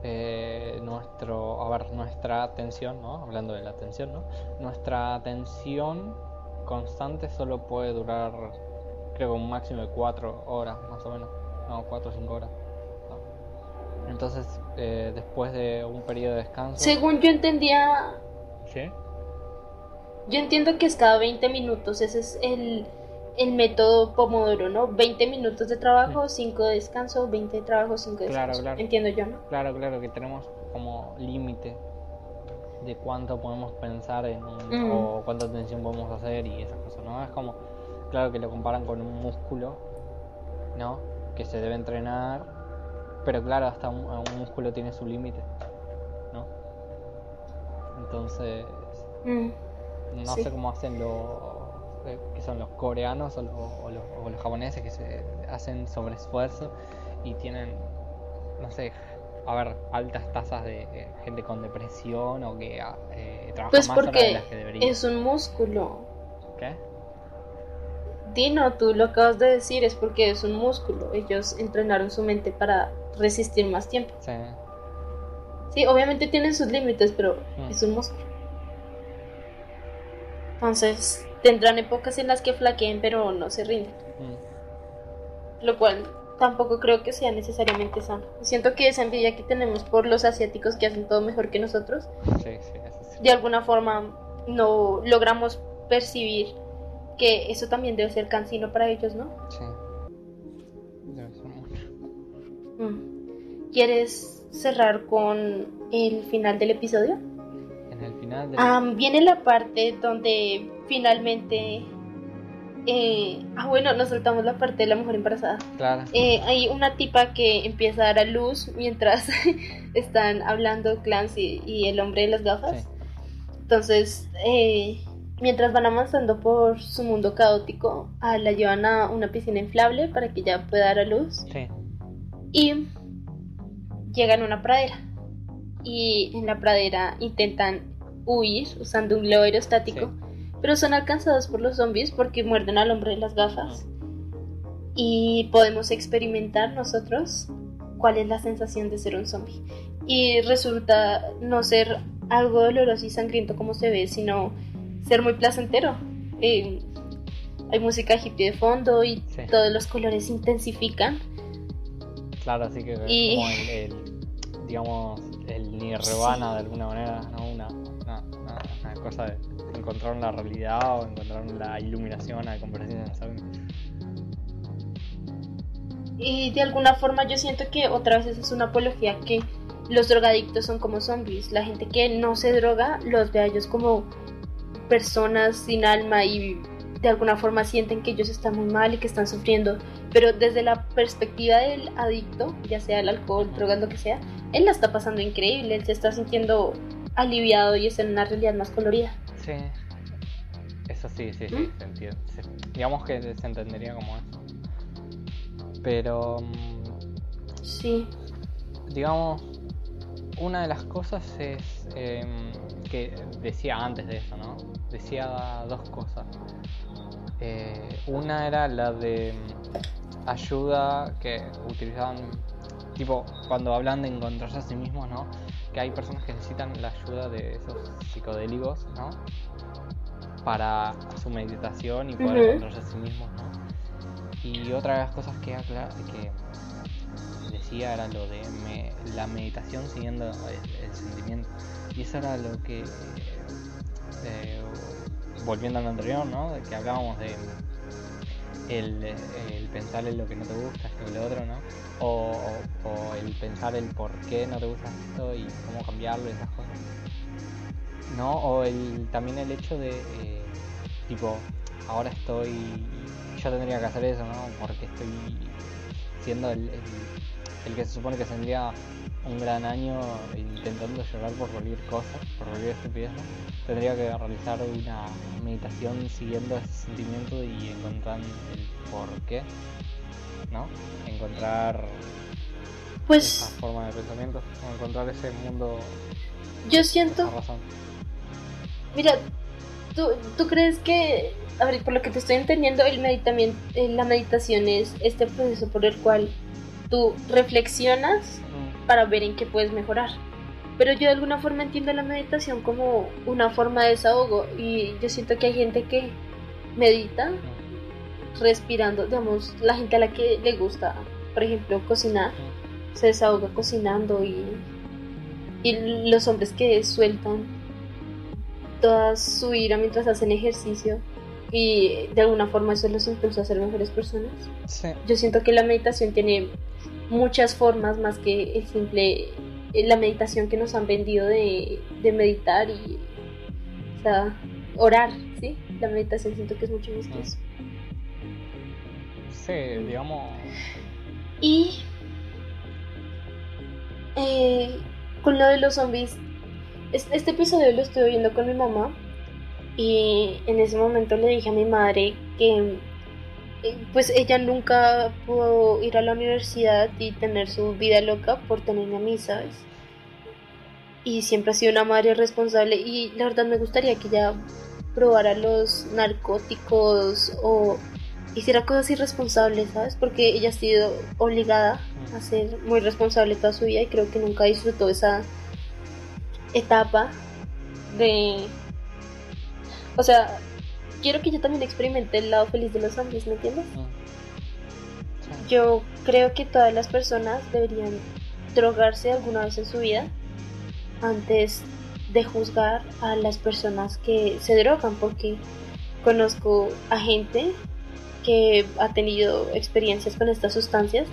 eh, 0.03 0.79
nuestro, 0.81 1.61
a 1.61 1.69
ver, 1.69 1.91
nuestra 1.91 2.43
atención, 2.43 3.01
¿no? 3.01 3.17
Hablando 3.17 3.53
de 3.53 3.61
la 3.61 3.71
atención, 3.71 4.13
¿no? 4.13 4.23
Nuestra 4.59 5.15
atención 5.15 6.15
constante 6.65 7.29
solo 7.29 7.67
puede 7.67 7.93
durar, 7.93 8.31
creo 9.15 9.33
un 9.33 9.49
máximo 9.49 9.81
de 9.81 9.87
4 9.87 10.43
horas, 10.45 10.77
más 10.89 11.05
o 11.05 11.11
menos. 11.11 11.29
No, 11.67 11.83
4 11.83 12.09
o 12.09 12.13
5 12.13 12.33
horas. 12.33 12.49
¿no? 13.09 14.09
Entonces, 14.09 14.47
eh, 14.77 15.11
después 15.13 15.51
de 15.51 15.83
un 15.83 16.01
periodo 16.03 16.35
de 16.35 16.43
descanso... 16.43 16.83
Según 16.83 17.19
yo 17.19 17.29
entendía, 17.29 18.15
¿Sí? 18.65 18.91
yo 20.27 20.39
entiendo 20.39 20.77
que 20.77 20.85
es 20.85 20.95
cada 20.95 21.17
20 21.17 21.49
minutos, 21.49 22.01
ese 22.01 22.19
es 22.19 22.39
el, 22.41 22.85
el 23.37 23.53
método 23.53 24.13
Pomodoro, 24.13 24.69
¿no? 24.69 24.87
20 24.87 25.27
minutos 25.27 25.67
de 25.69 25.77
trabajo, 25.77 26.27
5 26.27 26.63
de 26.63 26.75
descanso, 26.75 27.27
20 27.27 27.57
de 27.57 27.63
trabajo, 27.63 27.97
5 27.97 28.17
de 28.23 28.27
Claro, 28.29 28.47
descanso. 28.47 28.61
claro. 28.63 28.79
Entiendo 28.81 29.09
yo, 29.09 29.25
¿no? 29.25 29.37
Claro, 29.49 29.73
claro, 29.75 30.01
que 30.01 30.09
tenemos 30.09 30.45
como 30.73 31.15
límite 31.17 31.77
de 32.85 32.95
cuánto 32.95 33.39
podemos 33.41 33.71
pensar 33.73 34.25
en 34.25 34.43
un- 34.43 34.87
Mm. 34.87 34.91
o 34.91 35.21
cuánta 35.25 35.45
atención 35.45 35.81
podemos 35.83 36.11
hacer 36.11 36.45
y 36.47 36.61
esas 36.61 36.77
cosas, 36.79 37.03
¿no? 37.03 37.23
Es 37.23 37.29
como, 37.29 37.55
claro 38.11 38.31
que 38.31 38.39
lo 38.39 38.49
comparan 38.49 38.85
con 38.85 39.01
un 39.01 39.21
músculo, 39.21 39.75
¿no? 40.77 40.99
Que 41.35 41.45
se 41.45 41.59
debe 41.61 41.75
entrenar, 41.75 42.43
pero 43.25 43.43
claro, 43.43 43.67
hasta 43.67 43.89
un, 43.89 44.05
un 44.05 44.37
músculo 44.39 44.71
tiene 44.73 44.91
su 44.93 45.05
límite, 45.05 45.39
¿no? 46.33 46.45
Entonces, 47.99 48.65
Mm. 49.25 49.49
no 50.23 50.35
Sí. 50.35 50.43
sé 50.43 50.51
cómo 50.51 50.69
hacen 50.69 50.97
los, 50.99 51.58
que 52.33 52.41
son 52.41 52.59
los 52.59 52.69
coreanos 52.69 53.37
o 53.37 53.41
los, 53.41 53.53
o 53.53 53.89
los, 53.89 54.03
o 54.23 54.29
los 54.29 54.41
japoneses 54.41 54.81
que 54.81 54.89
se 54.91 55.23
hacen 55.49 55.87
sobreesfuerzo 55.87 56.71
y 57.23 57.33
tienen, 57.35 57.75
no 58.61 58.71
sé, 58.71 58.91
a 59.45 59.55
ver, 59.55 59.75
altas 59.91 60.31
tasas 60.31 60.63
de 60.63 60.81
eh, 60.93 61.07
gente 61.23 61.43
con 61.43 61.61
depresión 61.61 62.43
o 62.43 62.57
que 62.57 62.79
ah, 62.81 62.97
eh, 63.11 63.51
trabaja 63.55 63.71
Pues 63.71 63.87
más 63.87 63.97
de 64.11 64.31
las 64.33 64.43
que 64.43 64.55
debería. 64.55 64.89
es 64.91 65.03
un 65.03 65.23
músculo. 65.23 66.01
¿Qué? 66.57 66.75
Dino, 68.33 68.73
tú 68.73 68.93
lo 68.93 69.05
acabas 69.05 69.39
de 69.39 69.47
decir, 69.47 69.83
es 69.83 69.95
porque 69.95 70.29
es 70.29 70.43
un 70.43 70.53
músculo. 70.53 71.13
Ellos 71.13 71.57
entrenaron 71.57 72.11
su 72.11 72.21
mente 72.21 72.51
para 72.51 72.91
resistir 73.17 73.65
más 73.65 73.89
tiempo. 73.89 74.13
Sí. 74.19 74.33
Sí, 75.73 75.85
obviamente 75.87 76.27
tienen 76.27 76.53
sus 76.53 76.67
límites, 76.67 77.11
pero 77.11 77.37
Mm. 77.57 77.69
es 77.71 77.81
un 77.81 77.93
músculo. 77.95 78.23
Entonces, 80.55 81.25
tendrán 81.43 81.77
épocas 81.79 82.17
en 82.17 82.27
las 82.27 82.41
que 82.41 82.53
flaqueen, 82.53 83.01
pero 83.01 83.31
no 83.31 83.49
se 83.49 83.63
rinden. 83.63 83.91
Mm, 84.19 85.65
Lo 85.65 85.77
cual 85.77 86.03
tampoco 86.39 86.79
creo 86.79 87.03
que 87.03 87.11
sea 87.11 87.31
necesariamente 87.31 88.01
sano. 88.01 88.23
Siento 88.41 88.73
que 88.75 88.87
esa 88.87 89.03
envidia 89.03 89.35
que 89.35 89.43
tenemos 89.43 89.83
por 89.83 90.05
los 90.05 90.23
asiáticos 90.25 90.75
que 90.77 90.85
hacen 90.87 91.07
todo 91.07 91.21
mejor 91.21 91.49
que 91.49 91.59
nosotros, 91.59 92.07
Sí, 92.43 92.57
sí, 92.61 92.71
eso 92.85 92.99
sí. 93.11 93.17
de 93.21 93.31
alguna 93.31 93.63
forma 93.63 94.17
no 94.47 95.01
logramos 95.05 95.59
percibir 95.89 96.47
que 97.17 97.51
eso 97.51 97.67
también 97.67 97.95
debe 97.97 98.09
ser 98.09 98.29
cansino 98.29 98.71
para 98.71 98.89
ellos, 98.89 99.15
¿no? 99.15 99.29
Sí. 99.49 99.65
Debe 101.07 101.33
ser 101.33 101.43
mucho. 101.45 101.83
Mm. 102.77 103.71
¿Quieres 103.73 104.45
cerrar 104.51 105.05
con 105.07 105.67
el 105.91 106.23
final 106.31 106.57
del 106.57 106.71
episodio? 106.71 107.19
En 107.99 108.05
el 108.05 108.19
final 108.19 108.51
de 108.51 108.57
Ah, 108.59 108.81
viene 108.95 109.21
la 109.21 109.43
parte 109.43 109.97
donde 110.01 110.69
finalmente... 110.87 111.83
eh, 112.87 113.45
ah, 113.57 113.67
bueno, 113.67 113.93
nos 113.93 114.09
saltamos 114.09 114.43
la 114.45 114.57
parte 114.57 114.77
de 114.77 114.87
la 114.87 114.95
mujer 114.95 115.15
embarazada. 115.15 115.57
Claro. 115.77 116.03
Eh, 116.13 116.41
hay 116.45 116.67
una 116.69 116.95
tipa 116.95 117.33
que 117.33 117.65
empieza 117.65 118.03
a 118.03 118.05
dar 118.07 118.19
a 118.19 118.25
luz 118.25 118.71
mientras 118.75 119.27
están 119.93 120.41
hablando 120.41 121.01
Clancy 121.03 121.61
y 121.65 121.87
el 121.87 121.99
hombre 121.99 122.21
de 122.23 122.27
las 122.29 122.43
gafas. 122.43 122.83
Sí. 122.83 122.87
Entonces, 123.61 124.29
eh, 124.45 124.99
mientras 125.41 125.73
van 125.73 125.85
avanzando 125.85 126.39
por 126.39 126.81
su 126.81 127.03
mundo 127.03 127.35
caótico, 127.35 128.09
ah, 128.21 128.37
la 128.37 128.51
llevan 128.53 128.85
a 128.85 129.09
una 129.09 129.27
piscina 129.31 129.59
inflable 129.59 130.07
para 130.07 130.33
que 130.33 130.39
ella 130.39 130.65
pueda 130.69 130.85
dar 130.85 130.99
a 130.99 131.05
luz. 131.05 131.45
Sí. 131.51 131.67
Y 132.51 132.87
llegan 134.13 134.41
a 134.41 134.45
una 134.45 134.61
pradera. 134.63 134.95
Y 135.83 136.31
en 136.33 136.45
la 136.47 136.59
pradera 136.59 137.15
intentan 137.19 137.88
huir 138.37 138.67
usando 138.79 139.17
un 139.17 139.23
globo 139.23 139.43
aerostático. 139.43 140.07
Sí. 140.07 140.51
Pero 140.61 140.75
son 140.75 140.93
alcanzados 140.93 141.47
por 141.47 141.61
los 141.61 141.77
zombies 141.77 142.11
porque 142.11 142.43
muerden 142.43 142.77
al 142.77 142.91
hombre 142.91 143.11
de 143.11 143.17
las 143.17 143.33
gafas. 143.33 143.85
Y 144.95 145.49
podemos 145.51 145.91
experimentar 145.91 146.73
nosotros 146.73 147.47
cuál 147.97 148.17
es 148.17 148.27
la 148.27 148.39
sensación 148.39 148.89
de 148.89 148.97
ser 148.97 149.15
un 149.15 149.25
zombie. 149.25 149.61
Y 150.05 150.41
resulta 150.41 151.31
no 151.41 151.63
ser 151.63 151.97
algo 152.29 152.61
doloroso 152.61 153.05
y 153.05 153.09
sangriento 153.09 153.55
como 153.55 153.73
se 153.73 153.89
ve, 153.89 154.07
sino 154.07 154.51
ser 155.07 155.21
muy 155.21 155.33
placentero. 155.33 155.95
Eh, 156.41 156.79
hay 157.71 157.79
música 157.79 158.15
hippie 158.15 158.51
de 158.51 158.57
fondo 158.57 159.03
y 159.03 159.23
Sí. 159.27 159.41
todos 159.49 159.71
los 159.71 159.87
colores 159.87 160.25
se 160.27 160.33
intensifican. 160.33 161.19
Claro, 162.43 162.65
así 162.65 162.83
que 162.83 162.95
Y- 163.07 163.35
como 163.35 163.47
el, 163.49 163.69
el, 163.69 164.67
digamos, 164.67 165.21
el 165.47 165.77
nirvana 165.77 166.53
de 166.53 166.59
alguna 166.59 166.87
manera, 166.87 167.21
¿no? 167.31 167.38
Cosa 169.09 169.25
de 169.25 169.37
encontrar 169.77 170.15
la 170.17 170.31
realidad 170.31 170.99
o 170.99 171.07
encontrar 171.07 171.49
la 171.51 171.79
iluminación 171.79 172.47
a 172.47 172.55
en 172.55 173.15
zombie. 173.15 173.43
Y 176.17 176.51
de 176.51 176.61
alguna 176.61 176.95
forma 176.95 177.25
yo 177.27 177.37
siento 177.37 177.63
que 177.71 177.87
otra 177.87 178.17
vez 178.17 178.27
eso 178.27 178.41
es 178.41 178.51
una 178.51 178.65
apología 178.65 179.17
que 179.21 179.39
los 179.89 180.09
drogadictos 180.09 180.65
son 180.65 180.77
como 180.77 181.01
zombies. 181.01 181.51
La 181.51 181.63
gente 181.63 181.87
que 181.87 182.09
no 182.09 182.35
se 182.35 182.53
droga 182.53 182.99
los 183.05 183.31
ve 183.31 183.39
a 183.39 183.45
ellos 183.45 183.67
como 183.67 184.03
personas 184.89 185.55
sin 185.55 185.85
alma 185.85 186.25
y 186.25 186.61
de 187.01 187.09
alguna 187.09 187.37
forma 187.37 187.63
sienten 187.63 188.03
que 188.03 188.11
ellos 188.11 188.27
están 188.27 188.57
muy 188.57 188.71
mal 188.71 188.93
y 188.93 188.97
que 188.97 189.07
están 189.07 189.27
sufriendo. 189.27 189.77
Pero 190.11 190.33
desde 190.33 190.61
la 190.61 190.87
perspectiva 190.89 191.57
del 191.57 191.89
adicto, 191.97 192.53
ya 192.67 192.79
sea 192.79 192.99
el 192.99 193.09
alcohol, 193.09 193.49
drogas, 193.55 193.79
lo 193.79 193.87
que 193.87 193.97
sea, 193.97 194.19
él 194.51 194.65
la 194.65 194.71
está 194.71 194.91
pasando 194.91 195.21
increíble, 195.21 195.75
él 195.75 195.85
se 195.85 195.93
está 195.93 196.11
sintiendo 196.11 196.73
aliviado 197.15 197.75
y 197.75 197.87
está 197.87 198.03
en 198.03 198.11
una 198.11 198.25
realidad 198.25 198.53
más 198.53 198.69
colorida. 198.71 199.11
Sí. 199.35 199.53
Eso 200.87 201.07
sí, 201.09 201.31
sí, 201.33 201.47
sí, 201.49 201.55
¿Mm? 201.55 201.77
se 201.77 201.83
entiende. 201.83 202.17
Se- 202.27 202.41
digamos 202.73 203.03
que 203.05 203.21
se 203.35 203.47
entendería 203.47 203.93
como 203.93 204.17
eso. 204.17 204.43
Pero, 205.83 206.37
mm, 206.41 207.63
Sí. 207.63 208.07
digamos, 208.87 209.41
una 210.39 210.61
de 210.63 210.67
las 210.67 210.83
cosas 210.83 211.23
es 211.39 211.87
em, 211.95 212.51
que 212.89 213.13
decía 213.41 213.77
antes 213.77 214.07
de 214.07 214.17
eso, 214.17 214.35
¿no? 214.37 214.57
Decía 214.89 215.65
dos 215.67 215.89
cosas. 215.89 216.25
Eh, 217.39 217.99
una 218.07 218.47
era 218.47 218.67
la 218.67 218.91
de 218.91 219.33
mm, 219.33 220.27
ayuda 220.29 221.13
que 221.19 221.41
utilizaban, 221.67 222.31
tipo, 222.95 223.25
cuando 223.47 223.73
hablan 223.73 224.01
de 224.01 224.09
encontrarse 224.09 224.57
a 224.57 224.61
sí 224.61 224.75
mismos, 224.75 225.07
¿no? 225.09 225.27
Que 225.79 225.83
hay 225.83 225.91
personas 225.91 226.25
que 226.25 226.33
necesitan 226.33 226.81
la 226.81 226.89
ayuda 226.89 227.29
de 227.29 227.55
esos 227.55 227.77
psicodélicos, 228.11 228.85
¿no? 228.89 229.17
Para 230.43 230.97
su 231.15 231.29
meditación 231.29 232.09
y 232.09 232.17
poder 232.17 232.37
Ujú. 232.37 232.39
encontrarse 232.39 232.79
a 232.79 232.81
sí 232.83 232.97
mismos, 232.97 233.33
¿no? 233.33 233.51
Y 234.43 234.73
otra 234.73 234.95
de 234.95 234.99
las 235.05 235.11
cosas 235.11 235.39
que, 235.39 235.57
que 236.09 236.33
decía 237.51 237.93
era 237.93 238.07
lo 238.07 238.27
de 238.27 238.49
me- 238.49 238.95
la 239.03 239.27
meditación 239.27 239.89
siguiendo 239.89 240.47
el, 240.47 240.75
el 240.75 240.93
sentimiento. 240.93 241.49
Y 241.95 242.01
eso 242.01 242.17
era 242.17 242.37
lo 242.37 242.61
que, 242.61 242.93
eh, 244.21 244.61
volviendo 245.41 245.79
a 245.79 245.81
lo 245.81 245.89
anterior, 245.89 246.25
¿no? 246.25 246.53
De 246.53 246.63
que 246.63 246.75
hablábamos 246.75 247.19
de 247.19 247.39
el, 248.67 249.69
pensar 249.71 250.07
en 250.07 250.17
lo 250.17 250.27
que 250.27 250.35
no 250.35 250.45
te 250.47 250.53
gusta, 250.53 250.93
y 250.99 251.11
lo 251.11 251.23
otro, 251.25 251.45
¿no? 251.45 251.65
O, 251.97 253.13
el 253.15 253.35
pensar 253.37 253.75
el 253.75 253.91
por 253.91 254.21
qué 254.25 254.47
no 254.47 254.59
te 254.59 254.65
gusta 254.67 254.95
esto 254.95 255.33
y 255.35 255.57
cómo 255.61 255.83
cambiarlo 255.83 256.29
y 256.29 256.33
esas 256.33 256.51
cosas. 256.51 256.79
¿No? 258.07 258.33
O 258.41 258.63
el, 258.63 259.09
también 259.11 259.37
el 259.37 259.51
hecho 259.51 259.77
de, 259.77 260.05
eh, 260.07 260.55
tipo, 261.07 261.47
ahora 261.85 262.09
estoy, 262.11 263.15
yo 263.35 263.51
tendría 263.51 263.79
que 263.79 263.85
hacer 263.85 264.03
eso, 264.03 264.25
¿no? 264.25 264.55
Porque 264.57 264.85
estoy 264.87 265.55
siendo 266.19 266.49
el- 266.51 266.69
el 267.65 267.75
que 267.75 267.85
se 267.85 267.93
supone 267.95 268.17
que 268.17 268.25
tendría 268.25 268.71
un 269.25 269.37
gran 269.39 269.65
año 269.65 269.99
intentando 270.35 271.03
llorar 271.03 271.31
por 271.33 271.49
cualquier 271.49 271.79
cosa, 271.87 272.19
por 272.37 272.47
cualquier 272.47 272.71
estupidez, 272.71 273.11
¿no? 273.11 273.21
tendría 273.67 273.95
que 273.95 274.17
realizar 274.17 274.59
una 274.63 275.05
meditación 275.43 276.09
siguiendo 276.09 276.57
ese 276.57 276.67
sentimiento 276.85 277.43
y 277.43 277.69
encontrar 277.69 278.19
el 278.19 278.69
por 278.89 279.09
qué, 279.27 279.43
¿no? 280.51 280.67
Encontrar 281.05 281.85
esa 283.07 283.07
Pues 283.07 283.55
forma 283.59 283.87
de 283.87 283.93
pensamiento, 283.93 284.41
encontrar 284.73 285.09
ese 285.09 285.31
mundo, 285.31 285.79
yo 286.69 286.83
esa 286.83 286.83
siento, 286.83 287.29
razón. 287.29 287.59
mira, 288.95 289.19
¿tú, 289.95 290.07
tú 290.37 290.47
crees 290.47 290.79
que, 290.79 291.37
a 291.59 291.65
ver, 291.65 291.83
por 291.83 291.93
lo 291.93 292.01
que 292.01 292.11
te 292.11 292.19
estoy 292.19 292.35
entendiendo, 292.37 292.83
el 292.83 292.99
meditamiento, 292.99 293.57
la 293.75 294.05
meditación 294.05 294.67
es 294.67 294.95
este 295.01 295.27
proceso 295.27 295.69
por 295.69 295.85
el 295.85 295.97
cual 295.97 296.29
tú 296.89 297.13
reflexionas 297.29 298.41
para 298.87 299.05
ver 299.05 299.23
en 299.23 299.35
qué 299.35 299.45
puedes 299.45 299.71
mejorar. 299.71 300.09
Pero 300.77 300.93
yo 300.93 301.01
de 301.01 301.09
alguna 301.09 301.39
forma 301.39 301.63
entiendo 301.63 301.91
la 301.93 302.03
meditación 302.03 302.61
como 302.61 303.09
una 303.25 303.49
forma 303.49 303.83
de 303.83 303.91
desahogo 303.91 304.45
y 304.57 304.93
yo 305.01 305.09
siento 305.09 305.37
que 305.37 305.47
hay 305.47 305.53
gente 305.53 305.83
que 305.83 306.09
medita 306.77 307.31
respirando, 308.39 309.05
digamos, 309.05 309.53
la 309.61 309.75
gente 309.75 309.97
a 309.97 309.99
la 309.99 310.13
que 310.13 310.39
le 310.41 310.53
gusta, 310.53 310.95
por 311.33 311.43
ejemplo, 311.43 311.81
cocinar, 311.87 312.31
se 312.93 313.07
desahoga 313.07 313.49
cocinando 313.49 314.23
y, 314.23 314.45
y 315.63 316.09
los 316.09 316.27
hombres 316.27 316.53
que 316.53 316.83
sueltan 316.83 317.45
toda 318.81 319.15
su 319.17 319.53
ira 319.53 319.77
mientras 319.77 320.07
hacen 320.07 320.31
ejercicio 320.31 320.99
y 321.51 322.07
de 322.13 322.21
alguna 322.21 322.47
forma 322.47 322.73
eso 322.73 322.87
los 322.87 323.07
impulsa 323.07 323.41
a 323.41 323.45
ser 323.45 323.59
mejores 323.59 323.89
personas. 323.89 324.31
Sí, 324.67 324.89
Yo 325.07 325.15
siento 325.15 325.43
que 325.43 325.51
la 325.51 325.63
meditación 325.63 326.13
tiene 326.13 326.47
muchas 327.09 327.55
formas 327.55 327.97
más 327.97 328.17
que 328.19 328.53
el 328.57 328.67
simple 328.67 329.29
eh, 329.73 329.85
la 329.87 329.95
meditación 329.97 330.47
que 330.49 330.57
nos 330.57 330.75
han 330.75 330.87
vendido 330.87 331.25
de, 331.27 331.79
de 332.01 332.11
meditar 332.11 332.69
y 332.69 332.97
o 333.99 334.01
sea, 334.03 334.33
orar, 334.77 335.09
¿sí? 335.39 335.57
La 335.79 335.89
meditación 335.89 336.35
siento 336.35 336.57
que 336.57 336.65
es 336.65 336.71
mucho 336.71 336.91
más 336.95 337.07
que 337.07 337.19
eso. 337.21 337.37
sí, 339.31 339.83
digamos, 339.85 340.23
Y 341.41 341.79
eh, 344.15 344.77
con 345.23 345.37
lo 345.37 345.45
de 345.47 345.59
los 345.59 345.75
zombies, 345.75 346.17
es- 346.91 347.07
este 347.11 347.31
episodio 347.31 347.71
lo 347.73 347.81
estoy 347.81 348.09
viendo 348.11 348.33
con 348.33 348.47
mi 348.47 348.53
mamá 348.53 348.91
y 349.77 350.37
en 350.47 350.59
ese 350.59 350.77
momento 350.77 351.15
le 351.15 351.27
dije 351.27 351.49
a 351.49 351.53
mi 351.53 351.65
madre 351.65 352.13
que 352.37 352.75
pues 353.93 354.09
ella 354.09 354.37
nunca 354.37 355.11
pudo 355.25 355.83
ir 355.83 355.97
a 355.97 356.01
la 356.01 356.13
universidad 356.13 356.89
y 356.97 357.11
tener 357.11 357.49
su 357.49 357.73
vida 357.73 358.01
loca 358.01 358.39
por 358.47 358.61
tenerme 358.61 358.97
a 358.97 358.99
mí, 358.99 359.17
¿sabes? 359.17 359.55
Y 361.03 361.21
siempre 361.23 361.51
ha 361.51 361.53
sido 361.53 361.71
una 361.71 361.83
madre 361.83 362.13
responsable 362.13 362.75
y 362.75 363.11
la 363.15 363.25
verdad 363.25 363.45
me 363.45 363.57
gustaría 363.57 363.95
que 363.95 364.07
ella 364.07 364.33
probara 364.95 365.33
los 365.33 365.87
narcóticos 365.93 367.33
o 367.41 367.77
hiciera 368.35 368.65
cosas 368.65 368.89
irresponsables, 368.91 369.69
¿sabes? 369.71 369.95
Porque 369.95 370.29
ella 370.29 370.49
ha 370.49 370.53
sido 370.53 370.93
obligada 371.17 371.79
a 372.15 372.21
ser 372.21 372.57
muy 372.59 372.79
responsable 372.79 373.35
toda 373.35 373.53
su 373.53 373.65
vida 373.65 373.81
y 373.81 373.87
creo 373.87 374.09
que 374.09 374.19
nunca 374.19 374.45
disfrutó 374.45 374.89
esa 374.89 375.21
etapa 376.53 377.11
de... 377.97 378.45
O 379.97 380.03
sea, 380.03 380.39
quiero 381.01 381.21
que 381.21 381.31
yo 381.31 381.39
también 381.39 381.63
experimente 381.63 382.17
el 382.17 382.31
lado 382.31 382.47
feliz 382.47 382.73
de 382.73 382.81
los 382.81 382.93
zombies, 382.93 383.27
¿me 383.27 383.33
entiendes? 383.33 383.65
mm. 383.75 383.85
Sí. 385.21 385.31
Yo 385.49 385.83
creo 386.05 386.33
que 386.33 386.45
todas 386.45 386.73
las 386.73 386.87
personas 386.87 387.41
deberían 387.51 387.97
drogarse 388.55 389.11
alguna 389.11 389.45
vez 389.45 389.57
en 389.57 389.65
su 389.65 389.79
vida 389.79 390.07
antes 391.01 391.61
de 392.13 392.23
juzgar 392.23 392.81
a 393.01 393.15
las 393.15 393.37
personas 393.37 393.97
que 393.97 394.37
se 394.41 394.55
drogan, 394.57 394.95
porque 394.95 395.37
conozco 396.03 396.69
a 396.89 396.99
gente 396.99 397.51
que 398.23 398.65
ha 398.79 398.93
tenido 398.93 399.49
experiencias 399.53 400.15
con 400.15 400.29
estas 400.29 400.53
sustancias 400.53 401.07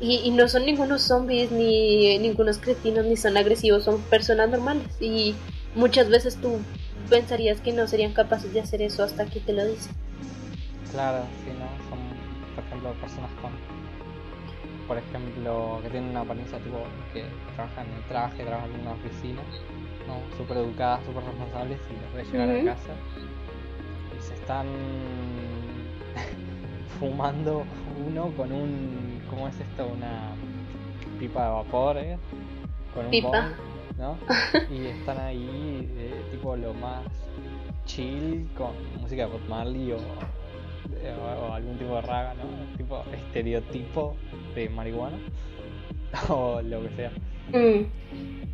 y, 0.00 0.16
y 0.24 0.30
no 0.30 0.48
son 0.48 0.66
ningunos 0.66 1.02
zombies 1.02 1.50
ni 1.50 2.18
ningunos 2.18 2.58
cretinos 2.58 3.04
ni 3.04 3.16
son 3.16 3.36
agresivos, 3.36 3.84
son 3.84 4.00
personas 4.02 4.50
normales 4.50 4.86
y 5.00 5.34
muchas 5.74 6.08
veces 6.08 6.36
tú 6.36 6.58
pensarías 7.06 7.60
que 7.60 7.72
no 7.72 7.86
serían 7.86 8.12
capaces 8.12 8.52
de 8.52 8.60
hacer 8.60 8.82
eso 8.82 9.02
hasta 9.02 9.26
que 9.26 9.40
te 9.40 9.52
lo 9.52 9.64
dicen. 9.66 9.92
Claro, 10.92 11.24
sí, 11.44 11.50
¿no? 11.50 11.66
Son, 11.90 11.98
por 12.54 12.64
ejemplo, 12.64 12.92
personas 13.00 13.30
con, 13.42 13.50
por 14.86 14.98
ejemplo, 14.98 15.80
que 15.82 15.90
tienen 15.90 16.10
una 16.10 16.20
apariencia 16.20 16.58
tipo 16.58 16.78
que 17.12 17.24
trabajan 17.54 17.86
en 17.88 17.94
el 17.94 18.02
traje, 18.04 18.44
trabajan 18.44 18.72
en 18.74 18.80
una 18.80 18.92
oficina, 18.92 19.42
¿no? 20.06 20.36
Súper 20.36 20.58
educadas, 20.58 21.04
súper 21.04 21.24
responsables 21.24 21.80
y 21.90 22.04
les 22.04 22.14
ves 22.14 22.32
llegar 22.32 22.50
a 22.50 22.64
casa 22.64 22.92
y 24.18 24.22
se 24.22 24.34
están 24.34 24.66
fumando 27.00 27.64
uno 28.06 28.30
con 28.36 28.52
un, 28.52 29.20
¿cómo 29.28 29.48
es 29.48 29.58
esto? 29.60 29.86
Una 29.86 30.30
pipa 31.18 31.44
de 31.44 31.50
vapor, 31.50 31.96
¿eh? 31.98 32.18
Con 32.94 33.06
un 33.06 33.10
Pipa. 33.10 33.28
bong, 33.28 33.52
¿no? 33.98 34.16
Y 34.70 34.86
están 34.86 35.18
ahí, 35.20 35.88
eh, 35.98 36.22
tipo 36.30 36.56
lo 36.56 36.74
más 36.74 37.02
chill 37.84 38.48
con 38.56 38.72
música 39.00 39.26
de 39.26 39.32
Bob 39.32 39.48
Marley 39.48 39.92
o, 39.92 39.96
eh, 39.96 41.14
o- 41.18 41.46
o 41.46 41.52
algún 41.52 41.78
tipo 41.78 41.94
de 41.94 42.02
raga, 42.02 42.34
¿no? 42.34 42.76
Tipo 42.76 43.04
estereotipo 43.12 44.16
de 44.54 44.68
marihuana 44.70 45.18
o 46.28 46.60
lo 46.62 46.82
que 46.82 46.88
sea. 46.96 47.10
Mm. 47.52 47.84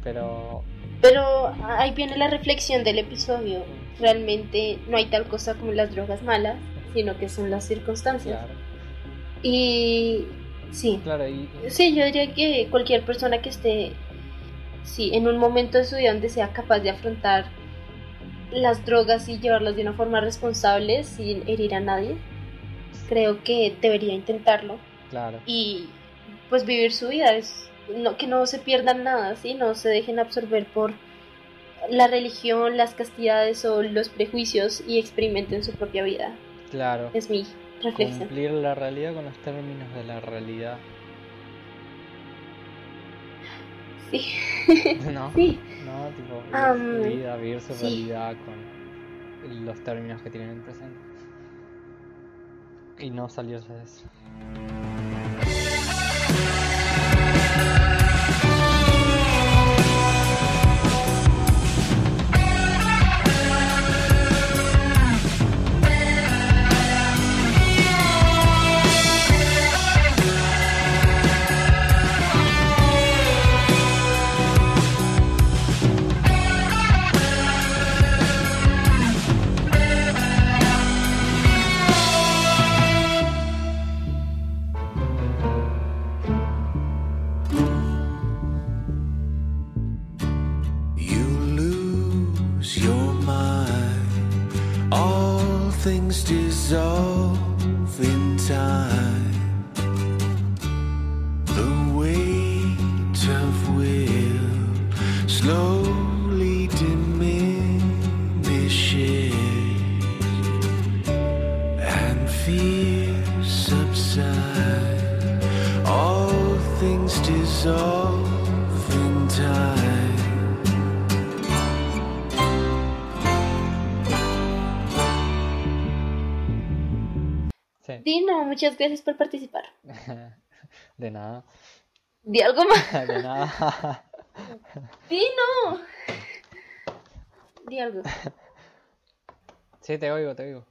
Pero 0.04 0.62
Pero 1.00 1.48
ahí 1.64 1.92
viene 1.92 2.16
la 2.16 2.28
reflexión 2.28 2.84
del 2.84 2.98
episodio. 2.98 3.64
Realmente 4.00 4.78
no 4.88 4.96
hay 4.96 5.06
tal 5.06 5.24
cosa 5.28 5.54
como 5.54 5.72
las 5.72 5.92
drogas 5.94 6.22
malas, 6.22 6.56
sino 6.92 7.16
que 7.18 7.28
son 7.28 7.50
las 7.50 7.64
circunstancias. 7.64 8.38
claro, 8.38 8.52
Y 9.42 10.26
sí, 10.72 11.00
claro, 11.02 11.26
y 11.28 11.48
sí, 11.68 11.94
yo 11.94 12.04
diría 12.04 12.32
que 12.34 12.68
cualquier 12.70 13.02
persona 13.04 13.40
que 13.40 13.48
esté, 13.48 13.92
sí, 14.84 15.10
en 15.14 15.26
un 15.28 15.38
momento 15.38 15.78
de 15.78 15.84
su 15.84 15.96
vida 15.96 16.12
donde 16.12 16.28
sea 16.28 16.52
capaz 16.52 16.80
de 16.80 16.90
afrontar 16.90 17.46
las 18.50 18.84
drogas 18.84 19.28
y 19.28 19.38
llevarlas 19.38 19.76
de 19.76 19.82
una 19.82 19.94
forma 19.94 20.20
responsable 20.20 21.04
sin 21.04 21.48
herir 21.48 21.74
a 21.74 21.80
nadie, 21.80 22.16
creo 23.08 23.42
que 23.42 23.74
debería 23.80 24.14
intentarlo 24.14 24.78
claro, 25.10 25.40
y 25.46 25.88
pues 26.50 26.64
vivir 26.66 26.92
su 26.92 27.08
vida 27.08 27.34
es 27.34 27.70
no, 27.96 28.16
que 28.16 28.26
no 28.26 28.46
se 28.46 28.58
pierdan 28.58 29.04
nada, 29.04 29.36
¿sí? 29.36 29.54
no 29.54 29.74
se 29.74 29.88
dejen 29.88 30.18
absorber 30.18 30.66
por 30.66 30.92
la 31.90 32.06
religión, 32.06 32.76
las 32.76 32.94
castidades 32.94 33.64
o 33.64 33.82
los 33.82 34.08
prejuicios 34.08 34.82
y 34.86 34.98
experimenten 34.98 35.64
su 35.64 35.72
propia 35.72 36.02
vida. 36.02 36.32
claro. 36.70 37.10
Es 37.12 37.28
mi 37.28 37.44
reflexión. 37.82 38.20
Cumplir 38.20 38.50
la 38.52 38.74
realidad 38.74 39.14
con 39.14 39.24
los 39.24 39.36
términos 39.38 39.92
de 39.94 40.04
la 40.04 40.20
realidad, 40.20 40.78
Sí, 44.12 44.24
¿no? 45.12 45.32
sí, 45.34 45.58
No, 45.84 46.08
tipo, 46.10 46.40
vivir 46.42 46.54
Am, 46.56 47.02
su 47.02 47.08
vida, 47.08 47.36
vivir 47.36 47.60
su 47.60 47.72
sí. 47.74 47.82
realidad 47.82 48.36
con 48.44 49.64
los 49.66 49.82
términos 49.82 50.22
que 50.22 50.30
tienen 50.30 50.50
en 50.50 50.62
presente. 50.62 51.00
Y 52.98 53.10
no 53.10 53.28
salirse 53.28 53.72
de 53.72 53.82
eso. 53.82 54.04
Dissolve 96.24 98.00
in 98.00 98.36
time. 98.36 99.32
The 101.46 101.72
weight 101.94 103.28
of 103.40 103.54
will 103.76 104.52
slowly 105.28 106.68
diminishes, 106.68 107.48
and 111.78 112.30
fear 112.30 113.14
subside. 113.42 114.24
All 115.86 116.58
things 116.78 117.18
dissolve 117.20 118.94
in 118.94 119.28
time. 119.28 119.81
Sí. 128.40 128.46
Muchas 128.46 128.76
gracias 128.78 129.02
por 129.02 129.16
participar. 129.16 129.64
De 130.96 131.10
nada. 131.10 131.44
Di 132.22 132.40
algo 132.40 132.64
más. 132.64 132.92
De 133.08 133.22
nada. 133.22 134.04
Dino. 135.10 135.80
Di 137.68 137.78
algo. 137.80 138.02
Sí, 139.80 139.98
te 139.98 140.10
oigo, 140.10 140.34
te 140.34 140.44
oigo. 140.44 140.64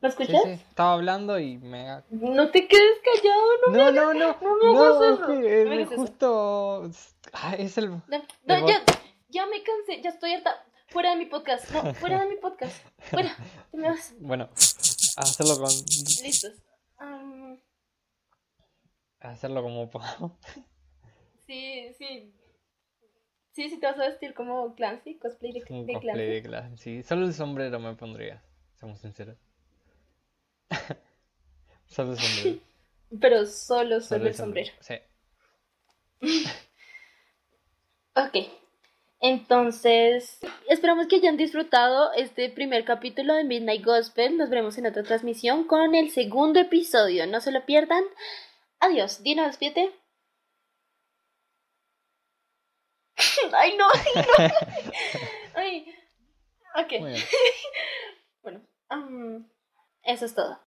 ¿Lo 0.00 0.10
Sí, 0.10 0.22
escuchas? 0.22 0.42
sí. 0.44 0.50
Estaba 0.50 0.92
hablando 0.92 1.38
y 1.38 1.56
me. 1.58 2.02
No 2.10 2.50
te 2.50 2.68
quedes 2.68 2.98
callado, 3.02 3.42
no. 3.66 3.72
No, 3.72 3.90
no, 3.92 4.14
no. 4.14 4.36
no 4.40 4.56
me 4.56 4.68
hagas 4.68 4.98
No, 4.98 5.04
eso, 5.04 5.14
es 5.14 5.20
que 5.20 5.32
no 5.32 5.40
me 5.40 5.46
eh, 5.48 5.82
hagas 5.82 5.92
eso. 5.92 6.00
justo. 6.02 6.90
Ah, 7.32 7.54
es 7.58 7.78
el. 7.78 7.90
No, 7.90 8.00
El 8.10 8.22
no, 8.44 8.68
ya, 8.68 8.78
bot. 8.80 8.98
ya 9.30 9.46
me 9.46 9.62
cansé, 9.62 10.02
ya 10.02 10.10
estoy 10.10 10.34
harta. 10.34 10.62
Fuera 10.88 11.10
de 11.10 11.16
mi 11.16 11.26
podcast. 11.26 11.70
No, 11.70 11.94
fuera 11.94 12.20
de 12.20 12.26
mi 12.26 12.36
podcast. 12.36 12.86
Fuera. 12.98 13.34
Te 13.70 13.76
me 13.78 13.88
vas. 13.88 14.14
Bueno, 14.20 14.48
hacerlo 15.16 15.58
con. 15.58 15.70
Listos. 16.22 16.52
Am, 16.98 17.60
Hacerlo 19.20 19.62
como 19.62 19.90
puedo. 19.90 20.38
sí, 21.46 21.92
sí. 21.98 22.34
Sí, 23.52 23.70
sí 23.70 23.78
te 23.78 23.86
vas 23.86 23.98
a 23.98 24.08
vestir 24.08 24.34
como 24.34 24.74
Clancy, 24.74 25.16
cosplay 25.18 25.52
de, 25.52 25.64
Un 25.70 25.86
de 25.86 25.92
cosplay 25.94 26.42
Clancy. 26.42 26.96
de. 26.96 27.02
Sí, 27.02 27.08
solo 27.08 27.26
el 27.26 27.34
sombrero 27.34 27.78
me 27.78 27.94
pondría. 27.94 28.42
Seamos 28.74 29.00
sinceros. 29.00 29.38
solo 31.86 32.12
el 32.12 32.18
sombrero. 32.18 32.60
Pero 33.20 33.46
solo, 33.46 34.00
solo 34.00 34.26
el 34.26 34.34
sombrero. 34.34 34.72
Sí. 34.80 34.94
Ok. 38.16 38.63
Entonces, 39.26 40.38
esperamos 40.68 41.06
que 41.06 41.16
hayan 41.16 41.38
disfrutado 41.38 42.12
este 42.12 42.50
primer 42.50 42.84
capítulo 42.84 43.32
de 43.32 43.44
Midnight 43.44 43.82
Gospel. 43.82 44.36
Nos 44.36 44.50
veremos 44.50 44.76
en 44.76 44.84
otra 44.84 45.02
transmisión 45.02 45.64
con 45.64 45.94
el 45.94 46.10
segundo 46.10 46.60
episodio. 46.60 47.26
No 47.26 47.40
se 47.40 47.50
lo 47.50 47.64
pierdan. 47.64 48.04
Adiós. 48.80 49.22
Dino, 49.22 49.44
despídete. 49.44 49.98
Ay, 53.54 53.78
no, 53.78 53.86
ay, 53.94 54.12
no. 54.14 54.22
Ay. 55.54 55.94
Ok. 56.76 56.92
Bueno, 58.42 58.60
am, 58.90 59.50
eso 60.02 60.26
es 60.26 60.34
todo. 60.34 60.60